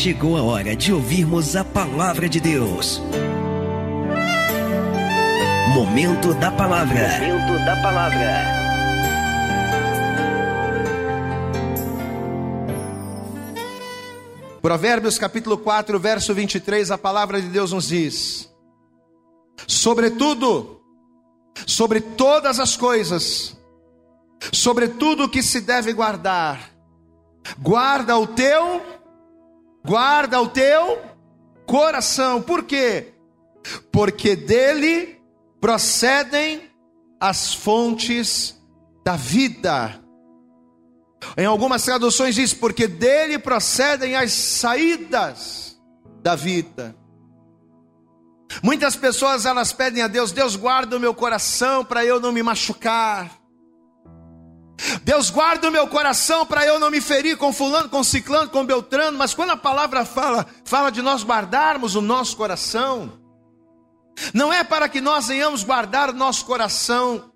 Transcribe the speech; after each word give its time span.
chegou 0.00 0.34
a 0.34 0.42
hora 0.42 0.74
de 0.74 0.94
ouvirmos 0.94 1.54
a 1.54 1.62
palavra 1.62 2.26
de 2.26 2.40
Deus. 2.40 3.02
Momento 5.74 6.32
da 6.32 6.50
palavra. 6.50 7.18
Momento 7.20 7.64
da 7.66 7.76
palavra. 7.82 8.44
Provérbios 14.62 15.18
capítulo 15.18 15.58
4, 15.58 16.00
verso 16.00 16.32
23, 16.32 16.90
a 16.90 16.96
palavra 16.96 17.38
de 17.38 17.48
Deus 17.48 17.70
nos 17.72 17.88
diz: 17.88 18.50
Sobretudo, 19.66 20.80
sobre 21.66 22.00
todas 22.00 22.58
as 22.58 22.74
coisas, 22.74 23.54
sobre 24.50 24.88
tudo 24.88 25.28
que 25.28 25.42
se 25.42 25.60
deve 25.60 25.92
guardar, 25.92 26.70
guarda 27.58 28.16
o 28.16 28.26
teu, 28.26 28.99
guarda 29.84 30.40
o 30.40 30.48
teu 30.48 31.00
coração. 31.66 32.42
Por 32.42 32.64
quê? 32.64 33.14
Porque 33.92 34.34
dele 34.34 35.20
procedem 35.60 36.70
as 37.20 37.54
fontes 37.54 38.60
da 39.04 39.16
vida. 39.16 40.00
Em 41.36 41.44
algumas 41.44 41.84
traduções 41.84 42.34
diz 42.34 42.54
porque 42.54 42.88
dele 42.88 43.38
procedem 43.38 44.16
as 44.16 44.32
saídas 44.32 45.78
da 46.22 46.34
vida. 46.34 46.96
Muitas 48.62 48.96
pessoas 48.96 49.46
elas 49.46 49.72
pedem 49.72 50.02
a 50.02 50.08
Deus, 50.08 50.32
Deus 50.32 50.56
guarda 50.56 50.96
o 50.96 51.00
meu 51.00 51.14
coração 51.14 51.84
para 51.84 52.04
eu 52.04 52.18
não 52.18 52.32
me 52.32 52.42
machucar. 52.42 53.39
Deus 55.02 55.30
guarda 55.30 55.68
o 55.68 55.72
meu 55.72 55.86
coração 55.86 56.46
para 56.46 56.64
eu 56.64 56.78
não 56.78 56.90
me 56.90 57.00
ferir 57.00 57.36
com 57.36 57.52
fulano, 57.52 57.88
com 57.88 58.02
ciclano, 58.02 58.50
com 58.50 58.64
beltrano, 58.64 59.18
mas 59.18 59.34
quando 59.34 59.50
a 59.50 59.56
palavra 59.56 60.04
fala, 60.04 60.46
fala 60.64 60.90
de 60.90 61.02
nós 61.02 61.22
guardarmos 61.22 61.94
o 61.94 62.00
nosso 62.00 62.36
coração, 62.36 63.12
não 64.32 64.52
é 64.52 64.64
para 64.64 64.88
que 64.88 65.00
nós 65.00 65.28
venhamos 65.28 65.64
guardar 65.64 66.10
o 66.10 66.14
nosso 66.14 66.44
coração 66.44 67.30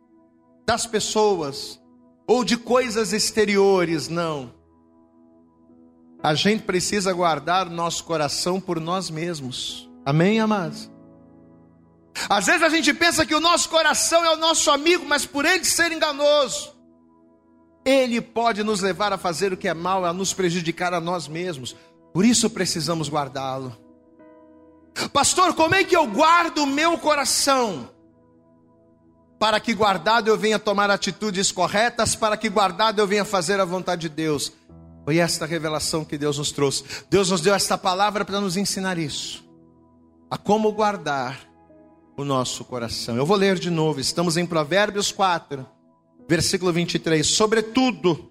das 0.66 0.86
pessoas 0.86 1.80
ou 2.26 2.44
de 2.44 2.56
coisas 2.56 3.12
exteriores, 3.12 4.08
não. 4.08 4.52
A 6.22 6.34
gente 6.34 6.62
precisa 6.62 7.12
guardar 7.12 7.66
o 7.66 7.70
nosso 7.70 8.04
coração 8.04 8.58
por 8.58 8.80
nós 8.80 9.10
mesmos. 9.10 9.90
Amém, 10.06 10.40
amados? 10.40 10.90
Às 12.28 12.46
vezes 12.46 12.62
a 12.62 12.68
gente 12.68 12.94
pensa 12.94 13.26
que 13.26 13.34
o 13.34 13.40
nosso 13.40 13.68
coração 13.68 14.24
é 14.24 14.30
o 14.30 14.36
nosso 14.36 14.70
amigo, 14.70 15.04
mas 15.04 15.26
por 15.26 15.44
ele 15.44 15.64
ser 15.64 15.92
enganoso, 15.92 16.73
ele 17.84 18.20
pode 18.20 18.62
nos 18.62 18.80
levar 18.80 19.12
a 19.12 19.18
fazer 19.18 19.52
o 19.52 19.56
que 19.56 19.68
é 19.68 19.74
mal, 19.74 20.04
a 20.04 20.12
nos 20.12 20.32
prejudicar 20.32 20.94
a 20.94 21.00
nós 21.00 21.28
mesmos. 21.28 21.76
Por 22.12 22.24
isso 22.24 22.48
precisamos 22.48 23.08
guardá-lo. 23.08 23.76
Pastor, 25.12 25.54
como 25.54 25.74
é 25.74 25.84
que 25.84 25.96
eu 25.96 26.06
guardo 26.06 26.58
o 26.58 26.66
meu 26.66 26.96
coração? 26.96 27.90
Para 29.38 29.60
que 29.60 29.74
guardado 29.74 30.28
eu 30.28 30.38
venha 30.38 30.58
tomar 30.58 30.90
atitudes 30.90 31.50
corretas, 31.50 32.14
para 32.14 32.36
que 32.36 32.48
guardado 32.48 33.00
eu 33.00 33.06
venha 33.06 33.24
fazer 33.24 33.60
a 33.60 33.64
vontade 33.64 34.02
de 34.02 34.08
Deus. 34.08 34.52
Foi 35.04 35.18
esta 35.18 35.44
revelação 35.44 36.04
que 36.04 36.16
Deus 36.16 36.38
nos 36.38 36.52
trouxe. 36.52 36.84
Deus 37.10 37.30
nos 37.30 37.40
deu 37.40 37.54
esta 37.54 37.76
palavra 37.76 38.24
para 38.24 38.40
nos 38.40 38.56
ensinar 38.56 38.96
isso. 38.96 39.44
A 40.30 40.38
como 40.38 40.72
guardar 40.72 41.40
o 42.16 42.24
nosso 42.24 42.64
coração. 42.64 43.16
Eu 43.16 43.26
vou 43.26 43.36
ler 43.36 43.58
de 43.58 43.70
novo, 43.70 44.00
estamos 44.00 44.36
em 44.36 44.46
Provérbios 44.46 45.10
4, 45.12 45.66
versículo 46.28 46.72
23. 46.72 47.26
Sobretudo, 47.26 48.30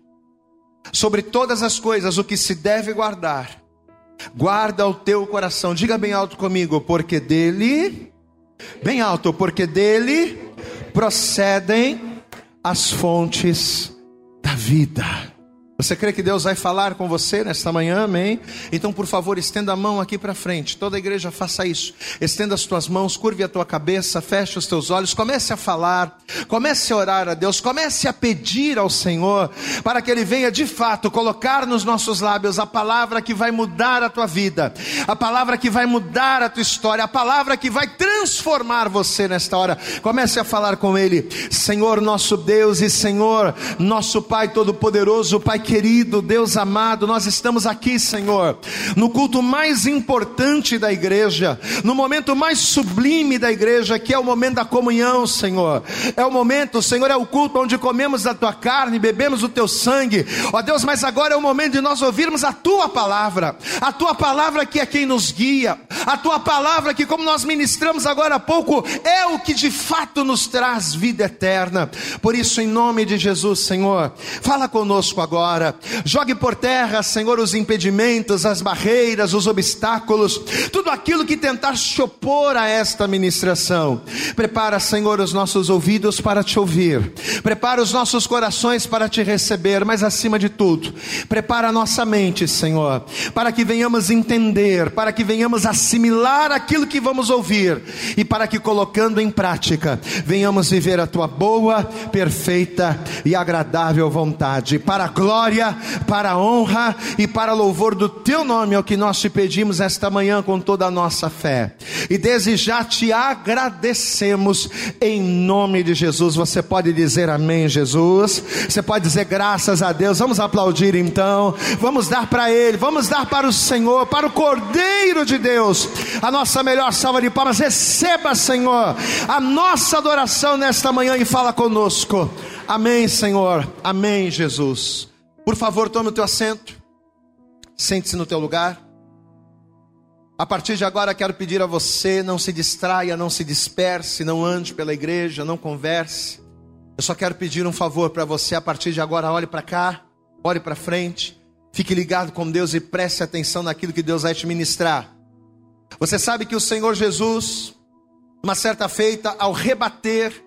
sobre 0.91 1.21
todas 1.21 1.63
as 1.63 1.79
coisas, 1.79 2.17
o 2.17 2.23
que 2.23 2.37
se 2.37 2.55
deve 2.55 2.93
guardar 2.93 3.63
Guarda 4.35 4.87
o 4.87 4.93
teu 4.93 5.25
coração. 5.27 5.73
Diga 5.73 5.97
bem 5.97 6.13
alto 6.13 6.37
comigo, 6.37 6.79
porque 6.79 7.19
dele, 7.19 8.11
bem 8.83 9.01
alto, 9.01 9.33
porque 9.33 9.67
dele 9.67 10.39
procedem 10.93 12.21
as 12.63 12.91
fontes 12.91 13.95
da 14.41 14.53
vida. 14.55 15.32
Você 15.75 15.95
crê 15.95 16.13
que 16.13 16.21
Deus 16.21 16.43
vai 16.43 16.53
falar 16.53 16.93
com 16.93 17.09
você 17.09 17.43
nesta 17.43 17.71
manhã, 17.71 18.03
amém? 18.03 18.39
Então, 18.71 18.93
por 18.93 19.07
favor, 19.07 19.39
estenda 19.39 19.73
a 19.73 19.75
mão 19.75 19.99
aqui 19.99 20.19
para 20.19 20.35
frente. 20.35 20.77
Toda 20.77 20.97
a 20.97 20.99
igreja 20.99 21.31
faça 21.31 21.65
isso. 21.65 21.95
Estenda 22.21 22.53
as 22.53 22.63
tuas 22.63 22.87
mãos, 22.87 23.17
curve 23.17 23.43
a 23.43 23.49
tua 23.49 23.65
cabeça, 23.65 24.21
feche 24.21 24.59
os 24.59 24.67
teus 24.67 24.91
olhos, 24.91 25.15
comece 25.15 25.51
a 25.51 25.57
falar, 25.57 26.19
comece 26.47 26.93
a 26.93 26.95
orar 26.95 27.27
a 27.27 27.33
Deus, 27.33 27.59
comece 27.59 28.07
a 28.07 28.13
pedir 28.13 28.77
ao 28.77 28.87
Senhor 28.87 29.49
para 29.83 29.99
que 29.99 30.11
Ele 30.11 30.23
venha 30.23 30.51
de 30.51 30.67
fato 30.67 31.09
colocar 31.09 31.65
nos 31.65 31.83
nossos 31.83 32.21
lábios 32.21 32.59
a 32.59 32.67
palavra 32.67 33.19
que 33.19 33.33
vai 33.33 33.49
mudar 33.49 34.03
a 34.03 34.09
tua 34.11 34.27
vida, 34.27 34.71
a 35.07 35.15
palavra 35.15 35.57
que 35.57 35.71
vai 35.71 35.87
mudar 35.87 36.43
a 36.43 36.49
tua 36.49 36.61
história, 36.61 37.03
a 37.03 37.07
palavra 37.07 37.57
que 37.57 37.71
vai 37.71 37.87
transformar 37.87 38.89
você 38.89 39.27
nesta 39.27 39.57
hora. 39.57 39.77
Comece 40.03 40.39
a 40.39 40.43
falar 40.43 40.77
com 40.77 40.95
Ele, 40.95 41.27
Senhor 41.49 41.99
nosso 41.99 42.37
Deus 42.37 42.79
e 42.79 42.91
Senhor 42.91 43.55
nosso 43.79 44.21
Pai 44.21 44.49
Todo-Poderoso, 44.49 45.39
Pai 45.39 45.62
querido, 45.63 46.21
Deus 46.21 46.57
amado, 46.57 47.07
nós 47.07 47.25
estamos 47.25 47.65
aqui, 47.65 47.97
Senhor, 47.97 48.59
no 48.95 49.09
culto 49.09 49.41
mais 49.41 49.87
importante 49.87 50.77
da 50.77 50.91
igreja, 50.91 51.59
no 51.83 51.95
momento 51.95 52.35
mais 52.35 52.59
sublime 52.59 53.39
da 53.39 53.51
igreja, 53.51 53.97
que 53.97 54.13
é 54.13 54.19
o 54.19 54.23
momento 54.23 54.55
da 54.55 54.65
comunhão, 54.65 55.25
Senhor. 55.25 55.81
É 56.17 56.25
o 56.25 56.31
momento, 56.31 56.81
Senhor, 56.81 57.09
é 57.09 57.15
o 57.15 57.25
culto 57.25 57.59
onde 57.59 57.77
comemos 57.77 58.23
da 58.23 58.33
tua 58.33 58.53
carne, 58.53 58.99
bebemos 58.99 59.41
o 59.41 59.49
teu 59.49 59.67
sangue. 59.67 60.25
Ó 60.51 60.61
Deus, 60.61 60.83
mas 60.83 61.03
agora 61.03 61.33
é 61.33 61.37
o 61.37 61.41
momento 61.41 61.73
de 61.73 61.81
nós 61.81 62.01
ouvirmos 62.01 62.43
a 62.43 62.51
tua 62.51 62.89
palavra, 62.89 63.55
a 63.79 63.91
tua 63.91 64.13
palavra 64.13 64.65
que 64.65 64.79
é 64.79 64.85
quem 64.85 65.05
nos 65.05 65.31
guia, 65.31 65.79
a 66.05 66.17
tua 66.17 66.39
palavra 66.39 66.93
que, 66.93 67.05
como 67.05 67.23
nós 67.23 67.45
ministramos 67.45 68.05
agora 68.05 68.35
há 68.35 68.39
pouco, 68.39 68.85
é 69.03 69.25
o 69.27 69.39
que 69.39 69.53
de 69.53 69.71
fato 69.71 70.25
nos 70.25 70.45
traz 70.45 70.93
vida 70.93 71.23
eterna. 71.23 71.89
Por 72.21 72.35
isso, 72.35 72.59
em 72.59 72.67
nome 72.67 73.05
de 73.05 73.17
Jesus, 73.17 73.61
Senhor, 73.61 74.11
fala 74.41 74.67
conosco 74.67 75.21
agora 75.21 75.52
agora. 75.53 75.75
Jogue 76.03 76.33
por 76.35 76.55
terra, 76.55 77.03
Senhor, 77.03 77.39
os 77.39 77.53
impedimentos, 77.53 78.45
as 78.45 78.61
barreiras, 78.61 79.33
os 79.33 79.47
obstáculos, 79.47 80.41
tudo 80.71 80.89
aquilo 80.89 81.25
que 81.25 81.37
tentar 81.37 81.77
se 81.77 82.01
opor 82.01 82.57
a 82.57 82.67
esta 82.67 83.07
ministração. 83.07 84.01
Prepara, 84.35 84.79
Senhor, 84.79 85.19
os 85.19 85.33
nossos 85.33 85.69
ouvidos 85.69 86.19
para 86.19 86.43
te 86.43 86.59
ouvir. 86.59 87.13
Prepara 87.41 87.81
os 87.81 87.93
nossos 87.93 88.25
corações 88.25 88.85
para 88.85 89.07
te 89.07 89.21
receber, 89.21 89.85
mas 89.85 90.03
acima 90.03 90.39
de 90.39 90.49
tudo, 90.49 90.93
prepara 91.29 91.69
a 91.69 91.71
nossa 91.71 92.05
mente, 92.05 92.47
Senhor, 92.47 93.05
para 93.33 93.51
que 93.51 93.63
venhamos 93.63 94.09
entender, 94.09 94.91
para 94.91 95.11
que 95.11 95.23
venhamos 95.23 95.65
assimilar 95.65 96.51
aquilo 96.51 96.87
que 96.87 96.99
vamos 96.99 97.29
ouvir 97.29 97.81
e 98.17 98.25
para 98.25 98.47
que 98.47 98.59
colocando 98.59 99.21
em 99.21 99.29
prática, 99.29 99.99
venhamos 100.25 100.69
viver 100.69 100.99
a 100.99 101.07
tua 101.07 101.27
boa, 101.27 101.83
perfeita 102.11 102.99
e 103.23 103.35
agradável 103.35 104.09
vontade. 104.09 104.79
Para 104.79 105.05
a 105.05 105.07
glória 105.07 105.42
glória, 105.43 105.75
para 106.07 106.31
a 106.31 106.37
honra 106.37 106.95
e 107.17 107.27
para 107.27 107.53
louvor 107.53 107.95
do 107.95 108.07
teu 108.07 108.45
nome, 108.45 108.75
é 108.75 108.79
o 108.79 108.83
que 108.83 108.95
nós 108.95 109.19
te 109.19 109.29
pedimos 109.29 109.81
esta 109.81 110.09
manhã 110.09 110.41
com 110.41 110.59
toda 110.59 110.85
a 110.85 110.91
nossa 110.91 111.29
fé. 111.29 111.75
E 112.09 112.17
desde 112.17 112.55
já 112.55 112.83
te 112.83 113.11
agradecemos 113.11 114.69
em 115.01 115.21
nome 115.21 115.83
de 115.83 115.93
Jesus. 115.93 116.35
Você 116.35 116.61
pode 116.61 116.93
dizer 116.93 117.29
amém, 117.29 117.67
Jesus. 117.67 118.41
Você 118.69 118.81
pode 118.81 119.05
dizer 119.05 119.25
graças 119.25 119.81
a 119.81 119.91
Deus. 119.91 120.19
Vamos 120.19 120.39
aplaudir 120.39 120.95
então. 120.95 121.53
Vamos 121.79 122.07
dar 122.07 122.27
para 122.27 122.51
Ele, 122.51 122.77
vamos 122.77 123.09
dar 123.09 123.25
para 123.25 123.47
o 123.47 123.53
Senhor, 123.53 124.05
para 124.05 124.27
o 124.27 124.31
Cordeiro 124.31 125.25
de 125.25 125.37
Deus, 125.37 125.89
a 126.21 126.31
nossa 126.31 126.63
melhor 126.63 126.93
salva 126.93 127.21
de 127.21 127.29
palmas. 127.29 127.59
Receba, 127.59 128.33
Senhor, 128.33 128.95
a 129.27 129.39
nossa 129.41 129.97
adoração 129.97 130.55
nesta 130.55 130.91
manhã 130.91 131.17
e 131.17 131.25
fala 131.25 131.51
conosco. 131.51 132.29
Amém, 132.67 133.07
Senhor. 133.07 133.67
Amém, 133.83 134.31
Jesus. 134.31 135.12
Por 135.45 135.55
favor, 135.55 135.89
tome 135.89 136.09
o 136.09 136.11
teu 136.11 136.23
assento. 136.23 136.81
Sente-se 137.75 138.15
no 138.15 138.25
teu 138.25 138.39
lugar. 138.39 138.81
A 140.37 140.45
partir 140.45 140.75
de 140.75 140.83
agora 140.83 141.13
quero 141.13 141.33
pedir 141.33 141.61
a 141.61 141.65
você, 141.65 142.23
não 142.23 142.39
se 142.39 142.51
distraia, 142.51 143.15
não 143.15 143.29
se 143.29 143.43
disperse, 143.43 144.23
não 144.23 144.43
ande 144.43 144.73
pela 144.73 144.93
igreja, 144.93 145.45
não 145.45 145.57
converse. 145.57 146.41
Eu 146.97 147.03
só 147.03 147.13
quero 147.13 147.35
pedir 147.35 147.65
um 147.65 147.71
favor 147.71 148.09
para 148.09 148.25
você 148.25 148.55
a 148.55 148.61
partir 148.61 148.93
de 148.93 149.01
agora, 149.01 149.31
olhe 149.31 149.47
para 149.47 149.61
cá, 149.61 150.05
olhe 150.43 150.59
para 150.59 150.75
frente, 150.75 151.39
fique 151.71 151.93
ligado 151.93 152.31
com 152.31 152.49
Deus 152.49 152.73
e 152.73 152.79
preste 152.79 153.23
atenção 153.23 153.63
naquilo 153.63 153.93
que 153.93 154.03
Deus 154.03 154.23
vai 154.23 154.33
te 154.33 154.47
ministrar. 154.47 155.15
Você 155.99 156.17
sabe 156.17 156.45
que 156.45 156.55
o 156.55 156.59
Senhor 156.59 156.95
Jesus, 156.95 157.75
uma 158.43 158.55
certa 158.55 158.89
feita, 158.89 159.35
ao 159.39 159.51
rebater 159.51 160.42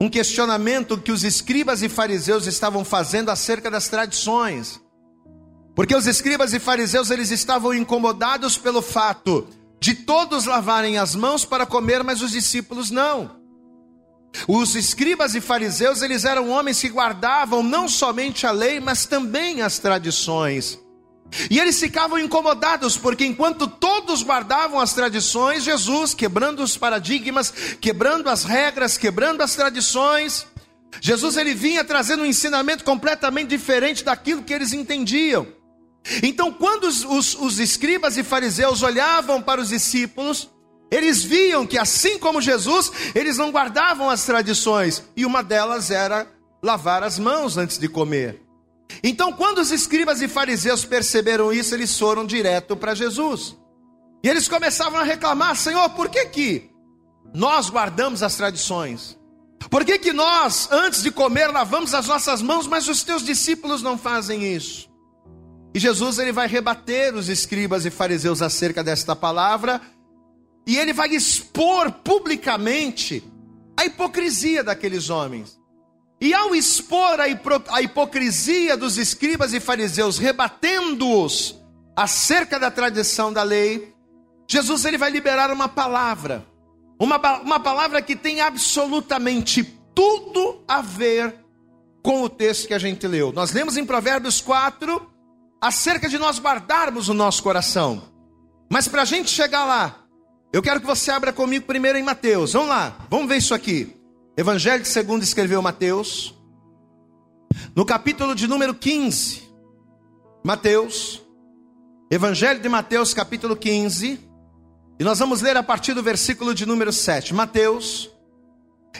um 0.00 0.08
questionamento 0.08 0.96
que 0.96 1.12
os 1.12 1.24
escribas 1.24 1.82
e 1.82 1.88
fariseus 1.88 2.46
estavam 2.46 2.84
fazendo 2.84 3.28
acerca 3.28 3.70
das 3.70 3.88
tradições. 3.88 4.80
Porque 5.74 5.94
os 5.94 6.06
escribas 6.06 6.54
e 6.54 6.58
fariseus 6.58 7.10
eles 7.10 7.30
estavam 7.30 7.74
incomodados 7.74 8.56
pelo 8.56 8.80
fato 8.80 9.46
de 9.78 9.94
todos 9.94 10.46
lavarem 10.46 10.98
as 10.98 11.14
mãos 11.14 11.44
para 11.44 11.66
comer, 11.66 12.02
mas 12.02 12.22
os 12.22 12.32
discípulos 12.32 12.90
não. 12.90 13.38
Os 14.46 14.74
escribas 14.74 15.34
e 15.34 15.40
fariseus, 15.40 16.02
eles 16.02 16.24
eram 16.24 16.50
homens 16.50 16.80
que 16.80 16.88
guardavam 16.88 17.62
não 17.62 17.88
somente 17.88 18.46
a 18.46 18.50
lei, 18.52 18.80
mas 18.80 19.04
também 19.04 19.60
as 19.60 19.78
tradições. 19.78 20.78
E 21.50 21.58
eles 21.58 21.78
ficavam 21.78 22.18
incomodados, 22.18 22.96
porque 22.96 23.24
enquanto 23.24 23.66
todos 23.66 24.22
guardavam 24.22 24.80
as 24.80 24.92
tradições, 24.92 25.62
Jesus, 25.64 26.12
quebrando 26.14 26.62
os 26.62 26.76
paradigmas, 26.76 27.52
quebrando 27.80 28.28
as 28.28 28.44
regras, 28.44 28.98
quebrando 28.98 29.42
as 29.42 29.54
tradições, 29.54 30.46
Jesus 31.00 31.36
ele 31.36 31.54
vinha 31.54 31.84
trazendo 31.84 32.22
um 32.22 32.26
ensinamento 32.26 32.84
completamente 32.84 33.48
diferente 33.48 34.04
daquilo 34.04 34.42
que 34.42 34.52
eles 34.52 34.72
entendiam. 34.72 35.46
Então, 36.22 36.52
quando 36.52 36.84
os, 36.84 37.04
os, 37.04 37.34
os 37.34 37.58
escribas 37.58 38.16
e 38.16 38.24
fariseus 38.24 38.82
olhavam 38.82 39.40
para 39.40 39.60
os 39.60 39.68
discípulos, 39.68 40.48
eles 40.90 41.22
viam 41.22 41.66
que 41.66 41.78
assim 41.78 42.18
como 42.18 42.40
Jesus, 42.40 42.90
eles 43.14 43.36
não 43.36 43.52
guardavam 43.52 44.10
as 44.10 44.24
tradições, 44.24 45.04
e 45.16 45.24
uma 45.24 45.42
delas 45.42 45.90
era 45.90 46.26
lavar 46.62 47.02
as 47.02 47.18
mãos 47.18 47.56
antes 47.56 47.78
de 47.78 47.88
comer. 47.88 48.42
Então, 49.02 49.32
quando 49.32 49.58
os 49.58 49.70
escribas 49.70 50.20
e 50.20 50.28
fariseus 50.28 50.84
perceberam 50.84 51.52
isso, 51.52 51.74
eles 51.74 51.98
foram 51.98 52.26
direto 52.26 52.76
para 52.76 52.94
Jesus. 52.94 53.56
E 54.22 54.28
eles 54.28 54.48
começavam 54.48 54.98
a 54.98 55.04
reclamar: 55.04 55.56
Senhor, 55.56 55.88
por 55.90 56.08
que 56.08 56.26
que 56.26 56.70
nós 57.32 57.70
guardamos 57.70 58.22
as 58.22 58.36
tradições? 58.36 59.18
Por 59.70 59.84
que 59.84 59.98
que 59.98 60.12
nós, 60.12 60.68
antes 60.70 61.02
de 61.02 61.10
comer, 61.10 61.48
lavamos 61.48 61.92
as 61.94 62.06
nossas 62.06 62.40
mãos, 62.40 62.66
mas 62.66 62.88
os 62.88 63.02
teus 63.02 63.22
discípulos 63.22 63.82
não 63.82 63.98
fazem 63.98 64.54
isso? 64.54 64.88
E 65.74 65.78
Jesus 65.78 66.18
ele 66.18 66.32
vai 66.32 66.48
rebater 66.48 67.14
os 67.14 67.28
escribas 67.28 67.84
e 67.84 67.90
fariseus 67.90 68.42
acerca 68.42 68.82
desta 68.82 69.14
palavra, 69.14 69.80
e 70.66 70.78
ele 70.78 70.92
vai 70.92 71.10
expor 71.10 71.92
publicamente 71.92 73.22
a 73.76 73.84
hipocrisia 73.84 74.64
daqueles 74.64 75.10
homens. 75.10 75.59
E 76.20 76.34
ao 76.34 76.54
expor 76.54 77.18
a, 77.18 77.80
hipocrisia 77.80 78.76
dos 78.76 78.98
escribas 78.98 79.54
e 79.54 79.60
fariseus, 79.60 80.18
rebatendo-os 80.18 81.58
acerca 81.96 82.58
da 82.58 82.70
tradição 82.70 83.32
da 83.32 83.42
lei, 83.42 83.94
Jesus 84.46 84.84
ele 84.84 84.98
vai 84.98 85.10
liberar 85.10 85.50
uma 85.50 85.68
palavra, 85.68 86.46
uma, 86.98 87.16
uma 87.40 87.58
palavra 87.58 88.02
que 88.02 88.14
tem 88.14 88.42
absolutamente 88.42 89.64
tudo 89.94 90.62
a 90.68 90.82
ver 90.82 91.36
com 92.02 92.22
o 92.22 92.28
texto 92.28 92.68
que 92.68 92.74
a 92.74 92.78
gente 92.78 93.06
leu. 93.06 93.32
Nós 93.32 93.52
lemos 93.52 93.78
em 93.78 93.86
Provérbios 93.86 94.42
4 94.42 95.10
acerca 95.60 96.08
de 96.08 96.18
nós 96.18 96.38
guardarmos 96.38 97.08
o 97.08 97.14
nosso 97.14 97.42
coração. 97.42 98.02
Mas 98.70 98.86
para 98.86 99.02
a 99.02 99.06
gente 99.06 99.30
chegar 99.30 99.64
lá, 99.64 100.04
eu 100.52 100.62
quero 100.62 100.80
que 100.80 100.86
você 100.86 101.10
abra 101.10 101.32
comigo 101.32 101.64
primeiro 101.64 101.96
em 101.96 102.02
Mateus. 102.02 102.52
Vamos 102.52 102.68
lá, 102.68 103.06
vamos 103.08 103.28
ver 103.28 103.38
isso 103.38 103.54
aqui. 103.54 103.99
Evangelho 104.36 104.84
segundo 104.86 105.22
escreveu 105.22 105.60
Mateus, 105.60 106.34
no 107.74 107.84
capítulo 107.84 108.34
de 108.34 108.46
número 108.46 108.72
15. 108.72 109.42
Mateus, 110.42 111.20
Evangelho 112.10 112.60
de 112.60 112.68
Mateus, 112.68 113.12
capítulo 113.12 113.56
15, 113.56 114.20
e 114.98 115.04
nós 115.04 115.18
vamos 115.18 115.42
ler 115.42 115.56
a 115.56 115.62
partir 115.62 115.94
do 115.94 116.02
versículo 116.02 116.54
de 116.54 116.64
número 116.64 116.92
7. 116.92 117.34
Mateus, 117.34 118.10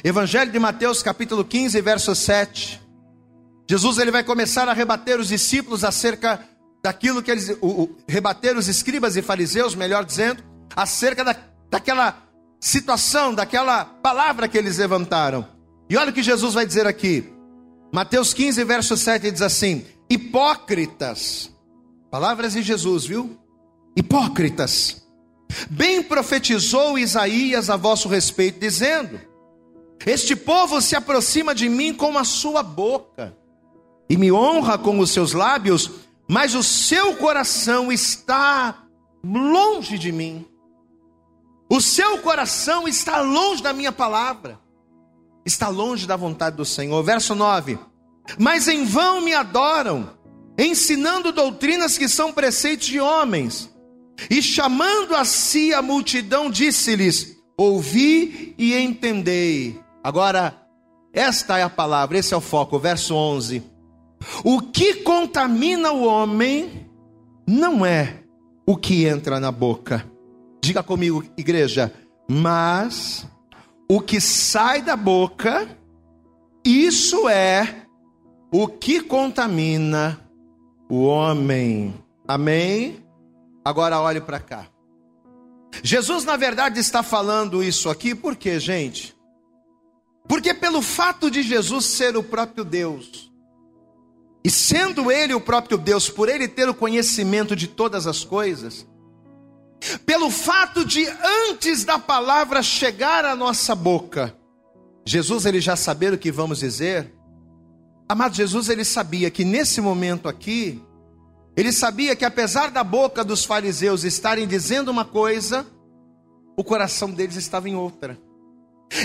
Evangelho 0.02 0.50
de 0.50 0.58
Mateus, 0.58 1.02
capítulo 1.02 1.44
15, 1.44 1.80
verso 1.80 2.14
7. 2.14 2.80
Jesus 3.70 3.98
ele 3.98 4.10
vai 4.10 4.24
começar 4.24 4.68
a 4.68 4.72
rebater 4.72 5.20
os 5.20 5.28
discípulos 5.28 5.84
acerca 5.84 6.44
daquilo 6.82 7.22
que 7.22 7.30
eles, 7.30 7.56
o, 7.60 7.66
o, 7.84 7.96
rebater 8.08 8.56
os 8.56 8.66
escribas 8.66 9.16
e 9.16 9.22
fariseus, 9.22 9.76
melhor 9.76 10.04
dizendo, 10.04 10.42
acerca 10.74 11.22
da, 11.22 11.36
daquela 11.70 12.29
situação, 12.60 13.34
daquela 13.34 13.84
palavra 13.84 14.46
que 14.46 14.58
eles 14.58 14.76
levantaram. 14.76 15.46
E 15.88 15.96
olha 15.96 16.10
o 16.10 16.12
que 16.12 16.22
Jesus 16.22 16.54
vai 16.54 16.66
dizer 16.66 16.86
aqui. 16.86 17.32
Mateus 17.92 18.34
15, 18.34 18.62
verso 18.64 18.96
7 18.96 19.30
diz 19.30 19.42
assim: 19.42 19.84
Hipócritas, 20.08 21.50
palavras 22.10 22.52
de 22.52 22.62
Jesus, 22.62 23.06
viu? 23.06 23.36
Hipócritas, 23.96 25.02
bem 25.70 26.02
profetizou 26.02 26.98
Isaías 26.98 27.70
a 27.70 27.76
vosso 27.76 28.08
respeito, 28.08 28.60
dizendo: 28.60 29.18
Este 30.06 30.36
povo 30.36 30.80
se 30.80 30.94
aproxima 30.94 31.54
de 31.54 31.68
mim 31.68 31.94
com 31.94 32.16
a 32.16 32.24
sua 32.24 32.62
boca 32.62 33.36
e 34.08 34.16
me 34.16 34.30
honra 34.30 34.76
com 34.76 34.98
os 34.98 35.10
seus 35.10 35.32
lábios, 35.32 35.90
mas 36.28 36.54
o 36.54 36.62
seu 36.62 37.16
coração 37.16 37.90
está 37.90 38.84
longe 39.24 39.98
de 39.98 40.12
mim. 40.12 40.46
O 41.70 41.80
seu 41.80 42.18
coração 42.18 42.88
está 42.88 43.20
longe 43.20 43.62
da 43.62 43.72
minha 43.72 43.92
palavra, 43.92 44.58
está 45.46 45.68
longe 45.68 46.04
da 46.04 46.16
vontade 46.16 46.56
do 46.56 46.64
Senhor. 46.64 47.00
Verso 47.04 47.32
9: 47.32 47.78
Mas 48.36 48.66
em 48.66 48.84
vão 48.84 49.20
me 49.20 49.32
adoram, 49.32 50.10
ensinando 50.58 51.30
doutrinas 51.30 51.96
que 51.96 52.08
são 52.08 52.32
preceitos 52.32 52.88
de 52.88 52.98
homens, 52.98 53.70
e 54.28 54.42
chamando 54.42 55.14
a 55.14 55.24
si 55.24 55.72
a 55.72 55.80
multidão, 55.80 56.50
disse-lhes: 56.50 57.36
Ouvi 57.56 58.52
e 58.58 58.74
entendei. 58.76 59.80
Agora, 60.02 60.60
esta 61.12 61.56
é 61.56 61.62
a 61.62 61.70
palavra, 61.70 62.18
esse 62.18 62.34
é 62.34 62.36
o 62.36 62.40
foco, 62.40 62.80
verso 62.80 63.14
11. 63.14 63.62
O 64.42 64.60
que 64.60 64.96
contamina 64.96 65.92
o 65.92 66.04
homem 66.04 66.90
não 67.46 67.86
é 67.86 68.24
o 68.66 68.76
que 68.76 69.06
entra 69.06 69.38
na 69.38 69.52
boca, 69.52 70.09
Diga 70.60 70.82
comigo, 70.82 71.24
igreja. 71.36 71.92
Mas 72.28 73.26
o 73.88 74.00
que 74.00 74.20
sai 74.20 74.82
da 74.82 74.96
boca, 74.96 75.68
isso 76.64 77.28
é 77.28 77.86
o 78.52 78.68
que 78.68 79.00
contamina 79.00 80.20
o 80.88 81.04
homem. 81.04 81.94
Amém? 82.26 83.04
Agora 83.64 84.00
olhe 84.00 84.20
para 84.20 84.38
cá. 84.38 84.66
Jesus, 85.82 86.24
na 86.24 86.36
verdade, 86.36 86.80
está 86.80 87.02
falando 87.02 87.62
isso 87.62 87.88
aqui, 87.88 88.14
por 88.14 88.36
quê, 88.36 88.58
gente? 88.58 89.16
Porque 90.28 90.52
pelo 90.52 90.82
fato 90.82 91.30
de 91.30 91.42
Jesus 91.42 91.86
ser 91.86 92.16
o 92.16 92.22
próprio 92.22 92.64
Deus, 92.64 93.32
e 94.44 94.50
sendo 94.50 95.10
Ele 95.10 95.34
o 95.34 95.40
próprio 95.40 95.76
Deus, 95.76 96.08
por 96.08 96.28
Ele 96.28 96.48
ter 96.48 96.68
o 96.68 96.74
conhecimento 96.74 97.54
de 97.54 97.66
todas 97.66 98.06
as 98.06 98.24
coisas, 98.24 98.86
pelo 100.04 100.30
fato 100.30 100.84
de 100.84 101.06
antes 101.48 101.84
da 101.84 101.98
palavra 101.98 102.62
chegar 102.62 103.24
à 103.24 103.34
nossa 103.34 103.74
boca, 103.74 104.34
Jesus 105.04 105.46
ele 105.46 105.60
já 105.60 105.76
saber 105.76 106.12
o 106.12 106.18
que 106.18 106.30
vamos 106.30 106.60
dizer. 106.60 107.12
Amado 108.08 108.34
Jesus, 108.34 108.68
ele 108.68 108.84
sabia 108.84 109.30
que 109.30 109.44
nesse 109.44 109.80
momento 109.80 110.28
aqui, 110.28 110.82
ele 111.56 111.72
sabia 111.72 112.14
que 112.14 112.24
apesar 112.24 112.70
da 112.70 112.84
boca 112.84 113.24
dos 113.24 113.44
fariseus 113.44 114.04
estarem 114.04 114.46
dizendo 114.46 114.90
uma 114.90 115.04
coisa, 115.04 115.66
o 116.56 116.64
coração 116.64 117.10
deles 117.10 117.36
estava 117.36 117.68
em 117.68 117.76
outra. 117.76 118.18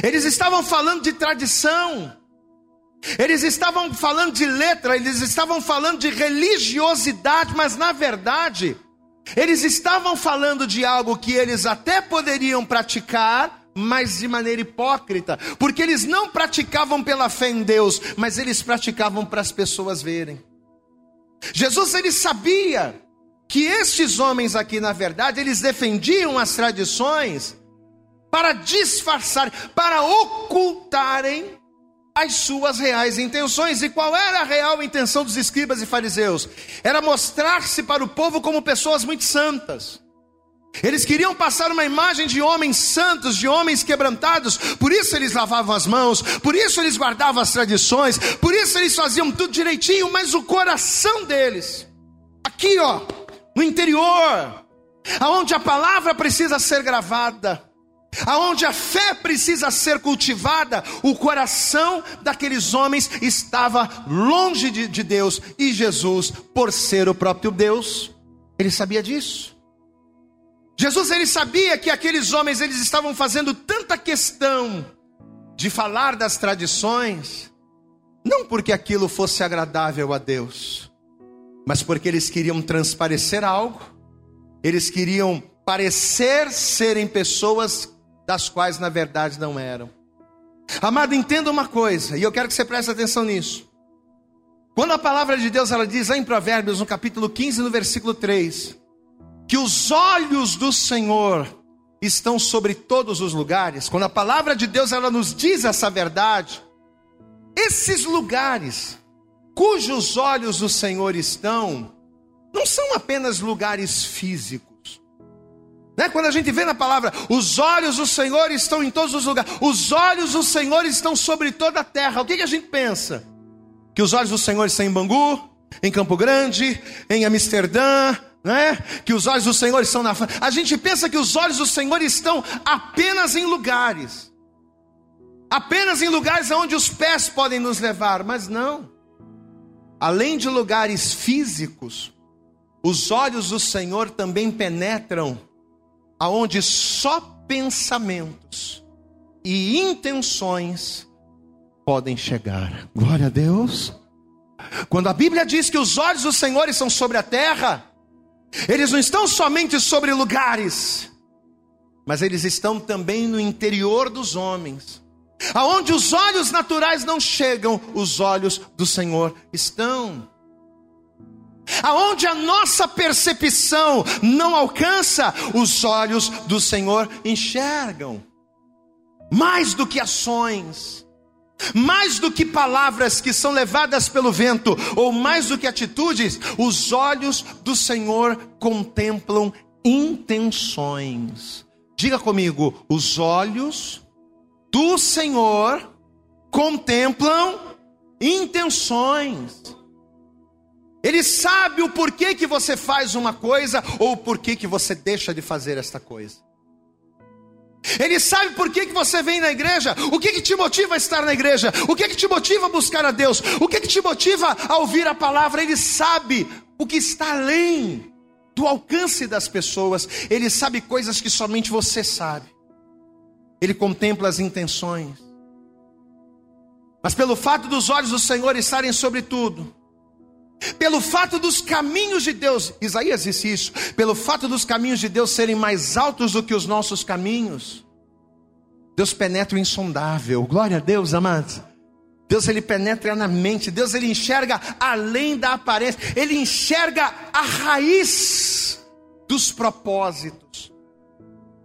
Eles 0.03 0.25
estavam 0.25 0.63
falando 0.63 1.03
de 1.03 1.13
tradição, 1.13 2.11
eles 3.19 3.43
estavam 3.43 3.93
falando 3.93 4.33
de 4.33 4.45
letra, 4.45 4.95
eles 4.95 5.21
estavam 5.21 5.61
falando 5.61 5.99
de 5.99 6.09
religiosidade, 6.09 7.55
mas 7.55 7.75
na 7.75 7.91
verdade, 7.91 8.75
eles 9.35 9.63
estavam 9.63 10.15
falando 10.15 10.67
de 10.67 10.83
algo 10.83 11.17
que 11.17 11.33
eles 11.33 11.65
até 11.65 12.01
poderiam 12.01 12.65
praticar, 12.65 13.63
mas 13.73 14.19
de 14.19 14.27
maneira 14.27 14.61
hipócrita, 14.61 15.37
porque 15.59 15.81
eles 15.81 16.05
não 16.05 16.29
praticavam 16.29 17.03
pela 17.03 17.29
fé 17.29 17.49
em 17.49 17.63
Deus, 17.63 18.01
mas 18.15 18.37
eles 18.37 18.61
praticavam 18.61 19.25
para 19.25 19.41
as 19.41 19.51
pessoas 19.51 20.01
verem. 20.01 20.41
Jesus 21.53 21.93
ele 21.93 22.11
sabia 22.11 22.99
que 23.47 23.63
estes 23.63 24.19
homens 24.19 24.55
aqui, 24.55 24.79
na 24.79 24.93
verdade, 24.93 25.39
eles 25.39 25.61
defendiam 25.61 26.37
as 26.37 26.55
tradições 26.55 27.57
para 28.31 28.53
disfarçar, 28.53 29.51
para 29.73 30.01
ocultarem 30.03 31.54
as 32.15 32.33
suas 32.35 32.79
reais 32.79 33.17
intenções. 33.19 33.83
E 33.83 33.89
qual 33.89 34.15
era 34.15 34.39
a 34.39 34.45
real 34.45 34.81
intenção 34.81 35.25
dos 35.25 35.35
escribas 35.35 35.81
e 35.81 35.85
fariseus? 35.85 36.47
Era 36.81 37.01
mostrar-se 37.01 37.83
para 37.83 38.03
o 38.03 38.07
povo 38.07 38.39
como 38.39 38.61
pessoas 38.61 39.03
muito 39.03 39.25
santas. 39.25 39.99
Eles 40.81 41.05
queriam 41.05 41.33
passar 41.33 41.71
uma 41.71 41.85
imagem 41.85 42.27
de 42.27 42.41
homens 42.41 42.77
santos, 42.77 43.37
de 43.37 43.47
homens 43.47 43.83
quebrantados, 43.83 44.57
por 44.75 44.91
isso 44.91 45.15
eles 45.15 45.33
lavavam 45.33 45.73
as 45.73 45.87
mãos, 45.87 46.21
por 46.21 46.53
isso 46.53 46.81
eles 46.81 46.97
guardavam 46.97 47.41
as 47.41 47.53
tradições, 47.53 48.17
por 48.17 48.53
isso 48.53 48.77
eles 48.77 48.93
faziam 48.93 49.31
tudo 49.31 49.53
direitinho, 49.53 50.11
mas 50.11 50.33
o 50.33 50.43
coração 50.43 51.23
deles, 51.23 51.87
aqui 52.43 52.77
ó, 52.77 53.01
no 53.55 53.63
interior, 53.63 54.65
aonde 55.17 55.53
a 55.53 55.59
palavra 55.61 56.13
precisa 56.13 56.59
ser 56.59 56.83
gravada, 56.83 57.63
aonde 58.25 58.65
a 58.65 58.73
fé 58.73 59.13
precisa 59.13 59.71
ser 59.71 59.99
cultivada, 59.99 60.83
o 61.01 61.15
coração 61.15 62.03
daqueles 62.21 62.73
homens 62.73 63.09
estava 63.21 64.05
longe 64.07 64.69
de, 64.69 64.87
de, 64.87 65.03
Deus 65.03 65.41
e 65.57 65.73
Jesus, 65.73 66.31
por 66.31 66.71
ser 66.71 67.09
o 67.09 67.15
próprio 67.15 67.51
Deus, 67.51 68.11
ele 68.57 68.71
sabia 68.71 69.01
disso. 69.01 69.55
Jesus 70.77 71.09
ele 71.09 71.25
sabia 71.25 71.77
que 71.77 71.89
aqueles 71.89 72.33
homens 72.33 72.59
eles 72.59 72.79
estavam 72.79 73.15
fazendo 73.15 73.53
tanta 73.53 73.97
questão 73.97 74.85
de 75.55 75.69
falar 75.69 76.15
das 76.15 76.37
tradições, 76.37 77.51
não 78.25 78.45
porque 78.45 78.73
aquilo 78.73 79.07
fosse 79.07 79.41
agradável 79.41 80.13
a 80.13 80.17
Deus, 80.17 80.91
mas 81.65 81.81
porque 81.81 82.07
eles 82.07 82.29
queriam 82.29 82.61
transparecer 82.61 83.43
algo, 83.43 83.79
eles 84.61 84.89
queriam 84.89 85.41
parecer 85.65 86.51
serem 86.51 87.07
pessoas 87.07 87.94
das 88.25 88.49
quais 88.49 88.79
na 88.79 88.89
verdade 88.89 89.39
não 89.39 89.59
eram. 89.59 89.89
Amado, 90.81 91.13
entenda 91.13 91.51
uma 91.51 91.67
coisa, 91.67 92.17
e 92.17 92.23
eu 92.23 92.31
quero 92.31 92.47
que 92.47 92.53
você 92.53 92.65
preste 92.65 92.89
atenção 92.89 93.23
nisso. 93.23 93.69
Quando 94.73 94.91
a 94.91 94.97
palavra 94.97 95.37
de 95.37 95.49
Deus 95.49 95.71
ela 95.71 95.87
diz 95.87 96.09
lá 96.09 96.17
em 96.17 96.23
Provérbios, 96.23 96.79
no 96.79 96.85
capítulo 96.85 97.29
15, 97.29 97.61
no 97.61 97.69
versículo 97.69 98.13
3, 98.13 98.75
que 99.47 99.57
os 99.57 99.91
olhos 99.91 100.55
do 100.55 100.73
Senhor 100.73 101.47
estão 102.01 102.37
sobre 102.37 102.75
todos 102.75 103.21
os 103.21 103.33
lugares, 103.33 103.87
quando 103.87 104.03
a 104.03 104.09
palavra 104.09 104.55
de 104.55 104.67
Deus 104.67 104.91
ela 104.91 105.09
nos 105.09 105.33
diz 105.33 105.63
essa 105.63 105.89
verdade, 105.89 106.61
esses 107.55 108.03
lugares 108.03 108.97
cujos 109.55 110.17
olhos 110.17 110.57
do 110.57 110.67
Senhor 110.67 111.15
estão, 111.15 111.95
não 112.53 112.65
são 112.65 112.93
apenas 112.93 113.39
lugares 113.39 114.03
físicos. 114.03 114.74
Né? 115.97 116.09
Quando 116.09 116.25
a 116.25 116.31
gente 116.31 116.51
vê 116.51 116.65
na 116.65 116.75
palavra, 116.75 117.13
os 117.29 117.57
olhos 117.57 117.97
do 117.97 118.05
Senhor 118.05 118.51
estão 118.51 118.83
em 118.83 118.91
todos 118.91 119.13
os 119.13 119.25
lugares, 119.25 119.51
os 119.61 119.91
olhos 119.91 120.33
do 120.33 120.43
Senhor 120.43 120.85
estão 120.85 121.15
sobre 121.15 121.51
toda 121.51 121.79
a 121.79 121.83
terra. 121.83 122.21
O 122.21 122.25
que, 122.25 122.37
que 122.37 122.43
a 122.43 122.47
gente 122.47 122.67
pensa? 122.67 123.25
Que 123.93 124.01
os 124.01 124.13
olhos 124.13 124.29
do 124.29 124.37
Senhor 124.37 124.65
estão 124.65 124.85
em 124.85 124.91
Bangu, 124.91 125.49
em 125.81 125.91
Campo 125.91 126.17
Grande, 126.17 126.81
em 127.09 127.23
Amsterdã, 127.23 128.15
né? 128.43 128.77
Que 129.05 129.13
os 129.13 129.25
olhos 129.25 129.45
do 129.45 129.53
Senhor 129.53 129.81
estão 129.81 130.03
na. 130.03 130.13
A 130.41 130.49
gente 130.49 130.77
pensa 130.77 131.09
que 131.09 131.17
os 131.17 131.35
olhos 131.35 131.57
do 131.57 131.65
Senhor 131.65 132.01
estão 132.01 132.43
apenas 132.65 133.35
em 133.35 133.45
lugares, 133.45 134.31
apenas 135.49 136.01
em 136.01 136.09
lugares 136.09 136.51
onde 136.51 136.75
os 136.75 136.89
pés 136.89 137.29
podem 137.29 137.59
nos 137.59 137.79
levar, 137.79 138.23
mas 138.23 138.47
não. 138.47 138.91
Além 139.97 140.37
de 140.37 140.49
lugares 140.49 141.13
físicos, 141.13 142.13
os 142.83 143.09
olhos 143.09 143.49
do 143.49 143.59
Senhor 143.59 144.09
também 144.09 144.51
penetram 144.51 145.39
aonde 146.19 146.61
só 146.61 147.19
pensamentos 147.47 148.83
e 149.43 149.77
intenções 149.79 151.07
podem 151.85 152.17
chegar. 152.17 152.89
Glória 152.95 153.27
a 153.27 153.29
Deus. 153.29 153.93
Quando 154.89 155.07
a 155.07 155.13
Bíblia 155.13 155.45
diz 155.45 155.69
que 155.69 155.77
os 155.77 155.97
olhos 155.97 156.23
do 156.23 156.33
Senhor 156.33 156.67
estão 156.67 156.89
sobre 156.89 157.17
a 157.17 157.23
terra, 157.23 157.85
eles 158.67 158.91
não 158.91 158.99
estão 158.99 159.27
somente 159.27 159.79
sobre 159.79 160.13
lugares, 160.13 161.11
mas 162.05 162.21
eles 162.21 162.43
estão 162.43 162.79
também 162.79 163.27
no 163.27 163.39
interior 163.39 164.09
dos 164.09 164.35
homens. 164.35 165.03
Aonde 165.53 165.93
os 165.93 166.13
olhos 166.13 166.51
naturais 166.51 167.03
não 167.03 167.19
chegam, 167.19 167.79
os 167.93 168.19
olhos 168.19 168.61
do 168.75 168.85
Senhor 168.85 169.35
estão. 169.51 170.29
Aonde 171.81 172.27
a 172.27 172.35
nossa 172.35 172.87
percepção 172.87 174.03
não 174.21 174.55
alcança, 174.55 175.33
os 175.53 175.83
olhos 175.83 176.29
do 176.47 176.59
Senhor 176.59 177.09
enxergam. 177.23 178.23
Mais 179.31 179.73
do 179.73 179.87
que 179.87 179.99
ações, 179.99 181.05
mais 181.73 182.19
do 182.19 182.31
que 182.31 182.45
palavras 182.45 183.19
que 183.19 183.33
são 183.33 183.51
levadas 183.51 184.07
pelo 184.07 184.31
vento, 184.31 184.77
ou 184.95 185.11
mais 185.11 185.47
do 185.47 185.57
que 185.57 185.67
atitudes, 185.67 186.39
os 186.57 186.91
olhos 186.91 187.43
do 187.63 187.75
Senhor 187.75 188.37
contemplam 188.59 189.51
intenções. 189.83 191.65
Diga 191.97 192.19
comigo, 192.19 192.85
os 192.89 193.17
olhos 193.17 194.01
do 194.71 194.97
Senhor 194.97 195.95
contemplam 196.51 197.59
intenções. 198.19 199.74
Ele 201.05 201.21
sabe 201.21 201.83
o 201.83 201.89
porquê 201.89 202.33
que 202.33 202.47
você 202.47 202.75
faz 202.75 203.13
uma 203.13 203.31
coisa 203.31 203.83
ou 203.99 204.13
o 204.13 204.17
porquê 204.17 204.55
que 204.55 204.65
você 204.65 204.95
deixa 204.95 205.35
de 205.35 205.39
fazer 205.39 205.77
esta 205.77 205.99
coisa. 205.99 206.37
Ele 207.99 208.19
sabe 208.19 208.55
por 208.55 208.71
que, 208.71 208.87
que 208.87 208.91
você 208.91 209.21
vem 209.21 209.39
na 209.39 209.51
igreja, 209.51 209.95
o 210.11 210.19
que, 210.19 210.31
que 210.31 210.41
te 210.41 210.55
motiva 210.55 210.95
a 210.95 210.97
estar 210.97 211.23
na 211.23 211.31
igreja, 211.31 211.71
o 211.87 211.95
que, 211.95 212.09
que 212.09 212.15
te 212.15 212.27
motiva 212.27 212.65
a 212.65 212.69
buscar 212.69 213.05
a 213.05 213.11
Deus, 213.11 213.39
o 213.61 213.67
que, 213.67 213.81
que 213.81 213.87
te 213.87 214.01
motiva 214.01 214.57
a 214.67 214.77
ouvir 214.77 215.05
a 215.05 215.13
palavra. 215.13 215.61
Ele 215.61 215.77
sabe 215.77 216.47
o 216.75 216.87
que 216.87 216.97
está 216.97 217.33
além 217.33 218.11
do 218.55 218.65
alcance 218.65 219.27
das 219.27 219.47
pessoas, 219.47 220.09
ele 220.27 220.49
sabe 220.49 220.81
coisas 220.81 221.21
que 221.21 221.29
somente 221.29 221.69
você 221.69 222.03
sabe. 222.03 222.49
Ele 223.61 223.75
contempla 223.75 224.27
as 224.27 224.39
intenções. 224.39 225.23
Mas 227.03 227.13
pelo 227.13 227.35
fato 227.35 227.67
dos 227.67 227.91
olhos 227.91 228.09
do 228.09 228.17
Senhor 228.17 228.55
estarem 228.55 228.91
sobre 228.91 229.21
tudo, 229.21 229.71
pelo 230.73 230.99
fato 231.01 231.39
dos 231.39 231.61
caminhos 231.61 232.23
de 232.23 232.33
Deus, 232.33 232.73
Isaías 232.81 233.23
disse 233.23 233.51
isso, 233.51 233.71
pelo 233.95 234.15
fato 234.15 234.47
dos 234.47 234.65
caminhos 234.65 234.99
de 234.99 235.09
Deus 235.09 235.31
serem 235.31 235.55
mais 235.55 235.97
altos 235.97 236.33
do 236.33 236.43
que 236.43 236.53
os 236.53 236.65
nossos 236.65 237.03
caminhos, 237.03 237.85
Deus 238.95 239.13
penetra 239.13 239.57
o 239.57 239.59
insondável, 239.59 240.43
glória 240.43 240.77
a 240.77 240.79
Deus, 240.79 241.13
amados. 241.13 241.61
Deus 242.27 242.47
ele 242.47 242.61
penetra 242.61 243.15
na 243.15 243.27
mente, 243.27 243.69
Deus 243.69 243.93
ele 243.93 244.07
enxerga 244.07 244.59
além 244.79 245.37
da 245.37 245.53
aparência, 245.53 245.99
ele 246.15 246.35
enxerga 246.35 247.13
a 247.31 247.41
raiz 247.41 248.83
dos 249.27 249.51
propósitos. 249.51 250.71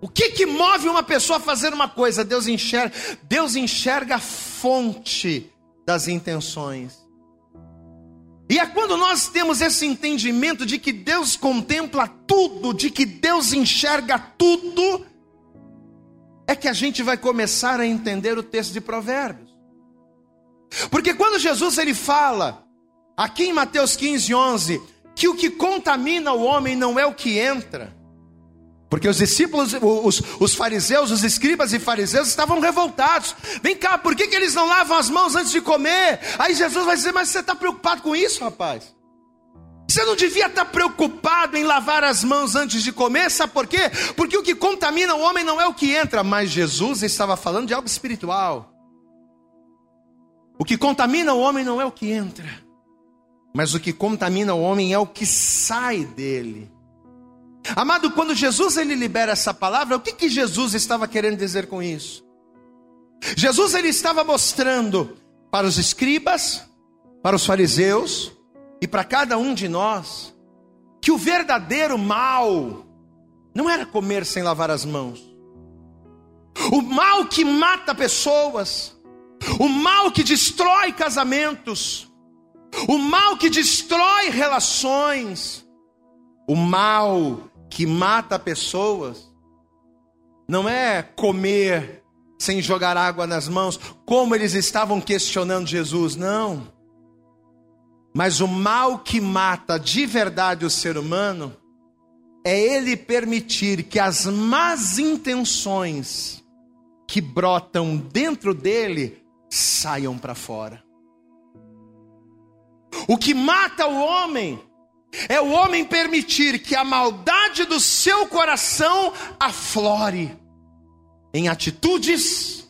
O 0.03 0.09
que 0.09 0.31
que 0.31 0.47
move 0.47 0.89
uma 0.89 1.03
pessoa 1.03 1.39
a 1.39 1.41
fazer 1.41 1.73
uma 1.73 1.89
coisa? 1.89 2.25
Deus 2.25 2.47
enxerga, 2.47 2.95
Deus 3.23 3.55
enxerga 3.55 4.17
a 4.17 4.21
fonte 4.21 5.51
das 5.87 6.09
intenções. 6.09 6.99
E 8.51 8.59
é 8.59 8.67
quando 8.67 8.97
nós 8.97 9.29
temos 9.29 9.61
esse 9.61 9.87
entendimento 9.87 10.67
de 10.67 10.77
que 10.77 10.93
Deus 10.93 11.37
contempla 11.37 12.09
tudo, 12.27 12.75
de 12.75 12.91
que 12.91 13.07
Deus 13.07 13.53
enxerga 13.53 14.19
tudo, 14.19 15.07
é 16.49 16.57
que 16.57 16.67
a 16.67 16.73
gente 16.73 17.01
vai 17.01 17.17
começar 17.17 17.79
a 17.79 17.87
entender 17.87 18.37
o 18.37 18.43
texto 18.43 18.73
de 18.73 18.81
Provérbios. 18.81 19.57
Porque 20.91 21.15
quando 21.15 21.39
Jesus 21.39 21.79
ele 21.79 21.95
fala, 21.95 22.67
aqui 23.17 23.45
em 23.45 23.53
Mateus 23.53 23.95
15, 23.95 24.35
11, 24.35 24.83
que 25.15 25.29
o 25.29 25.37
que 25.37 25.49
contamina 25.49 26.33
o 26.33 26.43
homem 26.43 26.75
não 26.75 26.99
é 26.99 27.07
o 27.07 27.15
que 27.15 27.39
entra, 27.39 27.97
porque 28.91 29.09
os 29.09 29.19
discípulos, 29.19 29.73
os, 29.81 30.21
os, 30.41 30.53
fariseus, 30.53 31.13
os 31.13 31.23
escribas 31.23 31.73
e 31.73 31.79
fariseus 31.79 32.27
estavam 32.27 32.59
revoltados. 32.59 33.37
Vem 33.63 33.77
cá, 33.77 33.97
por 33.97 34.17
que, 34.17 34.27
que 34.27 34.35
eles 34.35 34.53
não 34.53 34.67
lavam 34.67 34.99
as 34.99 35.09
mãos 35.09 35.37
antes 35.37 35.53
de 35.53 35.61
comer? 35.61 36.19
Aí 36.37 36.55
Jesus 36.57 36.85
vai 36.85 36.97
dizer: 36.97 37.13
Mas 37.13 37.29
você 37.29 37.39
está 37.39 37.55
preocupado 37.55 38.03
com 38.03 38.17
isso, 38.17 38.43
rapaz? 38.43 38.93
Você 39.89 40.05
não 40.05 40.17
devia 40.17 40.47
estar 40.47 40.65
preocupado 40.65 41.57
em 41.57 41.63
lavar 41.63 42.03
as 42.03 42.25
mãos 42.25 42.57
antes 42.57 42.83
de 42.83 42.93
comer, 42.93 43.31
sabe 43.31 43.53
por 43.53 43.67
quê? 43.67 43.91
Porque 44.17 44.37
o 44.37 44.43
que 44.43 44.55
contamina 44.57 45.15
o 45.15 45.21
homem 45.21 45.45
não 45.45 45.61
é 45.61 45.67
o 45.67 45.75
que 45.75 45.95
entra, 45.95 46.25
mas 46.25 46.51
Jesus 46.51 47.03
estava 47.03 47.37
falando 47.37 47.69
de 47.69 47.75
algo 47.75 47.89
espiritual. 47.89 48.73
O 50.59 50.65
que 50.65 50.77
contamina 50.77 51.33
o 51.33 51.41
homem 51.41 51.65
não 51.65 51.81
é 51.81 51.85
o 51.85 51.93
que 51.93 52.11
entra, 52.11 52.47
mas 53.55 53.73
o 53.73 53.81
que 53.81 53.93
contamina 53.93 54.53
o 54.55 54.61
homem 54.61 54.93
é 54.93 54.99
o 54.99 55.07
que 55.07 55.27
sai 55.27 56.05
dele. 56.05 56.71
Amado, 57.77 58.11
quando 58.11 58.35
Jesus 58.35 58.77
ele 58.77 58.95
libera 58.95 59.33
essa 59.33 59.55
palavra, 59.55 59.97
o 59.97 60.01
que, 60.01 60.13
que 60.13 60.29
Jesus 60.29 60.75
estava 60.75 61.07
querendo 61.07 61.39
dizer 61.39 61.67
com 61.67 61.83
isso? 61.83 62.25
Jesus 63.37 63.75
ele 63.75 63.89
estava 63.89 64.25
mostrando 64.25 65.17
para 65.51 65.67
os 65.67 65.79
escribas, 65.79 66.65
para 67.23 67.37
os 67.37 67.45
fariseus 67.45 68.33
e 68.81 68.89
para 68.89 69.05
cada 69.05 69.37
um 69.37 69.55
de 69.55 69.69
nós 69.69 70.35
que 71.01 71.11
o 71.11 71.19
verdadeiro 71.19 71.99
mal 71.99 72.87
não 73.55 73.69
era 73.69 73.87
comer 73.87 74.25
sem 74.25 74.43
lavar 74.43 74.71
as 74.71 74.85
mãos. 74.85 75.21
O 76.73 76.83
mal 76.83 77.27
que 77.27 77.45
mata 77.45 77.95
pessoas, 77.95 78.97
o 79.59 79.69
mal 79.69 80.11
que 80.11 80.23
destrói 80.23 80.93
casamentos, 80.93 82.11
o 82.87 82.99
mal 82.99 83.37
que 83.37 83.49
destrói 83.49 84.29
relações, 84.31 85.67
o 86.47 86.55
mal 86.55 87.50
que 87.71 87.87
mata 87.87 88.39
pessoas 88.39 89.33
não 90.49 90.69
é 90.69 91.03
comer 91.03 92.03
sem 92.39 92.61
jogar 92.61 92.97
água 92.97 93.27
nas 93.27 93.49
mãos, 93.49 93.79
como 94.05 94.35
eles 94.35 94.55
estavam 94.55 95.01
questionando 95.01 95.69
Jesus, 95.69 96.17
não. 96.17 96.67
Mas 98.13 98.41
o 98.41 98.49
mal 98.49 98.99
que 98.99 99.21
mata 99.21 99.79
de 99.79 100.05
verdade 100.05 100.65
o 100.65 100.71
ser 100.71 100.99
humano 100.99 101.55
é 102.45 102.59
ele 102.59 102.97
permitir 102.97 103.85
que 103.85 104.01
as 104.01 104.27
más 104.27 104.99
intenções 104.99 106.43
que 107.07 107.21
brotam 107.21 107.97
dentro 107.97 108.55
dele 108.55 109.23
saiam 109.49 110.19
para 110.19 110.35
fora. 110.35 110.83
O 113.07 113.17
que 113.17 113.35
mata 113.35 113.87
o 113.87 114.01
homem 114.01 114.59
é 115.29 115.41
o 115.41 115.51
homem 115.51 115.85
permitir 115.85 116.61
que 116.61 116.77
a 116.77 116.85
maldade 116.85 117.65
do 117.65 117.81
seu 117.81 118.27
coração 118.27 119.13
aflore 119.39 120.37
em 121.35 121.49
atitudes, 121.49 122.69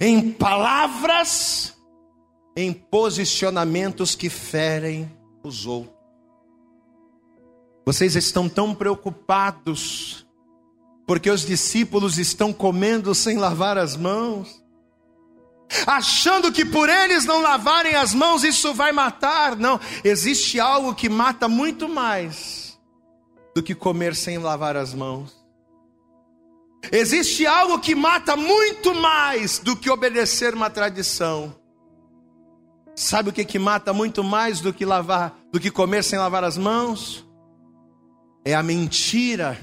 em 0.00 0.30
palavras, 0.30 1.76
em 2.56 2.72
posicionamentos 2.72 4.14
que 4.14 4.28
ferem 4.28 5.10
os 5.42 5.66
outros. 5.66 5.96
Vocês 7.84 8.14
estão 8.14 8.48
tão 8.48 8.74
preocupados 8.74 10.24
porque 11.06 11.30
os 11.30 11.44
discípulos 11.44 12.18
estão 12.18 12.52
comendo 12.52 13.14
sem 13.14 13.36
lavar 13.36 13.76
as 13.76 13.96
mãos, 13.96 14.61
achando 15.86 16.52
que 16.52 16.64
por 16.64 16.88
eles 16.88 17.24
não 17.24 17.40
lavarem 17.40 17.94
as 17.94 18.14
mãos 18.14 18.44
isso 18.44 18.72
vai 18.74 18.92
matar. 18.92 19.56
Não, 19.56 19.80
existe 20.04 20.58
algo 20.60 20.94
que 20.94 21.08
mata 21.08 21.48
muito 21.48 21.88
mais 21.88 22.78
do 23.54 23.62
que 23.62 23.74
comer 23.74 24.14
sem 24.14 24.38
lavar 24.38 24.76
as 24.76 24.94
mãos. 24.94 25.42
Existe 26.90 27.46
algo 27.46 27.78
que 27.78 27.94
mata 27.94 28.36
muito 28.36 28.94
mais 28.94 29.58
do 29.58 29.76
que 29.76 29.90
obedecer 29.90 30.54
uma 30.54 30.68
tradição. 30.68 31.54
Sabe 32.94 33.30
o 33.30 33.32
que, 33.32 33.44
que 33.44 33.58
mata 33.58 33.92
muito 33.92 34.22
mais 34.22 34.60
do 34.60 34.72
que 34.72 34.84
lavar, 34.84 35.38
do 35.50 35.60
que 35.60 35.70
comer 35.70 36.02
sem 36.02 36.18
lavar 36.18 36.44
as 36.44 36.58
mãos? 36.58 37.26
É 38.44 38.54
a 38.54 38.62
mentira 38.62 39.58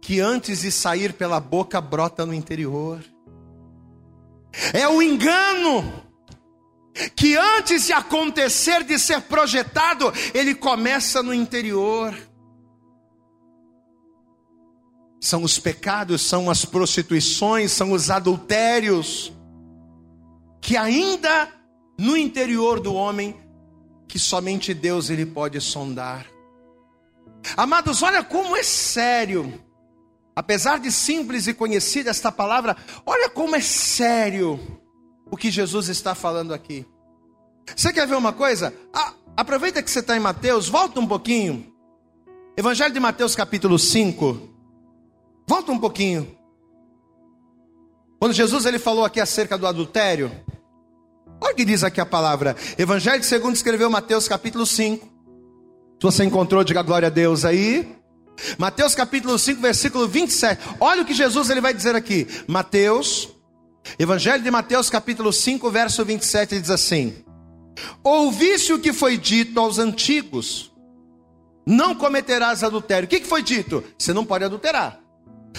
que 0.00 0.20
antes 0.20 0.62
de 0.62 0.70
sair 0.70 1.12
pela 1.12 1.40
boca 1.40 1.80
brota 1.80 2.24
no 2.24 2.32
interior. 2.32 3.00
É 4.72 4.86
o 4.88 5.02
engano 5.02 6.02
que 7.16 7.36
antes 7.36 7.86
de 7.86 7.92
acontecer, 7.92 8.84
de 8.84 8.98
ser 8.98 9.22
projetado, 9.22 10.12
ele 10.34 10.54
começa 10.54 11.22
no 11.22 11.32
interior. 11.32 12.14
São 15.20 15.42
os 15.42 15.58
pecados, 15.58 16.20
são 16.20 16.50
as 16.50 16.64
prostituições, 16.64 17.72
são 17.72 17.92
os 17.92 18.10
adultérios, 18.10 19.32
que 20.60 20.76
ainda 20.76 21.48
no 21.98 22.16
interior 22.16 22.80
do 22.80 22.92
homem, 22.94 23.40
que 24.08 24.18
somente 24.18 24.74
Deus 24.74 25.08
ele 25.08 25.24
pode 25.24 25.60
sondar. 25.60 26.26
Amados, 27.56 28.02
olha 28.02 28.22
como 28.22 28.56
é 28.56 28.62
sério. 28.62 29.60
Apesar 30.34 30.80
de 30.80 30.90
simples 30.90 31.46
e 31.46 31.54
conhecida 31.54 32.10
esta 32.10 32.32
palavra, 32.32 32.76
olha 33.04 33.28
como 33.28 33.54
é 33.54 33.60
sério 33.60 34.58
o 35.30 35.36
que 35.36 35.50
Jesus 35.50 35.88
está 35.88 36.14
falando 36.14 36.54
aqui. 36.54 36.86
Você 37.76 37.92
quer 37.92 38.06
ver 38.06 38.16
uma 38.16 38.32
coisa? 38.32 38.72
Ah, 38.92 39.12
aproveita 39.36 39.82
que 39.82 39.90
você 39.90 40.00
está 40.00 40.16
em 40.16 40.20
Mateus, 40.20 40.68
volta 40.68 41.00
um 41.00 41.06
pouquinho. 41.06 41.72
Evangelho 42.56 42.92
de 42.92 43.00
Mateus, 43.00 43.34
capítulo 43.34 43.78
5. 43.78 44.48
Volta 45.46 45.72
um 45.72 45.78
pouquinho. 45.78 46.36
Quando 48.18 48.32
Jesus 48.32 48.66
ele 48.66 48.78
falou 48.78 49.04
aqui 49.04 49.20
acerca 49.20 49.58
do 49.58 49.66
adultério, 49.66 50.30
olha 51.40 51.52
o 51.52 51.56
que 51.56 51.64
diz 51.64 51.82
aqui 51.82 52.00
a 52.00 52.06
palavra. 52.06 52.56
Evangelho 52.78 53.22
segundo 53.24 53.54
escreveu 53.54 53.90
Mateus 53.90 54.28
capítulo 54.28 54.64
5. 54.64 55.04
Se 55.04 55.10
você 56.02 56.24
encontrou, 56.24 56.64
diga 56.64 56.82
glória 56.82 57.08
a 57.08 57.10
Deus 57.10 57.44
aí. 57.44 58.01
Mateus 58.58 58.94
capítulo 58.94 59.38
5, 59.38 59.60
versículo 59.60 60.08
27. 60.08 60.62
Olha 60.80 61.02
o 61.02 61.04
que 61.04 61.14
Jesus 61.14 61.50
ele 61.50 61.60
vai 61.60 61.72
dizer 61.72 61.94
aqui. 61.94 62.26
Mateus, 62.46 63.28
Evangelho 63.98 64.42
de 64.42 64.50
Mateus 64.50 64.88
capítulo 64.88 65.32
5, 65.32 65.70
verso 65.70 66.04
27, 66.04 66.54
ele 66.54 66.60
diz 66.60 66.70
assim: 66.70 67.24
Ouviste 68.02 68.72
o 68.72 68.78
que 68.78 68.92
foi 68.92 69.16
dito 69.16 69.58
aos 69.58 69.78
antigos: 69.78 70.72
Não 71.66 71.94
cometerás 71.94 72.62
adultério. 72.62 73.06
O 73.06 73.08
que, 73.08 73.20
que 73.20 73.26
foi 73.26 73.42
dito? 73.42 73.84
Você 73.98 74.12
não 74.12 74.24
pode 74.24 74.44
adulterar. 74.44 75.00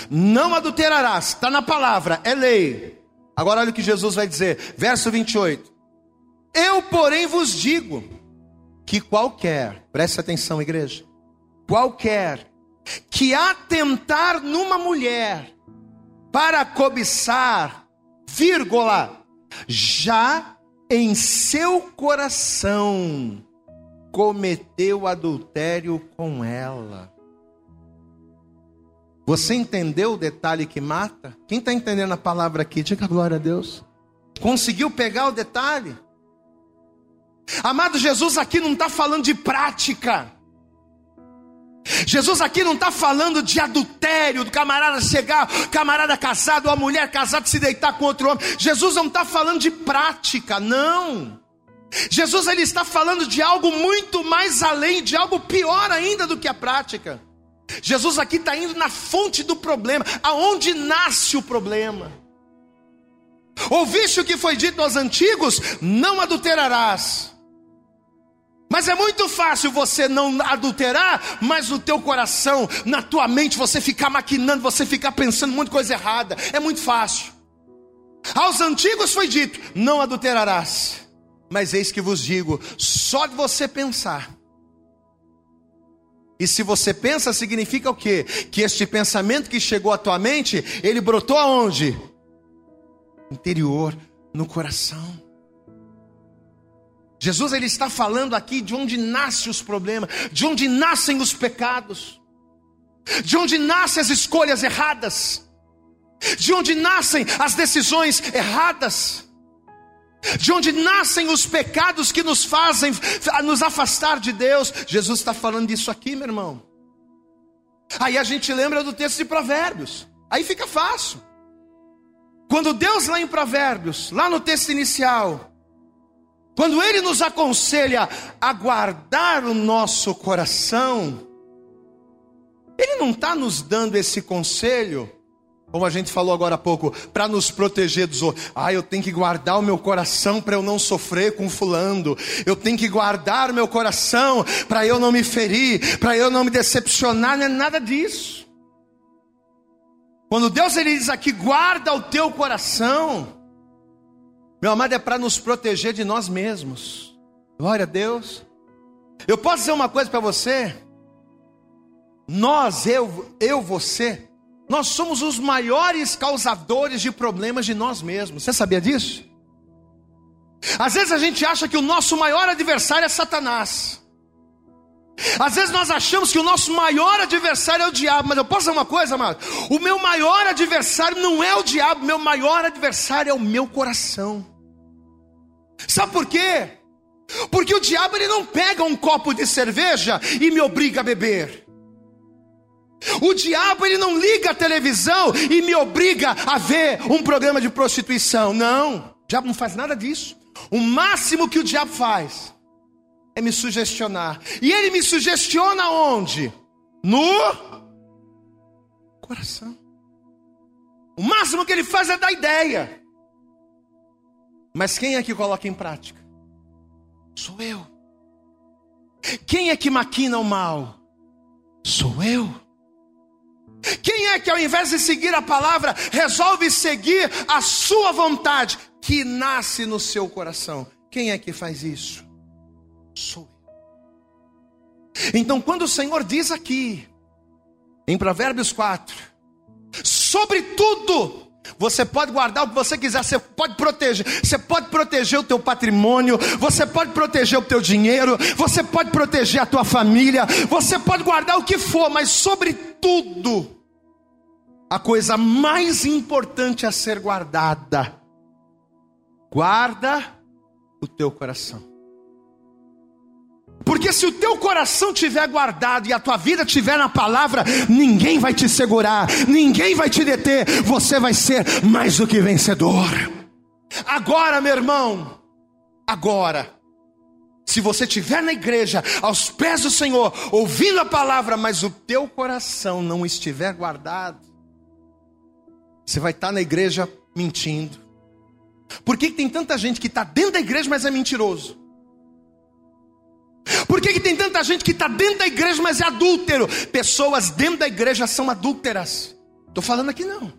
Não 0.09 0.55
adulterarás, 0.55 1.29
está 1.29 1.49
na 1.49 1.61
palavra, 1.61 2.19
é 2.23 2.33
lei. 2.33 2.99
Agora 3.35 3.61
olha 3.61 3.69
o 3.69 3.73
que 3.73 3.81
Jesus 3.81 4.15
vai 4.15 4.27
dizer, 4.27 4.57
verso 4.77 5.09
28. 5.11 5.71
Eu, 6.53 6.81
porém, 6.83 7.25
vos 7.27 7.51
digo 7.53 8.03
que 8.85 8.99
qualquer, 8.99 9.85
preste 9.91 10.19
atenção, 10.19 10.61
igreja, 10.61 11.03
qualquer 11.67 12.47
que 13.09 13.33
atentar 13.33 14.41
numa 14.41 14.77
mulher 14.77 15.53
para 16.31 16.65
cobiçar, 16.65 17.85
vírgula, 18.27 19.23
já 19.67 20.57
em 20.89 21.15
seu 21.15 21.81
coração 21.95 23.43
cometeu 24.11 25.07
adultério 25.07 25.99
com 26.15 26.43
ela. 26.43 27.11
Você 29.25 29.53
entendeu 29.55 30.13
o 30.13 30.17
detalhe 30.17 30.65
que 30.65 30.81
mata? 30.81 31.35
Quem 31.47 31.59
está 31.59 31.71
entendendo 31.71 32.11
a 32.11 32.17
palavra 32.17 32.61
aqui, 32.61 32.83
diga 32.83 33.07
glória 33.07 33.37
a 33.37 33.39
Deus. 33.39 33.83
Conseguiu 34.41 34.91
pegar 34.91 35.27
o 35.27 35.31
detalhe? 35.31 35.97
Amado 37.63 37.97
Jesus 37.97 38.37
aqui 38.37 38.59
não 38.59 38.73
está 38.73 38.89
falando 38.89 39.23
de 39.23 39.33
prática. 39.33 40.32
Jesus 41.85 42.41
aqui 42.41 42.63
não 42.63 42.73
está 42.73 42.91
falando 42.91 43.41
de 43.41 43.59
adultério, 43.59 44.43
do 44.43 44.51
camarada 44.51 45.01
chegar, 45.01 45.47
camarada 45.69 46.15
casado, 46.17 46.69
a 46.69 46.75
mulher 46.75 47.11
casada 47.11 47.45
se 47.45 47.59
deitar 47.59 47.97
com 47.97 48.05
outro 48.05 48.29
homem. 48.29 48.45
Jesus 48.57 48.95
não 48.95 49.07
está 49.07 49.25
falando 49.25 49.59
de 49.59 49.69
prática, 49.69 50.59
não. 50.59 51.39
Jesus 52.09 52.47
ele 52.47 52.61
está 52.61 52.83
falando 52.83 53.27
de 53.27 53.41
algo 53.41 53.71
muito 53.71 54.23
mais 54.23 54.63
além, 54.63 55.03
de 55.03 55.15
algo 55.15 55.39
pior 55.39 55.91
ainda 55.91 56.25
do 56.25 56.37
que 56.37 56.47
a 56.47 56.53
prática. 56.53 57.21
Jesus 57.81 58.17
aqui 58.17 58.37
está 58.37 58.55
indo 58.55 58.75
na 58.75 58.89
fonte 58.89 59.43
do 59.43 59.55
problema, 59.55 60.05
aonde 60.21 60.73
nasce 60.73 61.37
o 61.37 61.41
problema. 61.41 62.11
Ouviste 63.69 64.19
o 64.19 64.25
que 64.25 64.37
foi 64.37 64.55
dito 64.55 64.81
aos 64.81 64.95
antigos: 64.95 65.61
não 65.81 66.19
adulterarás. 66.19 67.32
Mas 68.73 68.87
é 68.87 68.95
muito 68.95 69.29
fácil 69.29 69.71
você 69.71 70.07
não 70.07 70.41
adulterar, 70.41 71.37
mas 71.39 71.69
no 71.69 71.77
teu 71.77 72.01
coração, 72.01 72.67
na 72.83 73.03
tua 73.03 73.27
mente, 73.27 73.55
você 73.55 73.79
ficar 73.79 74.09
maquinando, 74.09 74.63
você 74.63 74.83
ficar 74.83 75.11
pensando 75.11 75.53
muita 75.53 75.71
coisa 75.71 75.93
errada. 75.93 76.35
É 76.51 76.59
muito 76.59 76.81
fácil. 76.81 77.31
Aos 78.33 78.61
antigos 78.61 79.13
foi 79.13 79.27
dito: 79.27 79.59
não 79.75 80.01
adulterarás. 80.01 81.07
Mas 81.51 81.75
eis 81.75 81.91
que 81.91 82.01
vos 82.01 82.19
digo: 82.19 82.59
só 82.75 83.27
de 83.27 83.35
você 83.35 83.67
pensar. 83.67 84.31
E 86.39 86.47
se 86.47 86.63
você 86.63 86.95
pensa, 86.95 87.31
significa 87.31 87.91
o 87.91 87.95
quê? 87.95 88.23
Que 88.23 88.61
este 88.61 88.87
pensamento 88.87 89.51
que 89.51 89.59
chegou 89.59 89.93
à 89.93 89.99
tua 89.99 90.17
mente, 90.17 90.81
ele 90.81 90.99
brotou 90.99 91.37
aonde? 91.37 91.95
Interior, 93.29 93.95
no 94.33 94.47
coração. 94.47 95.22
Jesus 97.23 97.53
ele 97.53 97.67
está 97.67 97.89
falando 97.89 98.35
aqui 98.35 98.59
de 98.59 98.75
onde 98.75 98.97
nascem 98.97 99.49
os 99.49 99.61
problemas, 99.61 100.09
de 100.29 100.45
onde 100.45 100.67
nascem 100.67 101.21
os 101.21 101.33
pecados, 101.33 102.19
de 103.23 103.37
onde 103.37 103.57
nascem 103.57 104.01
as 104.01 104.09
escolhas 104.09 104.61
erradas, 104.61 105.49
de 106.37 106.51
onde 106.51 106.75
nascem 106.75 107.25
as 107.39 107.53
decisões 107.53 108.21
erradas, 108.33 109.25
de 110.37 110.51
onde 110.51 110.73
nascem 110.73 111.29
os 111.29 111.45
pecados 111.45 112.11
que 112.11 112.23
nos 112.23 112.43
fazem 112.43 112.91
nos 113.45 113.61
afastar 113.61 114.19
de 114.19 114.33
Deus. 114.33 114.73
Jesus 114.85 115.19
está 115.19 115.33
falando 115.33 115.69
disso 115.69 115.89
aqui, 115.89 116.17
meu 116.17 116.27
irmão. 116.27 116.61
Aí 118.01 118.17
a 118.17 118.23
gente 118.25 118.51
lembra 118.51 118.83
do 118.83 118.91
texto 118.91 119.19
de 119.19 119.25
Provérbios, 119.25 120.05
aí 120.29 120.43
fica 120.43 120.67
fácil. 120.67 121.23
Quando 122.49 122.73
Deus 122.73 123.07
lá 123.07 123.21
em 123.21 123.27
Provérbios, 123.27 124.11
lá 124.11 124.29
no 124.29 124.41
texto 124.41 124.73
inicial, 124.73 125.52
quando 126.55 126.81
Ele 126.81 127.01
nos 127.01 127.21
aconselha 127.21 128.07
a 128.39 128.53
guardar 128.53 129.43
o 129.43 129.53
nosso 129.53 130.13
coração, 130.13 131.27
Ele 132.77 132.97
não 132.97 133.11
está 133.11 133.35
nos 133.35 133.61
dando 133.61 133.95
esse 133.95 134.21
conselho, 134.21 135.11
como 135.71 135.85
a 135.85 135.89
gente 135.89 136.11
falou 136.11 136.31
agora 136.31 136.53
há 136.53 136.57
pouco, 136.57 136.91
para 137.11 137.27
nos 137.27 137.49
proteger 137.49 138.05
dos 138.05 138.21
outros. 138.21 138.51
Ah, 138.53 138.71
eu 138.71 138.83
tenho 138.83 139.01
que 139.01 139.11
guardar 139.11 139.57
o 139.57 139.63
meu 139.63 139.79
coração 139.79 140.39
para 140.39 140.55
eu 140.55 140.61
não 140.61 140.77
sofrer 140.77 141.35
com 141.35 141.49
fulano. 141.49 142.15
Eu 142.45 142.55
tenho 142.55 142.77
que 142.77 142.87
guardar 142.87 143.49
o 143.49 143.53
meu 143.53 143.67
coração 143.67 144.45
para 144.67 144.85
eu 144.85 144.99
não 144.99 145.11
me 145.11 145.23
ferir, 145.23 145.97
para 145.97 146.15
eu 146.15 146.29
não 146.29 146.43
me 146.43 146.51
decepcionar. 146.51 147.35
Não 147.35 147.45
é 147.45 147.49
nada 147.49 147.79
disso. 147.79 148.47
Quando 150.29 150.49
Deus 150.51 150.77
ele 150.77 150.95
diz 150.95 151.09
aqui, 151.09 151.31
guarda 151.31 151.91
o 151.93 152.03
teu 152.03 152.29
coração. 152.29 153.42
Meu 154.63 154.71
amado, 154.71 154.93
é 154.93 154.97
para 154.97 155.19
nos 155.19 155.37
proteger 155.37 155.91
de 155.91 156.05
nós 156.05 156.29
mesmos. 156.29 157.13
Glória 157.59 157.83
a 157.83 157.85
Deus. 157.85 158.43
Eu 159.27 159.37
posso 159.37 159.57
dizer 159.57 159.73
uma 159.73 159.89
coisa 159.89 160.09
para 160.09 160.21
você? 160.21 160.73
Nós, 162.29 162.87
eu, 162.87 163.35
eu, 163.41 163.61
você, 163.61 164.25
nós 164.69 164.87
somos 164.87 165.21
os 165.21 165.37
maiores 165.37 166.15
causadores 166.15 167.01
de 167.01 167.11
problemas 167.11 167.65
de 167.65 167.73
nós 167.73 168.01
mesmos. 168.01 168.41
Você 168.41 168.53
sabia 168.53 168.79
disso? 168.79 169.25
Às 170.79 170.93
vezes 170.93 171.11
a 171.11 171.17
gente 171.17 171.45
acha 171.45 171.67
que 171.67 171.75
o 171.75 171.81
nosso 171.81 172.15
maior 172.15 172.47
adversário 172.47 173.03
é 173.03 173.09
Satanás. 173.09 174.01
Às 175.39 175.55
vezes 175.55 175.71
nós 175.71 175.91
achamos 175.91 176.31
que 176.31 176.39
o 176.39 176.43
nosso 176.43 176.71
maior 176.71 177.19
adversário 177.19 177.83
é 177.83 177.87
o 177.89 177.91
diabo, 177.91 178.29
mas 178.29 178.37
eu 178.37 178.45
posso 178.45 178.61
dizer 178.61 178.71
uma 178.71 178.85
coisa, 178.85 179.15
amado? 179.15 179.45
O 179.69 179.77
meu 179.79 179.99
maior 179.99 180.47
adversário 180.47 181.21
não 181.21 181.43
é 181.43 181.53
o 181.53 181.63
diabo, 181.63 182.05
meu 182.05 182.17
maior 182.17 182.63
adversário 182.63 183.29
é 183.29 183.33
o 183.33 183.39
meu 183.41 183.67
coração. 183.67 184.52
Sabe 185.87 186.11
por 186.11 186.25
quê? 186.25 186.69
Porque 187.49 187.73
o 187.73 187.79
diabo 187.79 188.15
ele 188.15 188.27
não 188.27 188.45
pega 188.45 188.83
um 188.83 188.95
copo 188.95 189.33
de 189.33 189.45
cerveja 189.47 190.19
e 190.39 190.51
me 190.51 190.61
obriga 190.61 191.01
a 191.01 191.03
beber. 191.03 191.63
O 193.21 193.33
diabo 193.33 193.85
ele 193.85 193.97
não 193.97 194.17
liga 194.17 194.51
a 194.51 194.55
televisão 194.55 195.33
e 195.35 195.61
me 195.61 195.75
obriga 195.75 196.31
a 196.31 196.57
ver 196.57 197.01
um 197.11 197.21
programa 197.21 197.59
de 197.59 197.69
prostituição. 197.69 198.53
Não, 198.53 199.15
o 199.23 199.27
diabo 199.27 199.47
não 199.47 199.53
faz 199.53 199.75
nada 199.75 199.95
disso. 199.95 200.37
O 200.71 200.79
máximo 200.79 201.49
que 201.49 201.59
o 201.59 201.63
diabo 201.63 201.91
faz 201.91 202.53
é 203.35 203.41
me 203.41 203.51
sugestionar. 203.51 204.39
E 204.61 204.71
ele 204.71 204.91
me 204.91 205.01
sugestiona 205.01 205.89
onde? 205.89 206.53
No 207.03 207.83
coração. 209.21 209.77
O 211.17 211.23
máximo 211.23 211.65
que 211.65 211.71
ele 211.71 211.83
faz 211.83 212.09
é 212.09 212.17
dar 212.17 212.31
ideia. 212.31 213.02
Mas 214.73 214.97
quem 214.97 215.15
é 215.15 215.23
que 215.23 215.35
coloca 215.35 215.67
em 215.67 215.73
prática? 215.73 216.19
Sou 217.35 217.61
eu. 217.61 217.85
Quem 219.45 219.69
é 219.69 219.77
que 219.77 219.89
maquina 219.89 220.37
o 220.39 220.43
mal? 220.43 220.99
Sou 221.85 222.23
eu. 222.23 222.49
Quem 224.01 224.27
é 224.27 224.39
que 224.39 224.49
ao 224.49 224.57
invés 224.57 224.89
de 224.89 224.99
seguir 224.99 225.33
a 225.35 225.41
palavra, 225.41 225.95
resolve 226.11 226.71
seguir 226.71 227.29
a 227.47 227.61
sua 227.61 228.11
vontade, 228.11 228.77
que 229.01 229.23
nasce 229.23 229.85
no 229.85 229.99
seu 229.99 230.27
coração? 230.29 230.87
Quem 231.11 231.31
é 231.31 231.37
que 231.37 231.51
faz 231.51 231.83
isso? 231.83 232.25
Sou 233.13 233.47
eu. 233.67 235.33
Então, 235.33 235.61
quando 235.61 235.83
o 235.83 235.87
Senhor 235.87 236.23
diz 236.23 236.49
aqui, 236.49 237.07
em 238.07 238.17
Provérbios 238.17 238.71
4, 238.71 239.15
sobre 240.03 240.61
tudo, 240.61 241.42
você 241.77 242.05
pode 242.05 242.31
guardar 242.31 242.63
o 242.63 242.69
que 242.69 242.75
você 242.75 242.97
quiser, 242.97 243.23
você 243.23 243.39
pode 243.39 243.75
proteger, 243.75 244.25
você 244.43 244.57
pode 244.57 244.87
proteger 244.87 245.39
o 245.39 245.43
teu 245.43 245.59
patrimônio, 245.59 246.37
você 246.59 246.85
pode 246.85 247.11
proteger 247.11 247.59
o 247.59 247.63
teu 247.63 247.81
dinheiro, 247.81 248.37
você 248.55 248.83
pode 248.83 249.11
proteger 249.11 249.61
a 249.61 249.65
tua 249.65 249.83
família, 249.83 250.45
você 250.69 250.97
pode 250.99 251.23
guardar 251.23 251.57
o 251.57 251.63
que 251.63 251.77
for, 251.77 252.09
mas 252.09 252.29
sobre 252.29 252.73
tudo, 252.73 253.77
a 254.89 254.99
coisa 254.99 255.37
mais 255.37 256.05
importante 256.05 256.85
a 256.85 256.91
ser 256.91 257.19
guardada, 257.19 258.13
guarda 259.51 260.23
o 261.01 261.07
teu 261.07 261.31
coração. 261.31 261.92
Porque 263.85 264.13
se 264.13 264.25
o 264.25 264.31
teu 264.31 264.57
coração 264.57 265.13
tiver 265.13 265.47
guardado 265.47 266.07
e 266.07 266.13
a 266.13 266.19
tua 266.19 266.37
vida 266.37 266.65
tiver 266.65 266.97
na 266.97 267.09
palavra, 267.09 267.63
ninguém 267.89 268.39
vai 268.39 268.53
te 268.53 268.69
segurar, 268.69 269.27
ninguém 269.47 269.95
vai 269.95 270.09
te 270.09 270.23
deter, 270.23 270.65
você 270.83 271.19
vai 271.19 271.33
ser 271.33 271.65
mais 271.83 272.17
do 272.17 272.27
que 272.27 272.39
vencedor. 272.39 273.09
Agora, 274.05 274.61
meu 274.61 274.75
irmão, 274.75 275.39
agora, 276.07 276.73
se 277.65 277.81
você 277.81 278.05
estiver 278.05 278.41
na 278.41 278.53
igreja, 278.53 279.03
aos 279.21 279.49
pés 279.49 279.81
do 279.81 279.89
Senhor, 279.89 280.33
ouvindo 280.51 280.99
a 280.99 281.05
palavra, 281.05 281.57
mas 281.57 281.83
o 281.83 281.89
teu 281.89 282.27
coração 282.27 283.01
não 283.01 283.25
estiver 283.25 283.73
guardado, 283.73 284.39
você 286.05 286.19
vai 286.19 286.31
estar 286.31 286.51
na 286.51 286.61
igreja 286.61 287.07
mentindo. 287.35 287.97
Por 289.03 289.17
que 289.17 289.31
tem 289.31 289.49
tanta 289.49 289.77
gente 289.77 289.99
que 289.99 290.07
está 290.07 290.23
dentro 290.23 290.51
da 290.51 290.59
igreja, 290.59 290.89
mas 290.89 291.05
é 291.05 291.11
mentiroso? 291.11 291.82
Por 293.87 294.01
que, 294.01 294.13
que 294.13 294.19
tem 294.19 294.35
tanta 294.35 294.63
gente 294.63 294.83
que 294.83 294.91
está 294.91 295.07
dentro 295.07 295.39
da 295.39 295.47
igreja, 295.47 295.81
mas 295.81 296.01
é 296.01 296.05
adúltero? 296.05 296.67
Pessoas 296.91 297.49
dentro 297.49 297.77
da 297.77 297.87
igreja 297.87 298.27
são 298.27 298.49
adúlteras. 298.49 299.35
Estou 299.67 299.83
falando 299.83 300.09
aqui 300.09 300.25
não. 300.25 300.53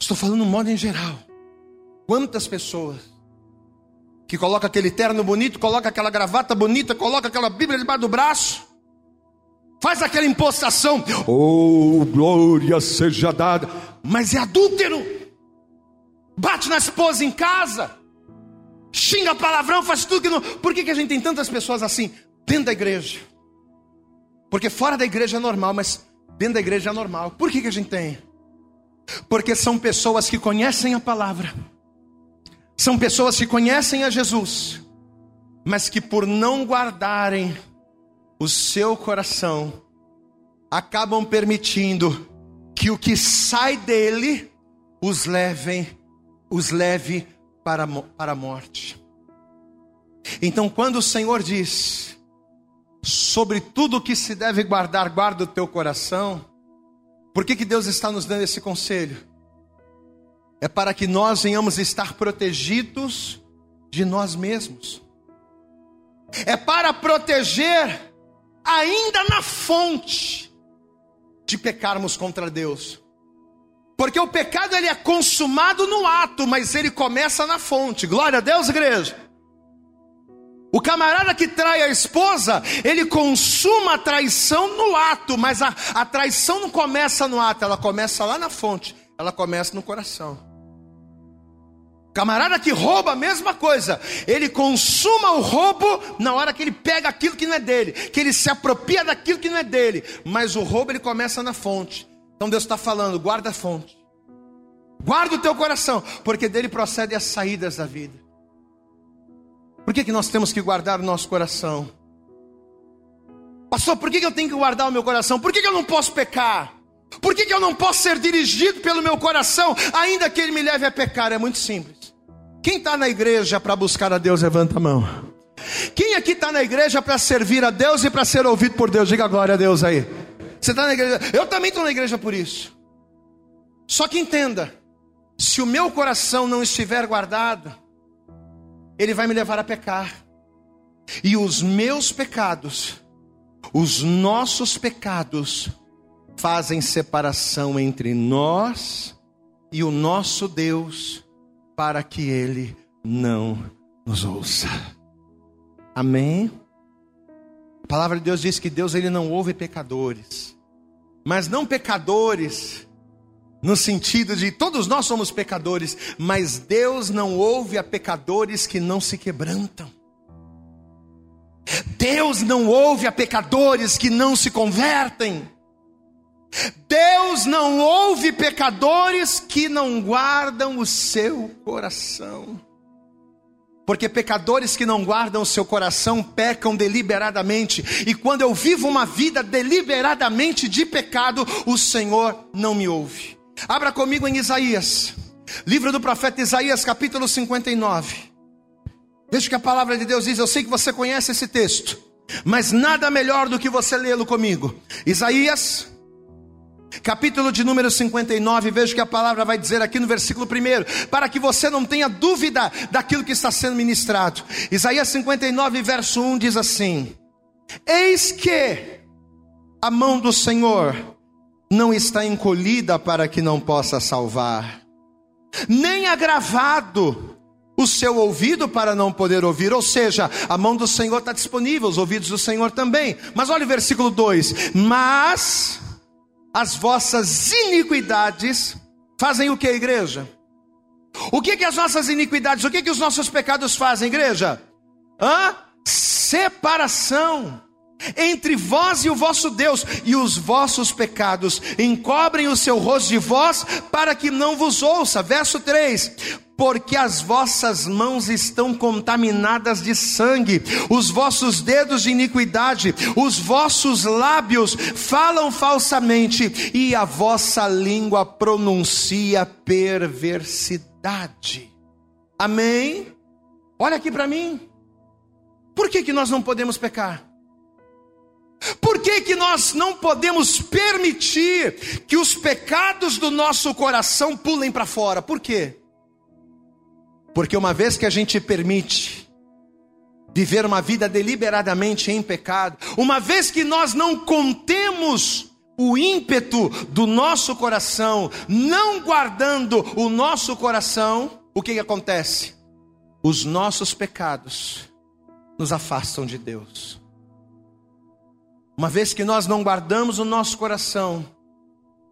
Estou 0.00 0.16
falando 0.16 0.38
no 0.38 0.46
modo 0.46 0.70
em 0.70 0.76
geral. 0.76 1.18
Quantas 2.06 2.46
pessoas 2.46 3.14
que 4.26 4.38
coloca 4.38 4.66
aquele 4.66 4.90
terno 4.90 5.22
bonito, 5.22 5.58
coloca 5.58 5.88
aquela 5.88 6.10
gravata 6.10 6.54
bonita, 6.54 6.94
coloca 6.94 7.28
aquela 7.28 7.50
Bíblia 7.50 7.78
debaixo 7.78 8.00
do 8.00 8.08
braço, 8.08 8.66
faz 9.82 10.02
aquela 10.02 10.26
impostação, 10.26 11.04
oh, 11.26 12.04
glória 12.06 12.80
seja 12.80 13.32
dada, 13.32 13.68
mas 14.02 14.34
é 14.34 14.38
adúltero, 14.38 15.04
bate 16.36 16.68
na 16.68 16.78
esposa 16.78 17.24
em 17.24 17.30
casa, 17.30 17.90
xinga 18.94 19.34
palavrão, 19.34 19.82
faz 19.82 20.04
tudo 20.04 20.22
que 20.22 20.28
não. 20.28 20.40
Por 20.40 20.72
que, 20.72 20.84
que 20.84 20.90
a 20.90 20.94
gente 20.94 21.08
tem 21.08 21.20
tantas 21.20 21.48
pessoas 21.48 21.82
assim 21.82 22.14
dentro 22.46 22.66
da 22.66 22.72
igreja? 22.72 23.18
Porque 24.48 24.70
fora 24.70 24.96
da 24.96 25.04
igreja 25.04 25.38
é 25.38 25.40
normal, 25.40 25.74
mas 25.74 26.06
dentro 26.38 26.54
da 26.54 26.60
igreja 26.60 26.90
é 26.90 26.92
normal. 26.92 27.32
Por 27.32 27.50
que, 27.50 27.60
que 27.60 27.66
a 27.66 27.72
gente 27.72 27.88
tem? 27.88 28.16
Porque 29.28 29.56
são 29.56 29.76
pessoas 29.78 30.30
que 30.30 30.38
conhecem 30.38 30.94
a 30.94 31.00
palavra, 31.00 31.52
são 32.76 32.96
pessoas 32.96 33.36
que 33.36 33.48
conhecem 33.48 34.04
a 34.04 34.10
Jesus, 34.10 34.80
mas 35.64 35.88
que 35.88 36.00
por 36.00 36.24
não 36.24 36.64
guardarem 36.64 37.54
o 38.38 38.48
seu 38.48 38.96
coração, 38.96 39.82
acabam 40.70 41.24
permitindo 41.24 42.30
que 42.76 42.92
o 42.92 42.98
que 42.98 43.16
sai 43.16 43.76
dele 43.76 44.50
os 45.02 45.26
levem, 45.26 45.86
os 46.48 46.70
leve 46.70 47.26
para, 47.64 47.86
para 47.86 48.32
a 48.32 48.34
morte. 48.36 49.02
Então, 50.40 50.68
quando 50.68 50.96
o 50.96 51.02
Senhor 51.02 51.42
diz, 51.42 52.16
sobre 53.02 53.60
tudo 53.60 54.00
que 54.00 54.14
se 54.14 54.34
deve 54.34 54.62
guardar, 54.62 55.08
guarda 55.10 55.44
o 55.44 55.46
teu 55.46 55.66
coração, 55.66 56.44
por 57.32 57.44
que, 57.44 57.56
que 57.56 57.64
Deus 57.64 57.86
está 57.86 58.12
nos 58.12 58.26
dando 58.26 58.42
esse 58.42 58.60
conselho? 58.60 59.16
É 60.60 60.68
para 60.68 60.94
que 60.94 61.06
nós 61.06 61.42
venhamos 61.42 61.78
estar 61.78 62.14
protegidos 62.14 63.42
de 63.90 64.04
nós 64.04 64.34
mesmos, 64.34 65.02
é 66.46 66.56
para 66.56 66.92
proteger, 66.92 68.12
ainda 68.64 69.24
na 69.24 69.42
fonte, 69.42 70.52
de 71.46 71.58
pecarmos 71.58 72.16
contra 72.16 72.50
Deus. 72.50 73.03
Porque 73.96 74.18
o 74.18 74.26
pecado 74.26 74.74
ele 74.74 74.88
é 74.88 74.94
consumado 74.94 75.86
no 75.86 76.06
ato, 76.06 76.46
mas 76.46 76.74
ele 76.74 76.90
começa 76.90 77.46
na 77.46 77.58
fonte. 77.58 78.06
Glória 78.06 78.38
a 78.38 78.40
Deus, 78.40 78.68
igreja. 78.68 79.16
O 80.72 80.80
camarada 80.80 81.32
que 81.32 81.46
trai 81.46 81.82
a 81.82 81.88
esposa, 81.88 82.60
ele 82.82 83.06
consuma 83.06 83.94
a 83.94 83.98
traição 83.98 84.76
no 84.76 84.96
ato, 84.96 85.38
mas 85.38 85.62
a, 85.62 85.72
a 85.94 86.04
traição 86.04 86.58
não 86.58 86.68
começa 86.68 87.28
no 87.28 87.40
ato, 87.40 87.64
ela 87.64 87.76
começa 87.76 88.24
lá 88.24 88.36
na 88.38 88.50
fonte, 88.50 88.96
ela 89.16 89.30
começa 89.30 89.72
no 89.72 89.82
coração. 89.82 90.36
Camarada 92.12 92.58
que 92.58 92.72
rouba 92.72 93.12
a 93.12 93.16
mesma 93.16 93.54
coisa, 93.54 94.00
ele 94.26 94.48
consuma 94.48 95.32
o 95.32 95.40
roubo 95.40 95.86
na 96.18 96.34
hora 96.34 96.52
que 96.52 96.62
ele 96.62 96.72
pega 96.72 97.08
aquilo 97.08 97.36
que 97.36 97.46
não 97.46 97.54
é 97.54 97.60
dele, 97.60 97.92
que 97.92 98.18
ele 98.18 98.32
se 98.32 98.50
apropria 98.50 99.04
daquilo 99.04 99.38
que 99.38 99.50
não 99.50 99.58
é 99.58 99.64
dele, 99.64 100.02
mas 100.24 100.56
o 100.56 100.62
roubo 100.64 100.90
ele 100.90 100.98
começa 100.98 101.40
na 101.40 101.52
fonte. 101.52 102.04
Então 102.36 102.48
Deus 102.48 102.62
está 102.62 102.76
falando: 102.76 103.18
guarda 103.18 103.50
a 103.50 103.52
fonte, 103.52 103.96
guarda 105.02 105.36
o 105.36 105.38
teu 105.38 105.54
coração, 105.54 106.02
porque 106.22 106.48
dele 106.48 106.68
procedem 106.68 107.16
as 107.16 107.24
saídas 107.24 107.76
da 107.76 107.86
vida. 107.86 108.18
Por 109.84 109.92
que, 109.92 110.04
que 110.04 110.12
nós 110.12 110.28
temos 110.28 110.52
que 110.52 110.62
guardar 110.62 110.98
o 111.00 111.04
nosso 111.04 111.28
coração? 111.28 111.90
Pastor, 113.70 113.96
por 113.96 114.10
que, 114.10 114.20
que 114.20 114.26
eu 114.26 114.32
tenho 114.32 114.48
que 114.48 114.54
guardar 114.54 114.88
o 114.88 114.92
meu 114.92 115.02
coração? 115.02 115.38
Por 115.38 115.52
que, 115.52 115.60
que 115.60 115.66
eu 115.66 115.72
não 115.72 115.84
posso 115.84 116.12
pecar? 116.12 116.72
Por 117.20 117.34
que, 117.34 117.44
que 117.44 117.52
eu 117.52 117.60
não 117.60 117.74
posso 117.74 118.02
ser 118.02 118.18
dirigido 118.18 118.80
pelo 118.80 119.02
meu 119.02 119.16
coração, 119.18 119.76
ainda 119.92 120.30
que 120.30 120.40
ele 120.40 120.52
me 120.52 120.62
leve 120.62 120.86
a 120.86 120.90
pecar? 120.90 121.32
É 121.32 121.38
muito 121.38 121.58
simples. 121.58 122.14
Quem 122.62 122.78
está 122.78 122.96
na 122.96 123.08
igreja 123.08 123.60
para 123.60 123.76
buscar 123.76 124.12
a 124.12 124.18
Deus, 124.18 124.42
levanta 124.42 124.78
a 124.78 124.80
mão. 124.80 125.34
Quem 125.94 126.14
aqui 126.14 126.32
está 126.32 126.50
na 126.50 126.62
igreja 126.62 127.02
para 127.02 127.18
servir 127.18 127.64
a 127.64 127.70
Deus 127.70 128.04
e 128.04 128.10
para 128.10 128.24
ser 128.24 128.46
ouvido 128.46 128.74
por 128.74 128.90
Deus? 128.90 129.08
Diga 129.08 129.26
glória 129.28 129.54
a 129.54 129.56
Deus 129.56 129.84
aí. 129.84 130.06
Você 130.64 130.70
está 130.70 130.86
na 130.86 130.94
igreja? 130.94 131.20
Eu 131.34 131.46
também 131.46 131.68
estou 131.68 131.84
na 131.84 131.90
igreja 131.90 132.16
por 132.16 132.32
isso. 132.32 132.74
Só 133.86 134.08
que 134.08 134.18
entenda: 134.18 134.74
se 135.36 135.60
o 135.60 135.66
meu 135.66 135.90
coração 135.90 136.48
não 136.48 136.62
estiver 136.62 137.06
guardado, 137.06 137.70
ele 138.98 139.12
vai 139.12 139.26
me 139.26 139.34
levar 139.34 139.58
a 139.58 139.64
pecar. 139.64 140.24
E 141.22 141.36
os 141.36 141.60
meus 141.60 142.10
pecados, 142.10 142.98
os 143.74 144.02
nossos 144.02 144.78
pecados, 144.78 145.68
fazem 146.34 146.80
separação 146.80 147.78
entre 147.78 148.14
nós 148.14 149.14
e 149.70 149.84
o 149.84 149.90
nosso 149.90 150.48
Deus, 150.48 151.22
para 151.76 152.02
que 152.02 152.22
Ele 152.30 152.74
não 153.04 153.70
nos 154.06 154.24
ouça. 154.24 154.68
Amém? 155.94 156.50
A 157.82 157.86
palavra 157.86 158.16
de 158.16 158.24
Deus 158.24 158.40
diz 158.40 158.58
que 158.58 158.70
Deus 158.70 158.94
ele 158.94 159.10
não 159.10 159.30
ouve 159.30 159.52
pecadores 159.52 160.53
mas 161.24 161.48
não 161.48 161.64
pecadores, 161.64 162.86
no 163.62 163.76
sentido 163.76 164.36
de 164.36 164.50
todos 164.52 164.86
nós 164.86 165.06
somos 165.06 165.30
pecadores, 165.30 165.96
mas 166.18 166.58
Deus 166.58 167.08
não 167.08 167.36
ouve 167.38 167.78
a 167.78 167.82
pecadores 167.82 168.66
que 168.66 168.78
não 168.78 169.00
se 169.00 169.16
quebrantam. 169.16 169.90
Deus 171.96 172.42
não 172.42 172.66
ouve 172.66 173.06
a 173.06 173.12
pecadores 173.12 173.96
que 173.96 174.10
não 174.10 174.36
se 174.36 174.50
convertem. 174.50 175.48
Deus 176.86 177.46
não 177.46 177.78
ouve 177.80 178.30
pecadores 178.32 179.40
que 179.40 179.68
não 179.68 180.00
guardam 180.02 180.78
o 180.78 180.84
seu 180.84 181.50
coração. 181.64 182.60
Porque 183.86 184.08
pecadores 184.08 184.76
que 184.76 184.86
não 184.86 185.04
guardam 185.04 185.42
o 185.42 185.46
seu 185.46 185.64
coração 185.64 186.22
pecam 186.22 186.74
deliberadamente, 186.74 188.04
e 188.06 188.14
quando 188.14 188.40
eu 188.40 188.54
vivo 188.54 188.88
uma 188.88 189.04
vida 189.04 189.42
deliberadamente 189.42 190.68
de 190.68 190.86
pecado, 190.86 191.46
o 191.66 191.76
Senhor 191.76 192.48
não 192.52 192.74
me 192.74 192.88
ouve. 192.88 193.36
Abra 193.68 193.92
comigo 193.92 194.26
em 194.26 194.38
Isaías, 194.38 195.14
livro 195.66 195.92
do 195.92 196.00
profeta 196.00 196.40
Isaías, 196.40 196.84
capítulo 196.84 197.28
59. 197.28 198.32
Veja 199.30 199.48
que 199.48 199.54
a 199.54 199.60
palavra 199.60 199.98
de 199.98 200.04
Deus 200.04 200.24
diz, 200.24 200.38
eu 200.38 200.46
sei 200.46 200.64
que 200.64 200.70
você 200.70 200.92
conhece 200.92 201.32
esse 201.32 201.46
texto, 201.46 201.98
mas 202.44 202.72
nada 202.72 203.10
melhor 203.10 203.48
do 203.48 203.58
que 203.58 203.68
você 203.68 203.96
lê-lo 203.96 204.24
comigo. 204.24 204.74
Isaías 205.04 205.93
capítulo 207.02 207.52
de 207.52 207.64
número 207.64 207.90
59, 207.90 208.70
veja 208.70 208.94
que 208.94 209.00
a 209.00 209.06
palavra 209.06 209.44
vai 209.44 209.58
dizer 209.58 209.82
aqui 209.82 209.98
no 209.98 210.06
versículo 210.06 210.46
1, 210.46 211.08
para 211.08 211.28
que 211.28 211.38
você 211.38 211.68
não 211.70 211.84
tenha 211.84 212.08
dúvida 212.08 212.70
daquilo 212.90 213.24
que 213.24 213.32
está 213.32 213.50
sendo 213.50 213.76
ministrado. 213.76 214.42
Isaías 214.70 215.08
59, 215.08 215.82
verso 215.82 216.22
1 216.22 216.38
diz 216.38 216.56
assim: 216.56 217.14
Eis 217.86 218.32
que 218.32 219.00
a 219.82 219.90
mão 219.90 220.18
do 220.18 220.32
Senhor 220.32 220.94
não 221.70 221.92
está 221.92 222.24
encolhida 222.24 222.98
para 222.98 223.28
que 223.28 223.42
não 223.42 223.58
possa 223.60 224.00
salvar, 224.00 224.80
nem 225.68 226.06
agravado 226.06 227.34
o 227.76 227.86
seu 227.86 228.16
ouvido 228.16 228.68
para 228.68 228.94
não 228.94 229.12
poder 229.12 229.44
ouvir, 229.44 229.72
ou 229.72 229.82
seja, 229.82 230.30
a 230.48 230.56
mão 230.56 230.76
do 230.76 230.86
Senhor 230.86 231.18
está 231.18 231.32
disponível, 231.32 231.88
os 231.88 231.98
ouvidos 231.98 232.28
do 232.28 232.38
Senhor 232.38 232.70
também. 232.70 233.16
Mas 233.34 233.50
olha 233.50 233.64
o 233.64 233.68
versículo 233.68 234.10
2: 234.10 234.72
Mas 234.74 235.80
as 236.54 236.76
vossas 236.76 237.50
iniquidades 237.50 238.76
fazem 239.20 239.50
o 239.50 239.56
que, 239.56 239.68
igreja? 239.68 240.28
O 241.32 241.42
que 241.42 241.56
que 241.56 241.64
as 241.64 241.74
nossas 241.74 242.08
iniquidades, 242.08 242.64
o 242.64 242.70
que 242.70 242.82
que 242.82 242.90
os 242.90 242.98
nossos 242.98 243.28
pecados 243.28 243.74
fazem, 243.74 244.06
igreja? 244.06 244.62
Hã? 245.20 245.56
Separação 245.84 247.60
entre 248.16 248.54
vós 248.54 249.04
e 249.04 249.10
o 249.10 249.14
vosso 249.14 249.50
Deus, 249.50 249.84
e 250.04 250.14
os 250.14 250.36
vossos 250.36 250.92
pecados 250.92 251.60
encobrem 251.78 252.48
o 252.48 252.56
seu 252.56 252.78
rosto 252.78 253.08
de 253.08 253.18
vós, 253.18 253.64
para 253.90 254.14
que 254.14 254.30
não 254.30 254.56
vos 254.56 254.82
ouça. 254.82 255.22
Verso 255.22 255.60
3: 255.60 256.38
porque 256.56 256.96
as 256.96 257.20
vossas 257.20 257.86
mãos 257.86 258.28
estão 258.28 258.74
contaminadas 258.74 259.82
de 259.82 259.94
sangue, 259.94 260.62
os 260.88 261.10
vossos 261.10 261.60
dedos 261.60 262.02
de 262.02 262.10
iniquidade, 262.10 262.94
os 263.16 263.38
vossos 263.38 264.04
lábios 264.04 264.74
falam 264.74 265.50
falsamente, 265.50 266.70
e 266.72 266.94
a 266.94 267.04
vossa 267.04 267.68
língua 267.68 268.24
pronuncia 268.24 269.44
perversidade. 269.44 271.72
Amém? 272.38 273.08
Olha 273.78 273.96
aqui 273.96 274.10
para 274.10 274.26
mim. 274.26 274.60
Por 275.74 275.88
que, 275.88 276.02
que 276.02 276.12
nós 276.12 276.30
não 276.30 276.40
podemos 276.40 276.78
pecar? 276.78 277.28
Por 278.80 279.02
que, 279.02 279.20
que 279.20 279.34
nós 279.34 279.74
não 279.74 279.94
podemos 279.94 280.60
permitir 280.60 282.04
que 282.06 282.16
os 282.16 282.34
pecados 282.34 283.18
do 283.18 283.30
nosso 283.30 283.74
coração 283.74 284.36
pulem 284.36 284.72
para 284.72 284.86
fora? 284.86 285.20
Por 285.20 285.40
quê? 285.40 285.83
Porque 287.34 287.56
uma 287.56 287.74
vez 287.74 287.96
que 287.96 288.06
a 288.06 288.10
gente 288.10 288.40
permite 288.40 289.28
viver 290.34 290.64
uma 290.64 290.80
vida 290.80 291.08
deliberadamente 291.08 292.10
em 292.10 292.22
pecado, 292.22 292.78
uma 292.96 293.18
vez 293.20 293.50
que 293.50 293.64
nós 293.64 293.92
não 293.92 294.24
contemos 294.24 295.50
o 295.76 295.98
ímpeto 295.98 296.68
do 296.88 297.06
nosso 297.06 297.56
coração, 297.56 298.30
não 298.48 299.00
guardando 299.00 299.84
o 299.96 300.08
nosso 300.08 300.56
coração, 300.56 301.40
o 301.52 301.62
que, 301.62 301.74
que 301.74 301.80
acontece? 301.80 302.54
Os 303.22 303.44
nossos 303.44 303.92
pecados 303.92 304.88
nos 305.58 305.72
afastam 305.72 306.24
de 306.24 306.38
Deus. 306.38 307.00
Uma 308.76 308.88
vez 308.88 309.12
que 309.12 309.24
nós 309.24 309.46
não 309.46 309.62
guardamos 309.62 310.18
o 310.18 310.24
nosso 310.24 310.58
coração, 310.58 311.24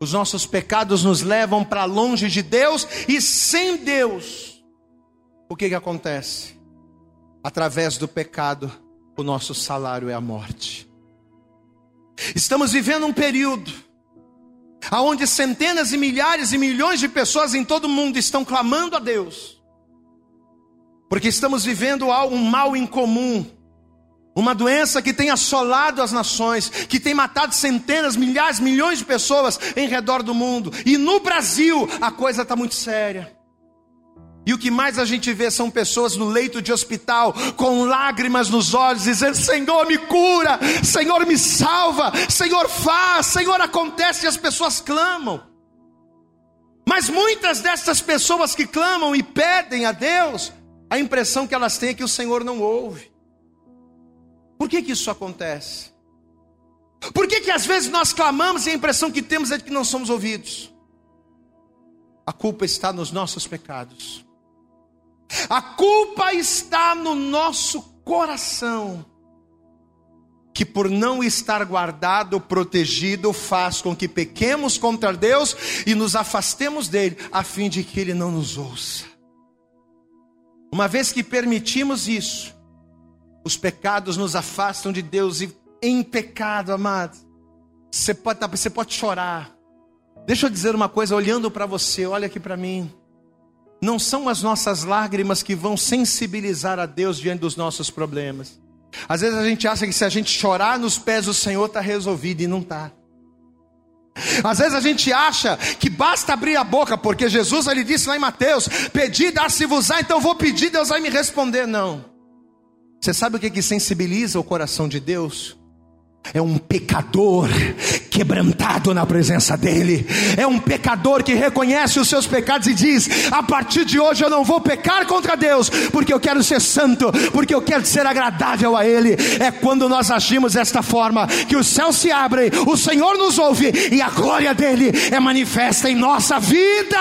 os 0.01 0.13
nossos 0.13 0.47
pecados 0.47 1.05
nos 1.05 1.23
levam 1.23 1.65
para 1.65 1.85
longe 1.85 2.29
de 2.29 2.43
Deus 2.43 2.87
e 3.09 3.21
sem 3.21 3.77
Deus 3.77 4.52
o 5.53 5.57
que, 5.57 5.69
que 5.69 5.75
acontece? 5.75 6.59
Através 7.45 7.99
do 7.99 8.09
pecado, 8.09 8.73
o 9.19 9.23
nosso 9.23 9.55
salário 9.55 10.09
é 10.09 10.15
a 10.15 10.21
morte. 10.21 10.91
Estamos 12.35 12.73
vivendo 12.73 13.05
um 13.05 13.13
período 13.13 13.71
onde 14.91 15.27
centenas 15.27 15.93
e 15.93 15.99
milhares 15.99 16.55
e 16.55 16.59
milhões 16.59 17.01
de 17.01 17.09
pessoas 17.09 17.53
em 17.53 17.67
todo 17.67 17.85
o 17.85 17.89
mundo 17.89 18.19
estão 18.19 18.47
clamando 18.47 18.97
a 18.97 18.99
Deus, 18.99 19.63
porque 21.11 21.29
estamos 21.29 21.65
vivendo 21.65 22.07
um 22.07 22.45
mal 22.45 22.75
incomum, 22.75 23.45
uma 24.35 24.55
doença 24.55 25.03
que 25.03 25.13
tem 25.13 25.29
assolado 25.29 26.01
as 26.01 26.13
nações, 26.13 26.71
que 26.71 26.99
tem 26.99 27.13
matado 27.13 27.55
centenas, 27.55 28.17
milhares, 28.17 28.59
milhões 28.59 29.01
de 29.01 29.05
pessoas 29.05 29.61
em 29.77 29.87
redor 29.87 30.23
do 30.23 30.35
mundo, 30.35 30.73
e 30.87 30.97
no 30.97 31.21
Brasil 31.21 31.87
a 32.01 32.11
coisa 32.11 32.41
está 32.41 32.57
muito 32.57 32.75
séria. 32.75 33.42
E 34.45 34.53
o 34.53 34.59
que 34.59 34.71
mais 34.71 34.99
a 34.99 35.05
gente 35.05 35.33
vê 35.33 35.51
são 35.51 35.71
pessoas 35.71 36.17
no 36.17 36.29
leito 36.29 36.61
de 36.61 36.73
hospital, 36.73 37.33
com 37.57 37.85
lágrimas 37.85 38.49
nos 38.51 38.75
olhos, 38.75 39.05
dizendo: 39.05 39.37
Senhor, 39.37 39.87
me 39.87 39.99
cura, 39.99 40.59
Senhor, 40.83 41.25
me 41.25 41.39
salva, 41.39 42.13
Senhor, 42.29 42.69
faz, 42.69 43.27
Senhor, 43.27 43.61
acontece, 43.61 44.25
e 44.25 44.29
as 44.29 44.37
pessoas 44.37 44.81
clamam. 44.81 45.41
Mas 46.89 47.09
muitas 47.09 47.61
dessas 47.61 48.01
pessoas 48.01 48.55
que 48.55 48.67
clamam 48.67 49.15
e 49.15 49.23
pedem 49.23 49.87
a 49.87 49.93
Deus, 49.93 50.53
a 50.91 50.99
impressão 50.99 51.47
que 51.47 51.55
elas 51.55 51.79
têm 51.79 51.91
é 51.91 51.95
que 51.95 52.05
o 52.05 52.09
Senhor 52.09 52.43
não 52.43 52.61
ouve. 52.61 53.13
Por 54.59 54.69
que, 54.69 54.83
que 54.83 54.93
isso 54.93 55.11
acontece? 55.11 55.93
Por 57.15 57.27
que, 57.27 57.41
que 57.41 57.51
às 57.51 57.65
vezes 57.65 57.89
nós 57.91 58.13
clamamos 58.13 58.67
e 58.67 58.71
a 58.71 58.75
impressão 58.75 59.11
que 59.11 59.23
temos 59.23 59.51
é 59.51 59.59
de 59.59 59.65
que 59.65 59.71
não 59.71 59.85
somos 59.85 60.11
ouvidos? 60.11 60.73
A 62.27 62.33
culpa 62.33 62.65
está 62.65 62.93
nos 62.93 63.11
nossos 63.11 63.47
pecados. 63.47 64.25
A 65.49 65.61
culpa 65.63 66.33
está 66.35 66.95
no 66.95 67.15
nosso 67.15 67.83
coração, 68.05 69.05
que 70.55 70.65
por 70.65 70.91
não 70.91 71.23
estar 71.23 71.65
guardado, 71.65 72.41
protegido, 72.41 73.33
faz 73.33 73.81
com 73.81 73.97
que 73.97 74.07
pequemos 74.07 74.77
contra 74.77 75.13
Deus 75.13 75.57
e 75.87 75.95
nos 75.95 76.15
afastemos 76.15 76.89
dele, 76.89 77.17
a 77.31 77.43
fim 77.43 77.69
de 77.69 77.83
que 77.83 78.01
ele 78.01 78.15
não 78.15 78.31
nos 78.31 78.59
ouça. 78.59 79.05
Uma 80.73 80.89
vez 80.89 81.13
que 81.13 81.23
permitimos 81.23 82.09
isso, 82.09 82.55
os 83.45 83.57
pecados 83.57 84.17
nos 84.17 84.37
afastam 84.37 84.93
de 84.93 85.03
Deus 85.03 85.41
e 85.41 85.55
em 85.83 86.03
pecado, 86.03 86.73
amado, 86.73 87.19
você 87.91 88.15
pode, 88.15 88.41
você 88.47 88.71
pode 88.71 88.95
chorar. 88.95 89.55
Deixa 90.27 90.47
eu 90.47 90.51
dizer 90.51 90.75
uma 90.75 90.89
coisa, 90.89 91.17
olhando 91.17 91.51
para 91.51 91.67
você, 91.67 92.07
olha 92.07 92.27
aqui 92.27 92.39
para 92.39 92.57
mim. 92.57 92.91
Não 93.83 93.99
são 93.99 94.29
as 94.29 94.43
nossas 94.43 94.85
lágrimas 94.85 95.43
que 95.43 95.57
vão 95.57 95.77
sensibilizar 95.77 96.79
a 96.79 96.87
Deus 96.87 97.19
diante 97.19 97.41
dos 97.41 97.57
nossos 97.57 97.91
problemas. 97.91 98.61
Às 99.09 99.23
vezes 99.23 99.37
a 99.37 99.45
gente 99.45 99.67
acha 99.67 99.87
que 99.87 99.93
se 99.93 100.05
a 100.05 100.09
gente 100.09 100.31
chorar 100.31 100.79
nos 100.79 100.99
pés 100.99 101.27
do 101.27 101.35
Senhor 101.35 101.67
está 101.67 101.81
resolvido 101.81 102.43
e 102.43 102.47
não 102.47 102.61
está. 102.61 102.93
Às 104.45 104.59
vezes 104.59 104.75
a 104.75 104.81
gente 104.81 105.13
acha 105.13 105.57
que 105.57 105.89
basta 105.89 106.33
abrir 106.33 106.57
a 106.57 106.63
boca, 106.63 106.97
porque 106.97 107.29
Jesus 107.29 107.67
ele 107.67 107.83
disse 107.83 108.09
lá 108.09 108.15
em 108.15 108.21
Mateus: 108.21 108.69
Pedi, 108.93 109.31
dar-se-vos-á, 109.31 110.01
então 110.01 110.21
vou 110.21 110.37
pedir, 110.37 110.71
Deus 110.71 110.91
vai 110.91 111.01
me 111.01 111.09
responder. 111.09 111.67
Não. 111.67 112.05
Você 113.01 113.13
sabe 113.13 113.37
o 113.37 113.41
que, 113.41 113.51
que 113.51 113.63
sensibiliza 113.63 114.39
o 114.39 114.45
coração 114.45 114.87
de 114.87 115.01
Deus? 115.01 115.57
É 116.35 116.41
um 116.41 116.57
pecador 116.57 117.49
quebrantado 118.11 118.95
na 118.95 119.05
presença 119.05 119.57
dEle. 119.57 120.07
É 120.37 120.47
um 120.47 120.59
pecador 120.59 121.23
que 121.23 121.35
reconhece 121.35 121.99
os 121.99 122.09
seus 122.09 122.27
pecados 122.27 122.67
e 122.67 122.75
diz: 122.75 123.31
A 123.31 123.43
partir 123.43 123.85
de 123.85 123.99
hoje 123.99 124.25
eu 124.25 124.31
não 124.31 124.45
vou 124.45 124.61
pecar 124.61 125.07
contra 125.07 125.37
Deus, 125.37 125.69
porque 125.91 126.13
eu 126.13 126.21
quero 126.21 126.43
ser 126.43 126.61
santo, 126.61 127.13
porque 127.33 127.55
eu 127.55 127.61
quero 127.61 127.85
ser 127.85 128.07
agradável 128.07 128.77
a 128.77 128.87
Ele. 128.87 129.17
É 129.41 129.51
quando 129.51 129.89
nós 129.89 130.11
agimos 130.11 130.55
desta 130.55 130.83
forma 130.83 131.27
que 131.27 131.57
os 131.57 131.67
céus 131.67 131.97
se 131.97 132.11
abrem, 132.11 132.51
o 132.67 132.77
Senhor 132.77 133.19
nos 133.19 133.39
ouve 133.39 133.71
e 133.91 134.01
a 134.01 134.09
glória 134.09 134.55
dEle 134.55 134.91
é 135.11 135.21
manifesta 135.21 135.91
em 135.91 135.95
nossa 135.95 136.39
vida. 136.39 136.99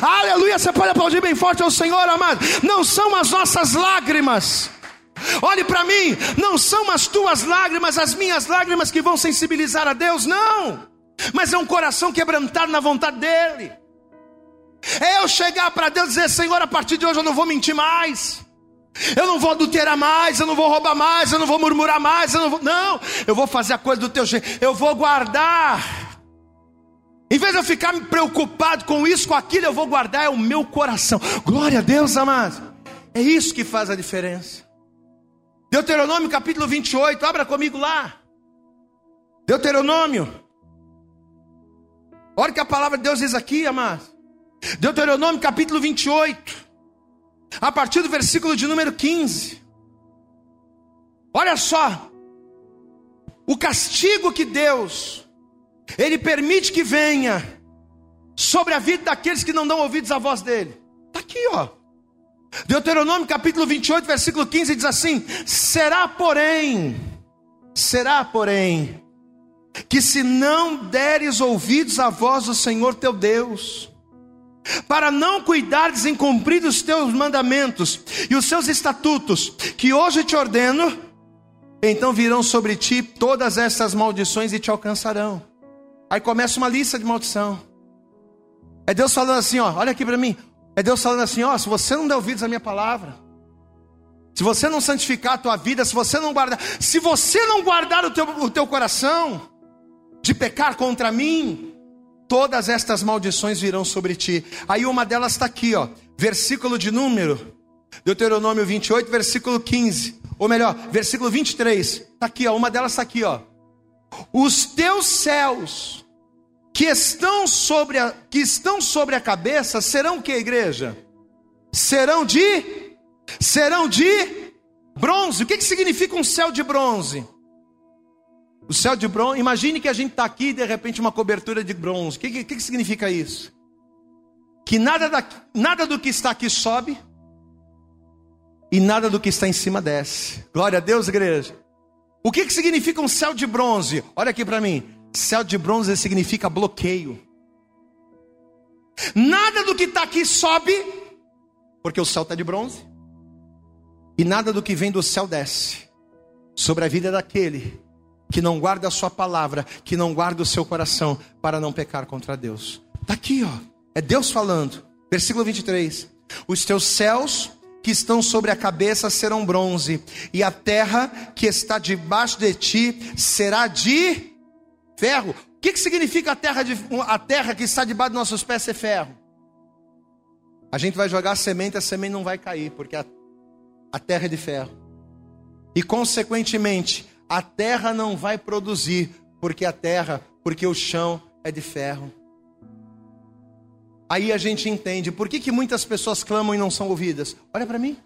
Aleluia! 0.00 0.58
Você 0.58 0.72
pode 0.72 0.90
aplaudir 0.90 1.20
bem 1.20 1.34
forte 1.34 1.62
ao 1.62 1.70
Senhor, 1.70 2.08
amado. 2.08 2.44
Não 2.62 2.84
são 2.84 3.16
as 3.16 3.30
nossas 3.30 3.72
lágrimas 3.74 4.70
Olhe 5.42 5.64
para 5.64 5.84
mim, 5.84 6.16
não 6.36 6.58
são 6.58 6.90
as 6.90 7.06
tuas 7.06 7.42
lágrimas, 7.42 7.98
as 7.98 8.14
minhas 8.14 8.46
lágrimas 8.46 8.90
que 8.90 9.02
vão 9.02 9.16
sensibilizar 9.16 9.86
a 9.86 9.92
Deus, 9.92 10.26
não. 10.26 10.88
Mas 11.32 11.52
é 11.52 11.58
um 11.58 11.66
coração 11.66 12.12
quebrantado 12.12 12.70
na 12.70 12.80
vontade 12.80 13.18
dEle. 13.18 13.72
É 15.00 15.18
eu 15.22 15.28
chegar 15.28 15.70
para 15.70 15.88
Deus 15.88 16.06
e 16.06 16.10
dizer: 16.10 16.30
Senhor, 16.30 16.60
a 16.62 16.66
partir 16.66 16.96
de 16.96 17.06
hoje 17.06 17.18
eu 17.18 17.24
não 17.24 17.34
vou 17.34 17.46
mentir 17.46 17.74
mais. 17.74 18.40
Eu 19.16 19.26
não 19.26 19.38
vou 19.38 19.52
adulterar 19.52 19.96
mais, 19.96 20.40
eu 20.40 20.46
não 20.46 20.56
vou 20.56 20.68
roubar 20.68 20.94
mais, 20.94 21.32
eu 21.32 21.38
não 21.38 21.46
vou 21.46 21.58
murmurar 21.58 22.00
mais, 22.00 22.34
eu 22.34 22.40
não 22.40 22.50
vou. 22.50 22.62
Não, 22.62 23.00
eu 23.26 23.34
vou 23.34 23.46
fazer 23.46 23.74
a 23.74 23.78
coisa 23.78 24.00
do 24.00 24.08
teu 24.08 24.26
jeito, 24.26 24.46
eu 24.60 24.74
vou 24.74 24.94
guardar. 24.94 26.08
Em 27.30 27.38
vez 27.38 27.52
de 27.52 27.58
eu 27.58 27.64
ficar 27.64 27.92
preocupado 28.06 28.84
com 28.86 29.06
isso, 29.06 29.28
com 29.28 29.34
aquilo, 29.34 29.66
eu 29.66 29.72
vou 29.72 29.86
guardar 29.86 30.24
é 30.24 30.28
o 30.28 30.38
meu 30.38 30.64
coração. 30.64 31.20
Glória 31.44 31.78
a 31.78 31.82
Deus, 31.82 32.16
amado. 32.16 32.74
É 33.12 33.20
isso 33.20 33.54
que 33.54 33.64
faz 33.64 33.90
a 33.90 33.94
diferença. 33.94 34.67
Deuteronômio 35.70 36.30
capítulo 36.30 36.66
28, 36.66 37.24
abra 37.24 37.44
comigo 37.44 37.76
lá. 37.76 38.20
Deuteronômio. 39.46 40.44
Olha 42.36 42.50
o 42.50 42.54
que 42.54 42.60
a 42.60 42.64
palavra 42.64 42.96
de 42.96 43.04
Deus 43.04 43.18
diz 43.18 43.34
aqui, 43.34 43.66
amados. 43.66 44.14
Deuteronômio 44.80 45.40
capítulo 45.40 45.80
28, 45.80 46.54
a 47.60 47.70
partir 47.70 48.02
do 48.02 48.08
versículo 48.08 48.56
de 48.56 48.66
número 48.66 48.92
15. 48.92 49.62
Olha 51.34 51.56
só, 51.56 52.10
o 53.46 53.56
castigo 53.56 54.32
que 54.32 54.44
Deus, 54.44 55.28
Ele 55.96 56.18
permite 56.18 56.72
que 56.72 56.82
venha 56.82 57.42
sobre 58.34 58.74
a 58.74 58.78
vida 58.78 59.04
daqueles 59.04 59.44
que 59.44 59.52
não 59.52 59.66
dão 59.66 59.80
ouvidos 59.80 60.10
à 60.10 60.18
voz 60.18 60.42
dEle. 60.42 60.80
Está 61.08 61.20
aqui, 61.20 61.46
ó. 61.52 61.77
Deuteronômio 62.66 63.26
capítulo 63.26 63.66
28, 63.66 64.06
versículo 64.06 64.46
15 64.46 64.74
diz 64.74 64.84
assim: 64.84 65.24
Será, 65.46 66.08
porém, 66.08 66.96
será, 67.74 68.24
porém, 68.24 69.02
que 69.88 70.00
se 70.00 70.22
não 70.22 70.76
deres 70.76 71.40
ouvidos 71.40 71.98
à 71.98 72.10
voz 72.10 72.46
do 72.46 72.54
Senhor 72.54 72.94
teu 72.94 73.12
Deus, 73.12 73.90
para 74.86 75.10
não 75.10 75.42
cuidares 75.42 76.04
em 76.04 76.14
cumprir 76.14 76.64
os 76.64 76.82
teus 76.82 77.12
mandamentos 77.12 78.00
e 78.30 78.34
os 78.34 78.44
seus 78.46 78.68
estatutos, 78.68 79.50
que 79.76 79.92
hoje 79.92 80.24
te 80.24 80.36
ordeno, 80.36 80.98
então 81.82 82.12
virão 82.12 82.42
sobre 82.42 82.76
ti 82.76 83.02
todas 83.02 83.56
essas 83.56 83.94
maldições 83.94 84.52
e 84.52 84.58
te 84.58 84.70
alcançarão. 84.70 85.42
Aí 86.10 86.20
começa 86.20 86.58
uma 86.58 86.68
lista 86.68 86.98
de 86.98 87.04
maldição. 87.04 87.60
É 88.86 88.94
Deus 88.94 89.12
falando 89.12 89.38
assim, 89.38 89.58
ó, 89.58 89.72
olha 89.74 89.92
aqui 89.92 90.04
para 90.04 90.16
mim. 90.16 90.36
É 90.78 90.82
Deus 90.82 91.02
falando 91.02 91.22
assim, 91.22 91.42
ó, 91.42 91.58
se 91.58 91.68
você 91.68 91.96
não 91.96 92.06
der 92.06 92.14
ouvidos 92.14 92.40
à 92.44 92.46
minha 92.46 92.60
palavra, 92.60 93.16
se 94.32 94.44
você 94.44 94.68
não 94.68 94.80
santificar 94.80 95.32
a 95.32 95.38
tua 95.38 95.56
vida, 95.56 95.84
se 95.84 95.92
você 95.92 96.20
não 96.20 96.32
guardar, 96.32 96.56
se 96.78 97.00
você 97.00 97.44
não 97.46 97.64
guardar 97.64 98.04
o 98.04 98.12
teu, 98.12 98.24
o 98.44 98.48
teu 98.48 98.64
coração 98.64 99.50
de 100.22 100.32
pecar 100.32 100.76
contra 100.76 101.10
mim, 101.10 101.74
todas 102.28 102.68
estas 102.68 103.02
maldições 103.02 103.60
virão 103.60 103.84
sobre 103.84 104.14
ti. 104.14 104.44
Aí 104.68 104.86
uma 104.86 105.04
delas 105.04 105.32
está 105.32 105.46
aqui, 105.46 105.74
ó, 105.74 105.88
versículo 106.16 106.78
de 106.78 106.92
número, 106.92 107.56
Deuteronômio 108.04 108.64
28, 108.64 109.10
versículo 109.10 109.58
15, 109.58 110.22
ou 110.38 110.48
melhor, 110.48 110.76
versículo 110.92 111.28
23, 111.28 111.88
está 111.88 112.26
aqui, 112.26 112.46
ó, 112.46 112.54
uma 112.54 112.70
delas 112.70 112.92
está 112.92 113.02
aqui, 113.02 113.24
ó. 113.24 113.40
Os 114.32 114.64
teus 114.64 115.06
céus 115.06 116.06
que 116.78 116.84
estão 116.84 117.44
sobre 117.48 117.98
a, 117.98 118.14
que 118.30 118.38
estão 118.38 118.80
sobre 118.80 119.16
a 119.16 119.20
cabeça 119.20 119.80
serão 119.80 120.22
que 120.22 120.30
igreja? 120.30 120.96
Serão 121.72 122.24
de 122.24 122.94
serão 123.40 123.88
de 123.88 124.06
bronze. 124.96 125.42
O 125.42 125.46
que, 125.46 125.58
que 125.58 125.64
significa 125.64 126.14
um 126.14 126.22
céu 126.22 126.52
de 126.52 126.62
bronze? 126.62 127.26
O 128.68 128.72
céu 128.72 128.94
de 128.94 129.08
bronze, 129.08 129.40
imagine 129.40 129.80
que 129.80 129.88
a 129.88 129.92
gente 129.92 130.12
está 130.12 130.24
aqui 130.24 130.50
e 130.50 130.52
de 130.52 130.64
repente 130.64 131.00
uma 131.00 131.10
cobertura 131.10 131.64
de 131.64 131.74
bronze. 131.74 132.16
O 132.16 132.20
que, 132.20 132.44
que, 132.44 132.54
que 132.54 132.62
significa 132.62 133.10
isso? 133.10 133.52
Que 134.64 134.78
nada, 134.78 135.08
da, 135.08 135.26
nada 135.52 135.84
do 135.84 135.98
que 135.98 136.10
está 136.10 136.30
aqui 136.30 136.48
sobe 136.48 136.96
e 138.70 138.78
nada 138.78 139.10
do 139.10 139.18
que 139.18 139.30
está 139.30 139.48
em 139.48 139.52
cima 139.52 139.82
desce. 139.82 140.44
Glória 140.54 140.78
a 140.78 140.80
Deus, 140.80 141.08
igreja. 141.08 141.58
O 142.22 142.30
que, 142.30 142.46
que 142.46 142.52
significa 142.52 143.00
um 143.00 143.08
céu 143.08 143.34
de 143.34 143.48
bronze? 143.48 144.04
Olha 144.14 144.30
aqui 144.30 144.44
para 144.44 144.60
mim. 144.60 144.97
Céu 145.12 145.42
de 145.42 145.56
bronze 145.58 145.96
significa 145.96 146.48
bloqueio. 146.48 147.20
Nada 149.14 149.64
do 149.64 149.74
que 149.74 149.84
está 149.84 150.02
aqui 150.02 150.24
sobe, 150.24 150.72
porque 151.82 152.00
o 152.00 152.04
céu 152.04 152.22
está 152.22 152.34
de 152.34 152.44
bronze. 152.44 152.86
E 154.16 154.24
nada 154.24 154.52
do 154.52 154.62
que 154.62 154.74
vem 154.74 154.90
do 154.90 155.02
céu 155.02 155.26
desce 155.26 155.88
sobre 156.54 156.84
a 156.84 156.88
vida 156.88 157.10
daquele 157.12 157.80
que 158.30 158.42
não 158.42 158.58
guarda 158.60 158.88
a 158.88 158.90
sua 158.90 159.08
palavra, 159.08 159.64
que 159.84 159.96
não 159.96 160.12
guarda 160.12 160.42
o 160.42 160.46
seu 160.46 160.64
coração 160.64 161.18
para 161.40 161.60
não 161.60 161.72
pecar 161.72 162.04
contra 162.06 162.36
Deus. 162.36 162.82
Está 163.00 163.14
aqui, 163.14 163.42
ó. 163.44 163.58
É 163.94 164.02
Deus 164.02 164.30
falando. 164.30 164.84
Versículo 165.10 165.44
23. 165.44 166.08
Os 166.46 166.64
teus 166.64 166.84
céus 166.84 167.50
que 167.82 167.90
estão 167.90 168.20
sobre 168.20 168.50
a 168.50 168.56
cabeça 168.56 169.08
serão 169.08 169.46
bronze, 169.46 170.02
e 170.32 170.42
a 170.42 170.50
terra 170.50 171.32
que 171.34 171.46
está 171.46 171.78
debaixo 171.78 172.38
de 172.38 172.52
ti 172.52 173.12
será 173.16 173.66
de 173.66 174.32
ferro. 174.98 175.30
O 175.30 175.60
que, 175.60 175.72
que 175.72 175.78
significa 175.78 176.32
a 176.32 176.36
terra, 176.36 176.62
de, 176.62 176.76
a 177.06 177.18
terra 177.18 177.54
que 177.54 177.62
está 177.62 177.84
debaixo 177.84 178.10
dos 178.10 178.18
nossos 178.18 178.42
pés 178.42 178.62
ser 178.62 178.74
ferro? 178.74 179.16
A 180.70 180.76
gente 180.76 180.96
vai 180.96 181.08
jogar 181.08 181.32
a 181.32 181.36
semente, 181.36 181.78
a 181.78 181.80
semente 181.80 182.12
não 182.12 182.24
vai 182.24 182.36
cair, 182.36 182.70
porque 182.72 182.96
a, 182.96 183.04
a 183.92 183.98
terra 183.98 184.26
é 184.26 184.28
de 184.28 184.36
ferro. 184.36 184.76
E 185.74 185.82
consequentemente, 185.82 187.08
a 187.28 187.40
terra 187.40 187.94
não 187.94 188.16
vai 188.16 188.36
produzir, 188.36 189.10
porque 189.40 189.64
a 189.64 189.72
terra, 189.72 190.20
porque 190.42 190.66
o 190.66 190.74
chão 190.74 191.22
é 191.44 191.52
de 191.52 191.60
ferro. 191.60 192.12
Aí 194.10 194.32
a 194.32 194.38
gente 194.38 194.68
entende 194.68 195.12
por 195.12 195.28
que, 195.28 195.38
que 195.38 195.52
muitas 195.52 195.84
pessoas 195.84 196.24
clamam 196.24 196.54
e 196.54 196.58
não 196.58 196.70
são 196.70 196.88
ouvidas. 196.88 197.36
Olha 197.54 197.66
para 197.66 197.78
mim. 197.78 197.96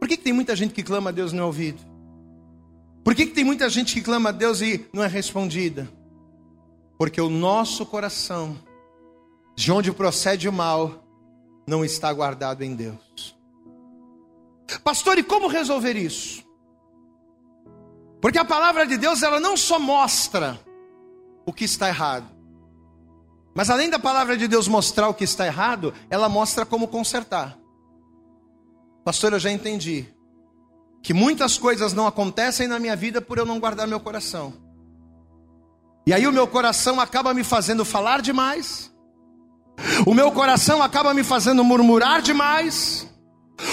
Por 0.00 0.08
que, 0.08 0.16
que 0.16 0.22
tem 0.24 0.32
muita 0.32 0.56
gente 0.56 0.74
que 0.74 0.82
clama 0.82 1.10
a 1.10 1.12
Deus 1.12 1.32
não 1.32 1.44
é 1.44 1.46
ouvido? 1.46 1.91
Por 3.04 3.14
que, 3.14 3.26
que 3.26 3.32
tem 3.32 3.44
muita 3.44 3.68
gente 3.68 3.94
que 3.94 4.00
clama 4.00 4.28
a 4.28 4.32
Deus 4.32 4.60
e 4.60 4.86
não 4.92 5.02
é 5.02 5.08
respondida? 5.08 5.90
Porque 6.96 7.20
o 7.20 7.28
nosso 7.28 7.84
coração, 7.84 8.56
de 9.56 9.72
onde 9.72 9.92
procede 9.92 10.48
o 10.48 10.52
mal, 10.52 11.04
não 11.66 11.84
está 11.84 12.12
guardado 12.12 12.62
em 12.62 12.74
Deus. 12.74 13.36
Pastor, 14.84 15.18
e 15.18 15.22
como 15.22 15.48
resolver 15.48 15.96
isso? 15.96 16.44
Porque 18.20 18.38
a 18.38 18.44
palavra 18.44 18.86
de 18.86 18.96
Deus, 18.96 19.22
ela 19.22 19.40
não 19.40 19.56
só 19.56 19.80
mostra 19.80 20.60
o 21.44 21.52
que 21.52 21.64
está 21.64 21.88
errado, 21.88 22.30
mas 23.52 23.68
além 23.68 23.90
da 23.90 23.98
palavra 23.98 24.36
de 24.36 24.46
Deus 24.46 24.68
mostrar 24.68 25.08
o 25.08 25.14
que 25.14 25.24
está 25.24 25.44
errado, 25.46 25.92
ela 26.08 26.28
mostra 26.28 26.64
como 26.64 26.86
consertar. 26.86 27.58
Pastor, 29.04 29.32
eu 29.32 29.40
já 29.40 29.50
entendi 29.50 30.06
que 31.02 31.12
muitas 31.12 31.58
coisas 31.58 31.92
não 31.92 32.06
acontecem 32.06 32.68
na 32.68 32.78
minha 32.78 32.94
vida 32.94 33.20
por 33.20 33.38
eu 33.38 33.44
não 33.44 33.58
guardar 33.58 33.86
meu 33.86 34.00
coração. 34.00 34.54
E 36.06 36.12
aí 36.12 36.26
o 36.26 36.32
meu 36.32 36.46
coração 36.46 37.00
acaba 37.00 37.34
me 37.34 37.44
fazendo 37.44 37.84
falar 37.84 38.22
demais. 38.22 38.92
O 40.06 40.14
meu 40.14 40.30
coração 40.32 40.82
acaba 40.82 41.14
me 41.14 41.24
fazendo 41.24 41.64
murmurar 41.64 42.20
demais. 42.20 43.08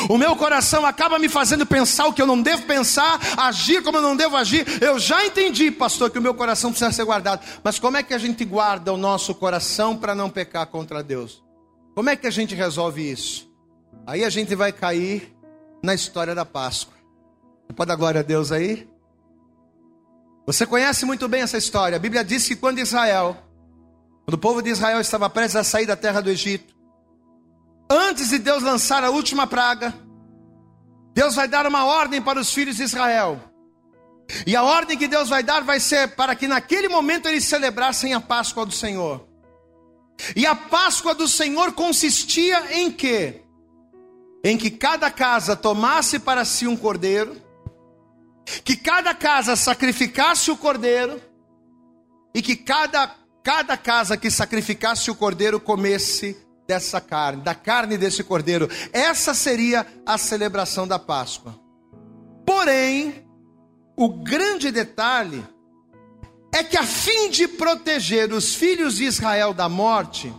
O 0.07 0.17
meu 0.17 0.35
coração 0.35 0.85
acaba 0.85 1.17
me 1.17 1.27
fazendo 1.27 1.65
pensar 1.65 2.05
o 2.05 2.13
que 2.13 2.21
eu 2.21 2.27
não 2.27 2.41
devo 2.41 2.63
pensar, 2.63 3.19
agir 3.37 3.81
como 3.81 3.97
eu 3.97 4.01
não 4.01 4.15
devo 4.15 4.35
agir. 4.35 4.65
Eu 4.81 4.99
já 4.99 5.25
entendi, 5.25 5.71
pastor, 5.71 6.09
que 6.09 6.19
o 6.19 6.21
meu 6.21 6.33
coração 6.33 6.71
precisa 6.71 6.91
ser 6.91 7.03
guardado. 7.03 7.45
Mas 7.63 7.79
como 7.79 7.97
é 7.97 8.03
que 8.03 8.13
a 8.13 8.17
gente 8.17 8.45
guarda 8.45 8.93
o 8.93 8.97
nosso 8.97 9.33
coração 9.33 9.97
para 9.97 10.13
não 10.13 10.29
pecar 10.29 10.67
contra 10.67 11.03
Deus? 11.03 11.43
Como 11.95 12.09
é 12.09 12.15
que 12.15 12.27
a 12.27 12.31
gente 12.31 12.53
resolve 12.53 13.09
isso? 13.09 13.49
Aí 14.05 14.23
a 14.23 14.29
gente 14.29 14.53
vai 14.55 14.71
cair 14.71 15.35
na 15.83 15.93
história 15.93 16.35
da 16.35 16.45
Páscoa. 16.45 16.98
Pode 17.75 17.87
dar 17.87 17.95
glória 17.95 18.19
a 18.21 18.23
Deus 18.23 18.51
aí? 18.51 18.87
Você 20.45 20.65
conhece 20.65 21.05
muito 21.05 21.27
bem 21.27 21.41
essa 21.41 21.57
história. 21.57 21.95
A 21.95 21.99
Bíblia 21.99 22.23
diz 22.23 22.47
que 22.47 22.55
quando 22.55 22.79
Israel, 22.79 23.37
quando 24.25 24.33
o 24.33 24.39
povo 24.39 24.61
de 24.61 24.69
Israel 24.69 24.99
estava 24.99 25.29
prestes 25.29 25.55
a 25.55 25.63
sair 25.63 25.85
da 25.85 25.95
terra 25.95 26.21
do 26.21 26.29
Egito, 26.29 26.73
antes 27.89 28.29
de 28.29 28.39
Deus 28.39 28.63
lançar 28.63 29.03
a 29.03 29.11
última 29.11 29.45
praga, 29.45 29.93
Deus 31.13 31.35
vai 31.35 31.47
dar 31.47 31.67
uma 31.67 31.85
ordem 31.85 32.21
para 32.21 32.39
os 32.39 32.51
filhos 32.51 32.77
de 32.77 32.83
Israel. 32.83 33.39
E 34.45 34.55
a 34.55 34.63
ordem 34.63 34.97
que 34.97 35.07
Deus 35.07 35.29
vai 35.29 35.43
dar 35.43 35.61
vai 35.63 35.79
ser 35.79 36.15
para 36.15 36.35
que 36.35 36.47
naquele 36.47 36.87
momento 36.87 37.27
eles 37.27 37.45
celebrassem 37.45 38.13
a 38.13 38.19
Páscoa 38.19 38.65
do 38.65 38.71
Senhor. 38.71 39.27
E 40.35 40.45
a 40.45 40.55
Páscoa 40.55 41.13
do 41.13 41.27
Senhor 41.27 41.73
consistia 41.73 42.77
em 42.77 42.91
quê? 42.91 43.41
Em 44.43 44.57
que 44.57 44.69
cada 44.69 45.09
casa 45.09 45.55
tomasse 45.55 46.19
para 46.19 46.45
si 46.45 46.67
um 46.67 46.75
cordeiro, 46.75 47.35
que 48.63 48.75
cada 48.75 49.13
casa 49.13 49.55
sacrificasse 49.55 50.51
o 50.51 50.57
cordeiro, 50.57 51.21
e 52.33 52.41
que 52.41 52.55
cada, 52.55 53.15
cada 53.43 53.75
casa 53.75 54.15
que 54.17 54.29
sacrificasse 54.29 55.09
o 55.09 55.15
cordeiro 55.15 55.59
comesse 55.59 56.37
dessa 56.67 57.01
carne, 57.01 57.41
da 57.41 57.55
carne 57.55 57.97
desse 57.97 58.23
cordeiro. 58.23 58.69
Essa 58.93 59.33
seria 59.33 59.87
a 60.05 60.17
celebração 60.17 60.87
da 60.87 60.99
Páscoa. 60.99 61.59
Porém, 62.45 63.25
o 63.97 64.09
grande 64.09 64.71
detalhe 64.71 65.43
é 66.53 66.63
que 66.63 66.77
a 66.77 66.83
fim 66.83 67.29
de 67.29 67.47
proteger 67.47 68.31
os 68.31 68.55
filhos 68.55 68.97
de 68.97 69.03
Israel 69.03 69.53
da 69.53 69.67
morte, 69.67 70.31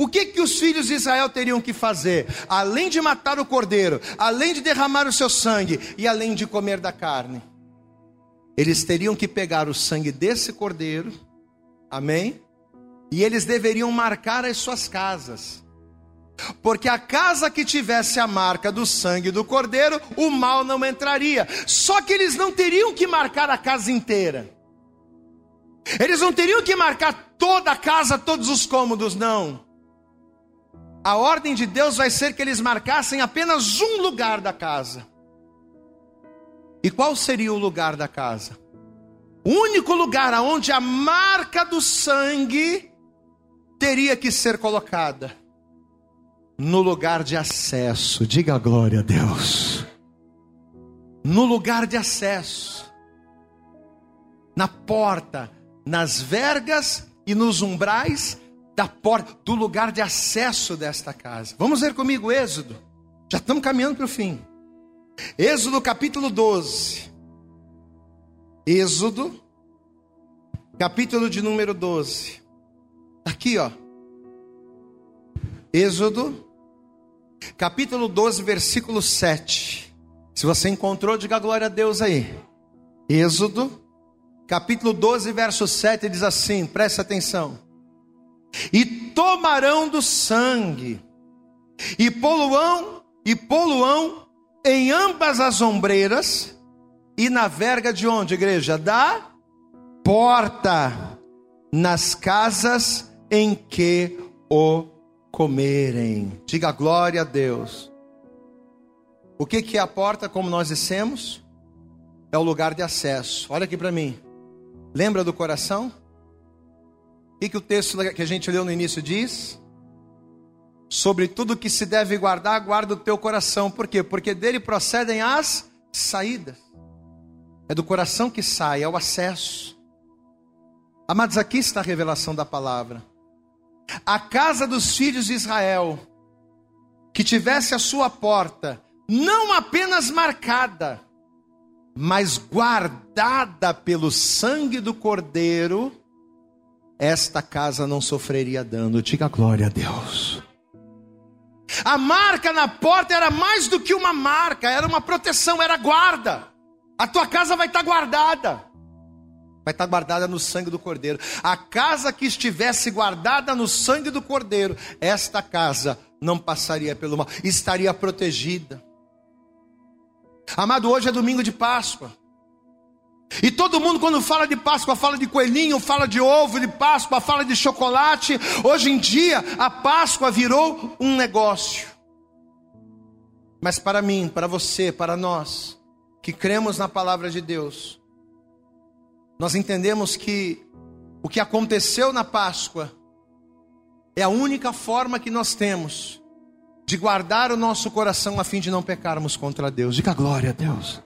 o 0.00 0.08
que 0.08 0.24
que 0.24 0.40
os 0.40 0.58
filhos 0.58 0.86
de 0.86 0.94
Israel 0.94 1.28
teriam 1.28 1.60
que 1.60 1.74
fazer? 1.74 2.26
Além 2.48 2.88
de 2.88 2.98
matar 3.02 3.38
o 3.38 3.44
cordeiro, 3.44 4.00
além 4.16 4.54
de 4.54 4.62
derramar 4.62 5.06
o 5.06 5.12
seu 5.12 5.28
sangue 5.28 5.78
e 5.98 6.08
além 6.08 6.34
de 6.34 6.46
comer 6.46 6.80
da 6.80 6.90
carne, 6.90 7.42
eles 8.56 8.82
teriam 8.82 9.14
que 9.14 9.28
pegar 9.28 9.68
o 9.68 9.74
sangue 9.74 10.10
desse 10.10 10.54
cordeiro, 10.54 11.12
amém? 11.90 12.40
E 13.12 13.22
eles 13.22 13.44
deveriam 13.44 13.92
marcar 13.92 14.46
as 14.46 14.56
suas 14.56 14.88
casas. 14.88 15.62
Porque 16.62 16.88
a 16.88 16.98
casa 16.98 17.50
que 17.50 17.62
tivesse 17.62 18.18
a 18.18 18.26
marca 18.26 18.72
do 18.72 18.86
sangue 18.86 19.30
do 19.30 19.44
cordeiro, 19.44 20.00
o 20.16 20.30
mal 20.30 20.64
não 20.64 20.82
entraria. 20.82 21.46
Só 21.66 22.00
que 22.00 22.14
eles 22.14 22.36
não 22.36 22.50
teriam 22.50 22.94
que 22.94 23.06
marcar 23.06 23.50
a 23.50 23.58
casa 23.58 23.92
inteira. 23.92 24.50
Eles 26.02 26.20
não 26.20 26.32
teriam 26.32 26.62
que 26.62 26.74
marcar 26.74 27.34
toda 27.36 27.72
a 27.72 27.76
casa, 27.76 28.16
todos 28.16 28.48
os 28.48 28.64
cômodos, 28.64 29.14
não. 29.14 29.68
A 31.02 31.16
ordem 31.16 31.54
de 31.54 31.66
Deus 31.66 31.96
vai 31.96 32.10
ser 32.10 32.34
que 32.34 32.42
eles 32.42 32.60
marcassem 32.60 33.20
apenas 33.20 33.80
um 33.80 34.02
lugar 34.02 34.40
da 34.40 34.52
casa. 34.52 35.06
E 36.82 36.90
qual 36.90 37.16
seria 37.16 37.52
o 37.52 37.58
lugar 37.58 37.96
da 37.96 38.06
casa? 38.06 38.58
O 39.44 39.50
único 39.50 39.94
lugar 39.94 40.34
aonde 40.34 40.70
a 40.72 40.80
marca 40.80 41.64
do 41.64 41.80
sangue 41.80 42.90
teria 43.78 44.14
que 44.16 44.30
ser 44.30 44.58
colocada 44.58 45.34
no 46.58 46.82
lugar 46.82 47.24
de 47.24 47.36
acesso. 47.36 48.26
Diga 48.26 48.58
glória 48.58 49.00
a 49.00 49.02
Deus. 49.02 49.86
No 51.24 51.46
lugar 51.46 51.86
de 51.86 51.96
acesso. 51.96 52.92
Na 54.54 54.68
porta, 54.68 55.50
nas 55.86 56.20
vergas 56.20 57.08
e 57.26 57.34
nos 57.34 57.62
umbrais 57.62 58.39
da 58.80 58.88
porta, 58.88 59.36
do 59.44 59.54
lugar 59.54 59.92
de 59.92 60.00
acesso 60.00 60.74
desta 60.74 61.12
casa. 61.12 61.54
Vamos 61.58 61.82
ver 61.82 61.92
comigo 61.92 62.32
Êxodo. 62.32 62.74
Já 63.30 63.36
estamos 63.36 63.62
caminhando 63.62 63.96
para 63.96 64.06
o 64.06 64.08
fim. 64.08 64.40
Êxodo 65.36 65.82
capítulo 65.82 66.30
12. 66.30 67.10
Êxodo, 68.66 69.38
capítulo 70.78 71.28
de 71.28 71.42
número 71.42 71.74
12. 71.74 72.40
Aqui, 73.22 73.58
ó. 73.58 73.70
Êxodo, 75.74 76.42
capítulo 77.58 78.08
12, 78.08 78.42
versículo 78.42 79.02
7. 79.02 79.94
Se 80.34 80.46
você 80.46 80.70
encontrou, 80.70 81.18
diga 81.18 81.38
glória 81.38 81.66
a 81.66 81.70
Deus 81.70 82.00
aí. 82.00 82.34
Êxodo, 83.10 83.70
capítulo 84.48 84.94
12, 84.94 85.32
verso 85.32 85.68
7 85.68 86.08
diz 86.08 86.22
assim: 86.22 86.64
presta 86.64 87.02
atenção. 87.02 87.68
E 88.72 88.84
tomarão 88.84 89.88
do 89.88 90.02
sangue, 90.02 91.00
e 91.98 92.10
poluão, 92.10 93.02
e 93.24 93.34
poluão 93.34 94.26
em 94.64 94.90
ambas 94.90 95.40
as 95.40 95.60
ombreiras 95.60 96.56
e 97.16 97.28
na 97.28 97.48
verga 97.48 97.92
de 97.92 98.06
onde, 98.06 98.34
igreja? 98.34 98.76
Da 98.78 99.30
porta, 100.04 101.18
nas 101.72 102.14
casas 102.14 103.10
em 103.30 103.54
que 103.54 104.18
o 104.50 104.86
comerem. 105.30 106.40
Diga 106.46 106.72
glória 106.72 107.20
a 107.20 107.24
Deus. 107.24 107.90
O 109.38 109.46
que, 109.46 109.62
que 109.62 109.78
é 109.78 109.80
a 109.80 109.86
porta, 109.86 110.28
como 110.28 110.50
nós 110.50 110.68
dissemos? 110.68 111.42
É 112.32 112.38
o 112.38 112.42
lugar 112.42 112.74
de 112.74 112.82
acesso. 112.82 113.46
Olha 113.50 113.64
aqui 113.64 113.76
para 113.76 113.92
mim. 113.92 114.18
Lembra 114.94 115.24
do 115.24 115.32
coração? 115.32 115.92
Que, 117.40 117.48
que 117.48 117.56
o 117.56 117.60
texto 117.60 117.96
que 118.14 118.20
a 118.20 118.26
gente 118.26 118.50
leu 118.50 118.64
no 118.64 118.70
início 118.70 119.00
diz? 119.00 119.58
Sobre 120.90 121.26
tudo 121.26 121.56
que 121.56 121.70
se 121.70 121.86
deve 121.86 122.18
guardar, 122.18 122.60
guarda 122.60 122.92
o 122.92 122.98
teu 122.98 123.16
coração. 123.16 123.70
Por 123.70 123.88
quê? 123.88 124.02
Porque 124.02 124.34
dele 124.34 124.60
procedem 124.60 125.22
as 125.22 125.70
saídas. 125.90 126.56
É 127.66 127.74
do 127.74 127.82
coração 127.82 128.28
que 128.28 128.42
sai, 128.42 128.82
é 128.82 128.88
o 128.88 128.96
acesso. 128.96 129.78
Amados, 131.08 131.38
aqui 131.38 131.58
está 131.58 131.80
a 131.80 131.84
revelação 131.84 132.34
da 132.34 132.44
palavra. 132.44 133.02
A 134.04 134.18
casa 134.18 134.66
dos 134.66 134.96
filhos 134.96 135.26
de 135.26 135.32
Israel, 135.32 135.98
que 137.14 137.24
tivesse 137.24 137.74
a 137.74 137.78
sua 137.78 138.10
porta, 138.10 138.82
não 139.08 139.52
apenas 139.52 140.10
marcada, 140.10 141.00
mas 141.96 142.36
guardada 142.38 143.72
pelo 143.72 144.10
sangue 144.10 144.78
do 144.78 144.92
Cordeiro, 144.92 145.99
esta 147.00 147.40
casa 147.40 147.86
não 147.86 147.98
sofreria 147.98 148.62
dano. 148.62 149.00
Diga 149.00 149.26
glória 149.26 149.66
a 149.66 149.70
Deus. 149.70 150.42
A 151.82 151.96
marca 151.96 152.52
na 152.52 152.68
porta 152.68 153.14
era 153.14 153.30
mais 153.30 153.68
do 153.68 153.80
que 153.80 153.94
uma 153.94 154.12
marca, 154.12 154.68
era 154.68 154.86
uma 154.86 155.00
proteção, 155.00 155.62
era 155.62 155.78
guarda. 155.78 156.46
A 156.98 157.06
tua 157.06 157.26
casa 157.26 157.56
vai 157.56 157.68
estar 157.68 157.82
guardada. 157.82 158.62
Vai 159.64 159.72
estar 159.72 159.86
guardada 159.86 160.28
no 160.28 160.38
sangue 160.38 160.68
do 160.68 160.78
Cordeiro. 160.78 161.18
A 161.42 161.56
casa 161.56 162.12
que 162.12 162.26
estivesse 162.26 162.90
guardada 162.90 163.54
no 163.54 163.66
sangue 163.66 164.10
do 164.10 164.20
Cordeiro, 164.20 164.76
esta 165.00 165.40
casa 165.40 165.98
não 166.20 166.36
passaria 166.36 166.94
pelo 166.94 167.16
mal, 167.16 167.26
estaria 167.42 167.94
protegida. 167.94 168.84
Amado, 170.54 170.90
hoje 170.90 171.08
é 171.08 171.12
domingo 171.12 171.42
de 171.42 171.52
Páscoa. 171.52 172.12
E 173.42 173.50
todo 173.50 173.80
mundo, 173.80 174.00
quando 174.00 174.20
fala 174.20 174.46
de 174.46 174.56
Páscoa, 174.56 174.96
fala 174.96 175.16
de 175.16 175.26
coelhinho, 175.26 175.78
fala 175.78 176.06
de 176.06 176.20
ovo 176.20 176.58
de 176.58 176.66
Páscoa, 176.66 177.20
fala 177.20 177.44
de 177.44 177.54
chocolate. 177.54 178.38
Hoje 178.64 178.90
em 178.90 178.98
dia, 178.98 179.44
a 179.56 179.70
Páscoa 179.70 180.30
virou 180.30 180.96
um 180.98 181.14
negócio. 181.16 181.88
Mas 183.62 183.78
para 183.78 184.02
mim, 184.02 184.28
para 184.32 184.46
você, 184.46 184.90
para 184.90 185.16
nós, 185.16 185.78
que 186.22 186.32
cremos 186.32 186.76
na 186.76 186.88
palavra 186.88 187.30
de 187.30 187.40
Deus, 187.40 188.00
nós 189.38 189.54
entendemos 189.54 190.16
que 190.16 190.66
o 191.22 191.28
que 191.28 191.38
aconteceu 191.38 192.12
na 192.12 192.24
Páscoa 192.24 192.92
é 194.16 194.22
a 194.22 194.28
única 194.28 194.72
forma 194.72 195.20
que 195.20 195.30
nós 195.30 195.54
temos 195.54 196.20
de 196.86 196.96
guardar 196.96 197.52
o 197.52 197.56
nosso 197.56 197.90
coração 197.90 198.40
a 198.40 198.44
fim 198.44 198.60
de 198.60 198.70
não 198.70 198.82
pecarmos 198.82 199.36
contra 199.36 199.70
Deus. 199.70 199.94
Diga 199.94 200.12
glória 200.12 200.50
a 200.50 200.52
Deus. 200.52 201.00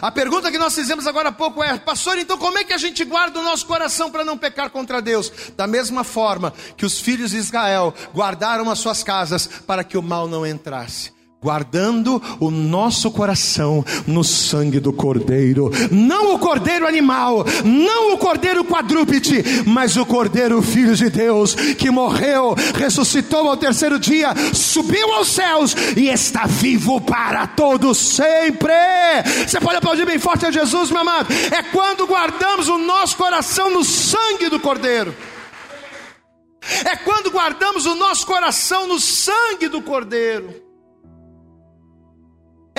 A 0.00 0.10
pergunta 0.10 0.50
que 0.50 0.58
nós 0.58 0.74
fizemos 0.74 1.06
agora 1.06 1.30
há 1.30 1.32
pouco 1.32 1.62
é: 1.62 1.78
Pastor, 1.78 2.18
então 2.18 2.38
como 2.38 2.58
é 2.58 2.64
que 2.64 2.72
a 2.72 2.78
gente 2.78 3.04
guarda 3.04 3.40
o 3.40 3.42
nosso 3.42 3.66
coração 3.66 4.10
para 4.10 4.24
não 4.24 4.38
pecar 4.38 4.70
contra 4.70 5.00
Deus? 5.02 5.32
Da 5.56 5.66
mesma 5.66 6.04
forma 6.04 6.52
que 6.76 6.86
os 6.86 7.00
filhos 7.00 7.30
de 7.30 7.38
Israel 7.38 7.94
guardaram 8.14 8.70
as 8.70 8.78
suas 8.78 9.02
casas 9.02 9.46
para 9.66 9.84
que 9.84 9.98
o 9.98 10.02
mal 10.02 10.28
não 10.28 10.46
entrasse 10.46 11.19
guardando 11.42 12.22
o 12.38 12.50
nosso 12.50 13.10
coração 13.10 13.82
no 14.06 14.22
sangue 14.22 14.78
do 14.78 14.92
cordeiro, 14.92 15.70
não 15.90 16.34
o 16.34 16.38
cordeiro 16.38 16.86
animal, 16.86 17.46
não 17.64 18.12
o 18.12 18.18
cordeiro 18.18 18.62
quadrúpede, 18.62 19.42
mas 19.66 19.96
o 19.96 20.04
cordeiro 20.04 20.60
filho 20.60 20.94
de 20.94 21.08
Deus 21.08 21.54
que 21.54 21.90
morreu, 21.90 22.54
ressuscitou 22.74 23.48
ao 23.48 23.56
terceiro 23.56 23.98
dia, 23.98 24.34
subiu 24.52 25.14
aos 25.14 25.28
céus 25.28 25.74
e 25.96 26.08
está 26.08 26.44
vivo 26.46 27.00
para 27.00 27.46
todos 27.46 27.96
sempre. 27.96 28.72
Você 29.46 29.58
pode 29.60 29.76
aplaudir 29.76 30.04
bem 30.04 30.18
forte 30.18 30.44
a 30.44 30.50
Jesus, 30.50 30.90
meu 30.90 31.00
amado. 31.00 31.32
É 31.50 31.62
quando 31.62 32.06
guardamos 32.06 32.68
o 32.68 32.76
nosso 32.76 33.16
coração 33.16 33.70
no 33.70 33.82
sangue 33.82 34.50
do 34.50 34.60
cordeiro. 34.60 35.14
É 36.84 36.96
quando 36.96 37.30
guardamos 37.30 37.86
o 37.86 37.94
nosso 37.94 38.26
coração 38.26 38.86
no 38.86 39.00
sangue 39.00 39.68
do 39.68 39.80
cordeiro 39.80 40.69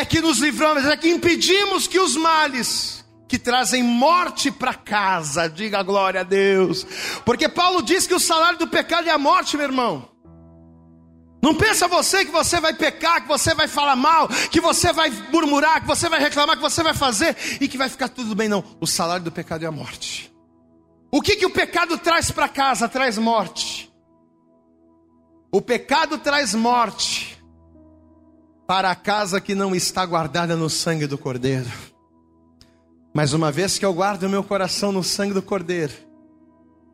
é 0.01 0.05
que 0.05 0.19
nos 0.19 0.39
livramos, 0.39 0.83
é 0.85 0.97
que 0.97 1.09
impedimos 1.09 1.85
que 1.85 1.99
os 1.99 2.15
males 2.15 3.05
que 3.27 3.37
trazem 3.37 3.83
morte 3.83 4.51
para 4.51 4.73
casa, 4.73 5.47
diga 5.47 5.83
glória 5.83 6.21
a 6.21 6.23
Deus, 6.23 6.85
porque 7.23 7.47
Paulo 7.47 7.83
diz 7.83 8.07
que 8.07 8.13
o 8.13 8.19
salário 8.19 8.57
do 8.57 8.67
pecado 8.67 9.07
é 9.07 9.11
a 9.11 9.17
morte, 9.17 9.55
meu 9.55 9.67
irmão. 9.67 10.09
Não 11.41 11.55
pensa 11.55 11.87
você 11.87 12.25
que 12.25 12.31
você 12.31 12.59
vai 12.59 12.73
pecar, 12.73 13.21
que 13.21 13.27
você 13.27 13.53
vai 13.53 13.67
falar 13.67 13.95
mal, 13.95 14.27
que 14.27 14.59
você 14.59 14.91
vai 14.91 15.09
murmurar, 15.31 15.81
que 15.81 15.87
você 15.87 16.09
vai 16.09 16.19
reclamar, 16.19 16.55
que 16.55 16.61
você 16.61 16.83
vai 16.83 16.93
fazer 16.93 17.35
e 17.59 17.67
que 17.67 17.77
vai 17.77 17.87
ficar 17.87 18.09
tudo 18.09 18.35
bem, 18.35 18.49
não. 18.49 18.63
O 18.79 18.87
salário 18.87 19.23
do 19.23 19.31
pecado 19.31 19.63
é 19.63 19.67
a 19.67 19.71
morte. 19.71 20.31
O 21.11 21.21
que, 21.21 21.35
que 21.35 21.45
o 21.45 21.49
pecado 21.49 21.97
traz 21.97 22.31
para 22.31 22.49
casa? 22.49 22.89
Traz 22.89 23.17
morte. 23.17 23.91
O 25.51 25.61
pecado 25.61 26.17
traz 26.17 26.53
morte 26.53 27.30
para 28.71 28.89
a 28.89 28.95
casa 28.95 29.41
que 29.41 29.53
não 29.53 29.75
está 29.75 30.05
guardada 30.05 30.55
no 30.55 30.69
sangue 30.69 31.05
do 31.05 31.17
Cordeiro. 31.17 31.69
Mas 33.13 33.33
uma 33.33 33.51
vez 33.51 33.77
que 33.77 33.85
eu 33.85 33.93
guardo 33.93 34.23
o 34.23 34.29
meu 34.29 34.45
coração 34.45 34.93
no 34.93 35.03
sangue 35.03 35.33
do 35.33 35.41
Cordeiro, 35.41 35.91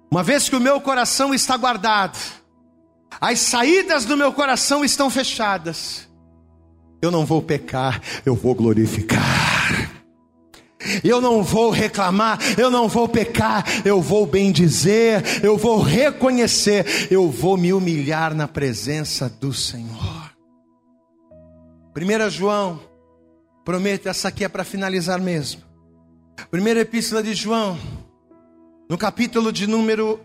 uma 0.09 0.23
vez 0.23 0.49
que 0.49 0.55
o 0.55 0.59
meu 0.59 0.81
coração 0.81 1.35
está 1.35 1.55
guardado, 1.55 2.17
as 3.21 3.37
saídas 3.37 4.05
do 4.05 4.17
meu 4.17 4.33
coração 4.33 4.83
estão 4.83 5.07
fechadas, 5.11 6.09
eu 6.99 7.11
não 7.11 7.23
vou 7.27 7.43
pecar, 7.43 8.01
eu 8.25 8.33
vou 8.33 8.55
glorificar. 8.55 9.91
Eu 11.03 11.21
não 11.21 11.43
vou 11.43 11.69
reclamar, 11.69 12.39
eu 12.57 12.71
não 12.71 12.87
vou 12.87 13.07
pecar, 13.07 13.63
eu 13.85 14.01
vou 14.01 14.25
bendizer, 14.25 15.43
eu 15.43 15.55
vou 15.57 15.79
reconhecer, 15.79 17.07
eu 17.11 17.29
vou 17.29 17.55
me 17.55 17.71
humilhar 17.71 18.33
na 18.33 18.47
presença 18.47 19.29
do 19.29 19.53
Senhor. 19.53 20.26
1 21.97 22.29
João, 22.29 22.79
prometo, 23.65 24.07
essa 24.07 24.27
aqui 24.27 24.43
é 24.43 24.47
para 24.47 24.63
finalizar 24.63 25.19
mesmo. 25.19 25.63
Primeira 26.51 26.81
epístola 26.81 27.23
de 27.23 27.33
João, 27.33 27.75
no 28.87 28.99
capítulo 28.99 29.51
de 29.51 29.65
número 29.65 30.19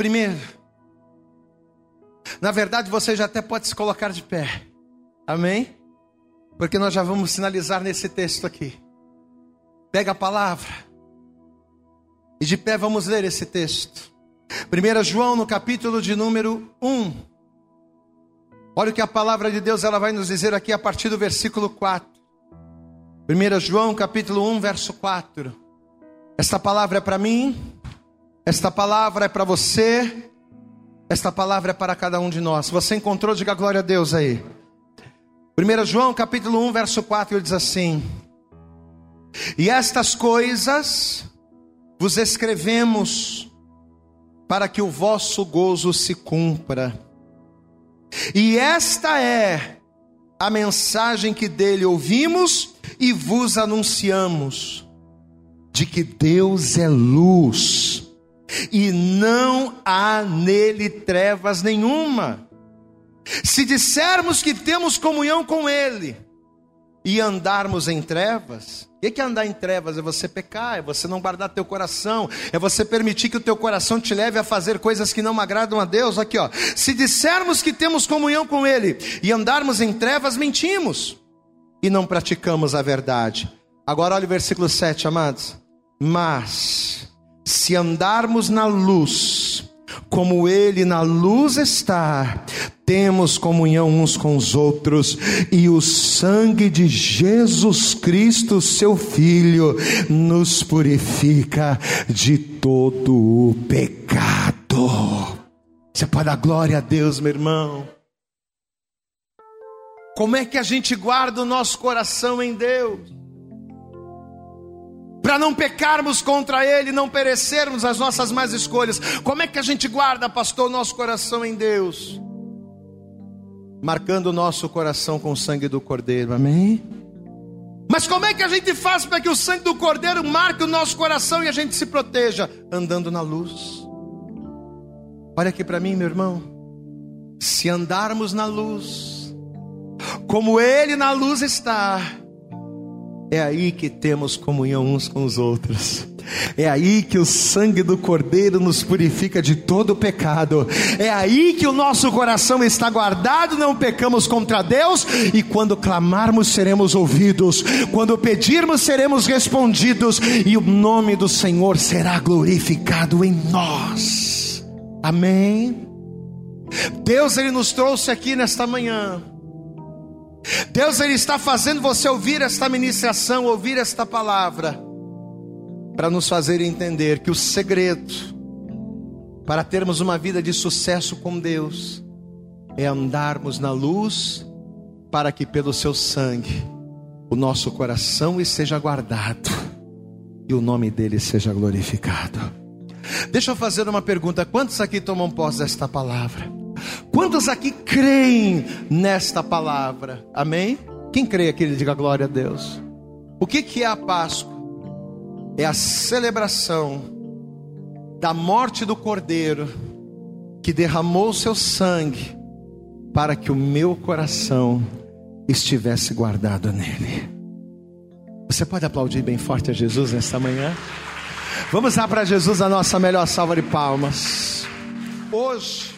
1. 0.00 0.38
Na 2.40 2.52
verdade, 2.52 2.88
você 2.88 3.16
já 3.16 3.24
até 3.24 3.42
pode 3.42 3.66
se 3.66 3.74
colocar 3.74 4.12
de 4.12 4.22
pé. 4.22 4.62
Amém? 5.26 5.76
Porque 6.56 6.78
nós 6.78 6.94
já 6.94 7.02
vamos 7.02 7.32
sinalizar 7.32 7.82
nesse 7.82 8.08
texto 8.08 8.46
aqui. 8.46 8.80
Pega 9.90 10.12
a 10.12 10.14
palavra. 10.14 10.72
E 12.40 12.46
de 12.46 12.56
pé 12.56 12.78
vamos 12.78 13.08
ler 13.08 13.24
esse 13.24 13.44
texto. 13.44 14.12
1 14.72 15.02
João, 15.02 15.34
no 15.34 15.48
capítulo 15.48 16.00
de 16.00 16.14
número 16.14 16.72
1. 16.80 17.37
Olha 18.80 18.92
o 18.92 18.94
que 18.94 19.00
a 19.00 19.08
palavra 19.08 19.50
de 19.50 19.60
Deus 19.60 19.82
ela 19.82 19.98
vai 19.98 20.12
nos 20.12 20.28
dizer 20.28 20.54
aqui 20.54 20.72
a 20.72 20.78
partir 20.78 21.08
do 21.08 21.18
versículo 21.18 21.68
4. 21.68 22.08
1 23.28 23.58
João, 23.58 23.92
capítulo 23.92 24.48
1, 24.52 24.60
verso 24.60 24.92
4. 24.92 25.52
Esta 26.38 26.60
palavra 26.60 26.98
é 26.98 27.00
para 27.00 27.18
mim, 27.18 27.76
esta 28.46 28.70
palavra 28.70 29.24
é 29.24 29.28
para 29.28 29.42
você, 29.42 30.30
esta 31.10 31.32
palavra 31.32 31.72
é 31.72 31.74
para 31.74 31.96
cada 31.96 32.20
um 32.20 32.30
de 32.30 32.40
nós. 32.40 32.70
Você 32.70 32.94
encontrou, 32.94 33.34
diga 33.34 33.52
glória 33.52 33.80
a 33.80 33.82
Deus 33.82 34.14
aí. 34.14 34.40
1 35.58 35.84
João 35.84 36.14
capítulo 36.14 36.64
1, 36.68 36.72
verso 36.72 37.02
4, 37.02 37.34
ele 37.34 37.42
diz 37.42 37.52
assim: 37.52 38.00
E 39.58 39.68
estas 39.68 40.14
coisas 40.14 41.24
vos 41.98 42.16
escrevemos 42.16 43.52
para 44.46 44.68
que 44.68 44.80
o 44.80 44.88
vosso 44.88 45.44
gozo 45.44 45.92
se 45.92 46.14
cumpra. 46.14 47.07
E 48.34 48.58
esta 48.58 49.20
é 49.20 49.78
a 50.38 50.50
mensagem 50.50 51.34
que 51.34 51.48
dele 51.48 51.84
ouvimos 51.84 52.74
e 52.98 53.12
vos 53.12 53.58
anunciamos: 53.58 54.88
de 55.72 55.86
que 55.86 56.02
Deus 56.02 56.78
é 56.78 56.88
luz 56.88 58.08
e 58.72 58.90
não 58.90 59.80
há 59.84 60.22
nele 60.22 60.88
trevas 60.88 61.62
nenhuma. 61.62 62.48
Se 63.44 63.64
dissermos 63.64 64.42
que 64.42 64.54
temos 64.54 64.96
comunhão 64.96 65.44
com 65.44 65.68
Ele 65.68 66.16
e 67.04 67.20
andarmos 67.20 67.86
em 67.86 68.00
trevas, 68.00 68.87
o 68.98 69.12
que 69.12 69.20
é 69.20 69.24
andar 69.24 69.46
em 69.46 69.52
trevas? 69.52 69.96
É 69.96 70.02
você 70.02 70.26
pecar, 70.26 70.78
é 70.78 70.82
você 70.82 71.06
não 71.06 71.20
guardar 71.20 71.48
teu 71.48 71.64
coração, 71.64 72.28
é 72.52 72.58
você 72.58 72.84
permitir 72.84 73.28
que 73.28 73.36
o 73.36 73.40
teu 73.40 73.56
coração 73.56 74.00
te 74.00 74.12
leve 74.12 74.38
a 74.38 74.44
fazer 74.44 74.78
coisas 74.80 75.12
que 75.12 75.22
não 75.22 75.38
agradam 75.40 75.78
a 75.78 75.84
Deus. 75.84 76.18
Aqui, 76.18 76.36
ó. 76.36 76.50
Se 76.74 76.92
dissermos 76.92 77.62
que 77.62 77.72
temos 77.72 78.06
comunhão 78.06 78.46
com 78.46 78.66
Ele 78.66 78.98
e 79.22 79.30
andarmos 79.30 79.80
em 79.80 79.92
trevas, 79.92 80.36
mentimos 80.36 81.16
e 81.82 81.88
não 81.88 82.06
praticamos 82.06 82.74
a 82.74 82.82
verdade. 82.82 83.48
Agora 83.86 84.14
olha 84.14 84.24
o 84.24 84.28
versículo 84.28 84.68
7, 84.68 85.06
amados. 85.06 85.56
Mas 86.00 87.08
se 87.44 87.74
andarmos 87.74 88.48
na 88.48 88.66
luz, 88.66 89.47
como 90.08 90.48
Ele 90.48 90.84
na 90.84 91.00
luz 91.00 91.56
está, 91.56 92.44
temos 92.86 93.36
comunhão 93.36 93.88
uns 93.88 94.16
com 94.16 94.36
os 94.36 94.54
outros, 94.54 95.18
e 95.52 95.68
o 95.68 95.80
sangue 95.80 96.70
de 96.70 96.88
Jesus 96.88 97.94
Cristo, 97.94 98.60
seu 98.60 98.96
Filho, 98.96 99.76
nos 100.08 100.62
purifica 100.62 101.78
de 102.08 102.38
todo 102.38 103.14
o 103.14 103.54
pecado. 103.68 105.38
Você 105.92 106.06
pode 106.06 106.26
dar 106.26 106.36
glória 106.36 106.78
a 106.78 106.80
Deus, 106.80 107.20
meu 107.20 107.30
irmão. 107.30 107.88
Como 110.16 110.36
é 110.36 110.44
que 110.44 110.56
a 110.56 110.62
gente 110.62 110.96
guarda 110.96 111.42
o 111.42 111.44
nosso 111.44 111.78
coração 111.78 112.42
em 112.42 112.54
Deus? 112.54 113.17
Para 115.22 115.38
não 115.38 115.54
pecarmos 115.54 116.22
contra 116.22 116.64
Ele, 116.64 116.92
não 116.92 117.08
perecermos 117.08 117.84
as 117.84 117.98
nossas 117.98 118.32
más 118.32 118.52
escolhas. 118.52 119.00
Como 119.22 119.42
é 119.42 119.46
que 119.46 119.58
a 119.58 119.62
gente 119.62 119.88
guarda, 119.88 120.28
pastor, 120.28 120.66
o 120.66 120.72
nosso 120.72 120.94
coração 120.94 121.44
em 121.44 121.54
Deus? 121.54 122.20
Marcando 123.82 124.26
o 124.26 124.32
nosso 124.32 124.68
coração 124.68 125.18
com 125.18 125.32
o 125.32 125.36
sangue 125.36 125.68
do 125.68 125.80
Cordeiro, 125.80 126.32
amém? 126.32 126.82
Mas 127.90 128.06
como 128.06 128.26
é 128.26 128.34
que 128.34 128.42
a 128.42 128.48
gente 128.48 128.74
faz 128.74 129.06
para 129.06 129.20
que 129.20 129.28
o 129.28 129.36
sangue 129.36 129.64
do 129.64 129.74
Cordeiro 129.74 130.22
marque 130.22 130.62
o 130.62 130.66
nosso 130.66 130.96
coração 130.96 131.42
e 131.42 131.48
a 131.48 131.52
gente 131.52 131.74
se 131.74 131.86
proteja? 131.86 132.48
Andando 132.70 133.10
na 133.10 133.20
luz. 133.20 133.86
Olha 135.36 135.48
aqui 135.48 135.64
para 135.64 135.80
mim, 135.80 135.94
meu 135.96 136.08
irmão. 136.08 136.42
Se 137.40 137.68
andarmos 137.68 138.32
na 138.32 138.44
luz, 138.44 139.34
como 140.26 140.60
Ele 140.60 140.96
na 140.96 141.12
luz 141.12 141.40
está, 141.40 142.00
é 143.30 143.40
aí 143.40 143.72
que 143.72 143.90
temos 143.90 144.36
comunhão 144.36 144.94
uns 144.94 145.08
com 145.08 145.24
os 145.24 145.38
outros. 145.38 146.06
É 146.56 146.68
aí 146.68 147.02
que 147.02 147.18
o 147.18 147.24
sangue 147.24 147.82
do 147.82 147.96
Cordeiro 147.96 148.60
nos 148.60 148.82
purifica 148.82 149.40
de 149.40 149.56
todo 149.56 149.96
pecado. 149.96 150.66
É 150.98 151.08
aí 151.08 151.54
que 151.54 151.66
o 151.66 151.72
nosso 151.72 152.10
coração 152.12 152.62
está 152.62 152.90
guardado, 152.90 153.56
não 153.56 153.74
pecamos 153.74 154.26
contra 154.26 154.62
Deus. 154.62 155.06
E 155.32 155.42
quando 155.42 155.76
clamarmos, 155.76 156.48
seremos 156.48 156.94
ouvidos. 156.94 157.64
Quando 157.90 158.18
pedirmos, 158.18 158.82
seremos 158.82 159.26
respondidos. 159.26 160.20
E 160.44 160.56
o 160.56 160.60
nome 160.60 161.16
do 161.16 161.28
Senhor 161.28 161.78
será 161.78 162.18
glorificado 162.18 163.24
em 163.24 163.32
nós. 163.50 164.66
Amém. 165.02 165.86
Deus, 167.04 167.38
Ele 167.38 167.50
nos 167.50 167.72
trouxe 167.72 168.10
aqui 168.10 168.36
nesta 168.36 168.66
manhã 168.66 169.22
Deus 170.70 171.00
ele 171.00 171.14
está 171.14 171.38
fazendo 171.38 171.80
você 171.80 172.08
ouvir 172.08 172.40
esta 172.42 172.68
ministração, 172.68 173.44
ouvir 173.46 173.76
esta 173.78 174.06
palavra, 174.06 174.78
para 175.96 176.08
nos 176.08 176.28
fazer 176.28 176.60
entender 176.60 177.20
que 177.20 177.30
o 177.30 177.34
segredo 177.34 178.36
para 179.44 179.64
termos 179.64 180.00
uma 180.00 180.18
vida 180.18 180.42
de 180.42 180.52
sucesso 180.52 181.16
com 181.16 181.38
Deus 181.38 182.04
é 182.76 182.86
andarmos 182.86 183.58
na 183.58 183.72
luz, 183.72 184.46
para 185.10 185.32
que 185.32 185.46
pelo 185.46 185.72
seu 185.72 185.94
sangue 185.94 186.62
o 187.30 187.34
nosso 187.34 187.70
coração 187.72 188.40
esteja 188.40 188.78
guardado 188.78 189.48
e 190.48 190.54
o 190.54 190.60
nome 190.60 190.90
dele 190.90 191.18
seja 191.18 191.52
glorificado. 191.52 192.38
Deixa 193.30 193.52
eu 193.52 193.56
fazer 193.56 193.88
uma 193.88 194.02
pergunta: 194.02 194.44
quantos 194.44 194.80
aqui 194.80 195.00
tomam 195.00 195.30
posse 195.30 195.58
desta 195.58 195.88
palavra? 195.88 196.57
Quantos 197.12 197.48
aqui 197.48 197.70
creem 197.70 198.64
nesta 198.90 199.42
palavra? 199.42 200.24
Amém? 200.34 200.78
Quem 201.12 201.26
crê 201.26 201.48
aqui, 201.48 201.66
diga 201.74 201.94
glória 201.94 202.26
a 202.26 202.28
Deus. 202.28 202.80
O 203.40 203.46
que, 203.46 203.62
que 203.62 203.82
é 203.82 203.86
a 203.86 203.96
Páscoa? 203.96 204.56
É 205.56 205.64
a 205.64 205.72
celebração 205.72 207.02
da 208.20 208.34
morte 208.34 208.84
do 208.84 208.94
Cordeiro 208.94 209.68
que 210.62 210.72
derramou 210.72 211.32
seu 211.32 211.54
sangue 211.54 212.36
para 213.14 213.34
que 213.34 213.50
o 213.50 213.56
meu 213.56 213.96
coração 213.96 214.84
estivesse 215.48 216.12
guardado 216.12 216.72
nele. 216.72 217.28
Você 218.48 218.64
pode 218.64 218.84
aplaudir 218.84 219.22
bem 219.22 219.38
forte 219.38 219.70
a 219.70 219.74
Jesus 219.74 220.12
nesta 220.12 220.38
manhã? 220.38 220.74
Vamos 221.72 221.96
dar 221.96 222.06
para 222.08 222.24
Jesus 222.24 222.62
a 222.62 222.68
nossa 222.68 222.98
melhor 222.98 223.26
salva 223.26 223.56
de 223.56 223.62
palmas. 223.62 224.66
Hoje, 225.30 225.97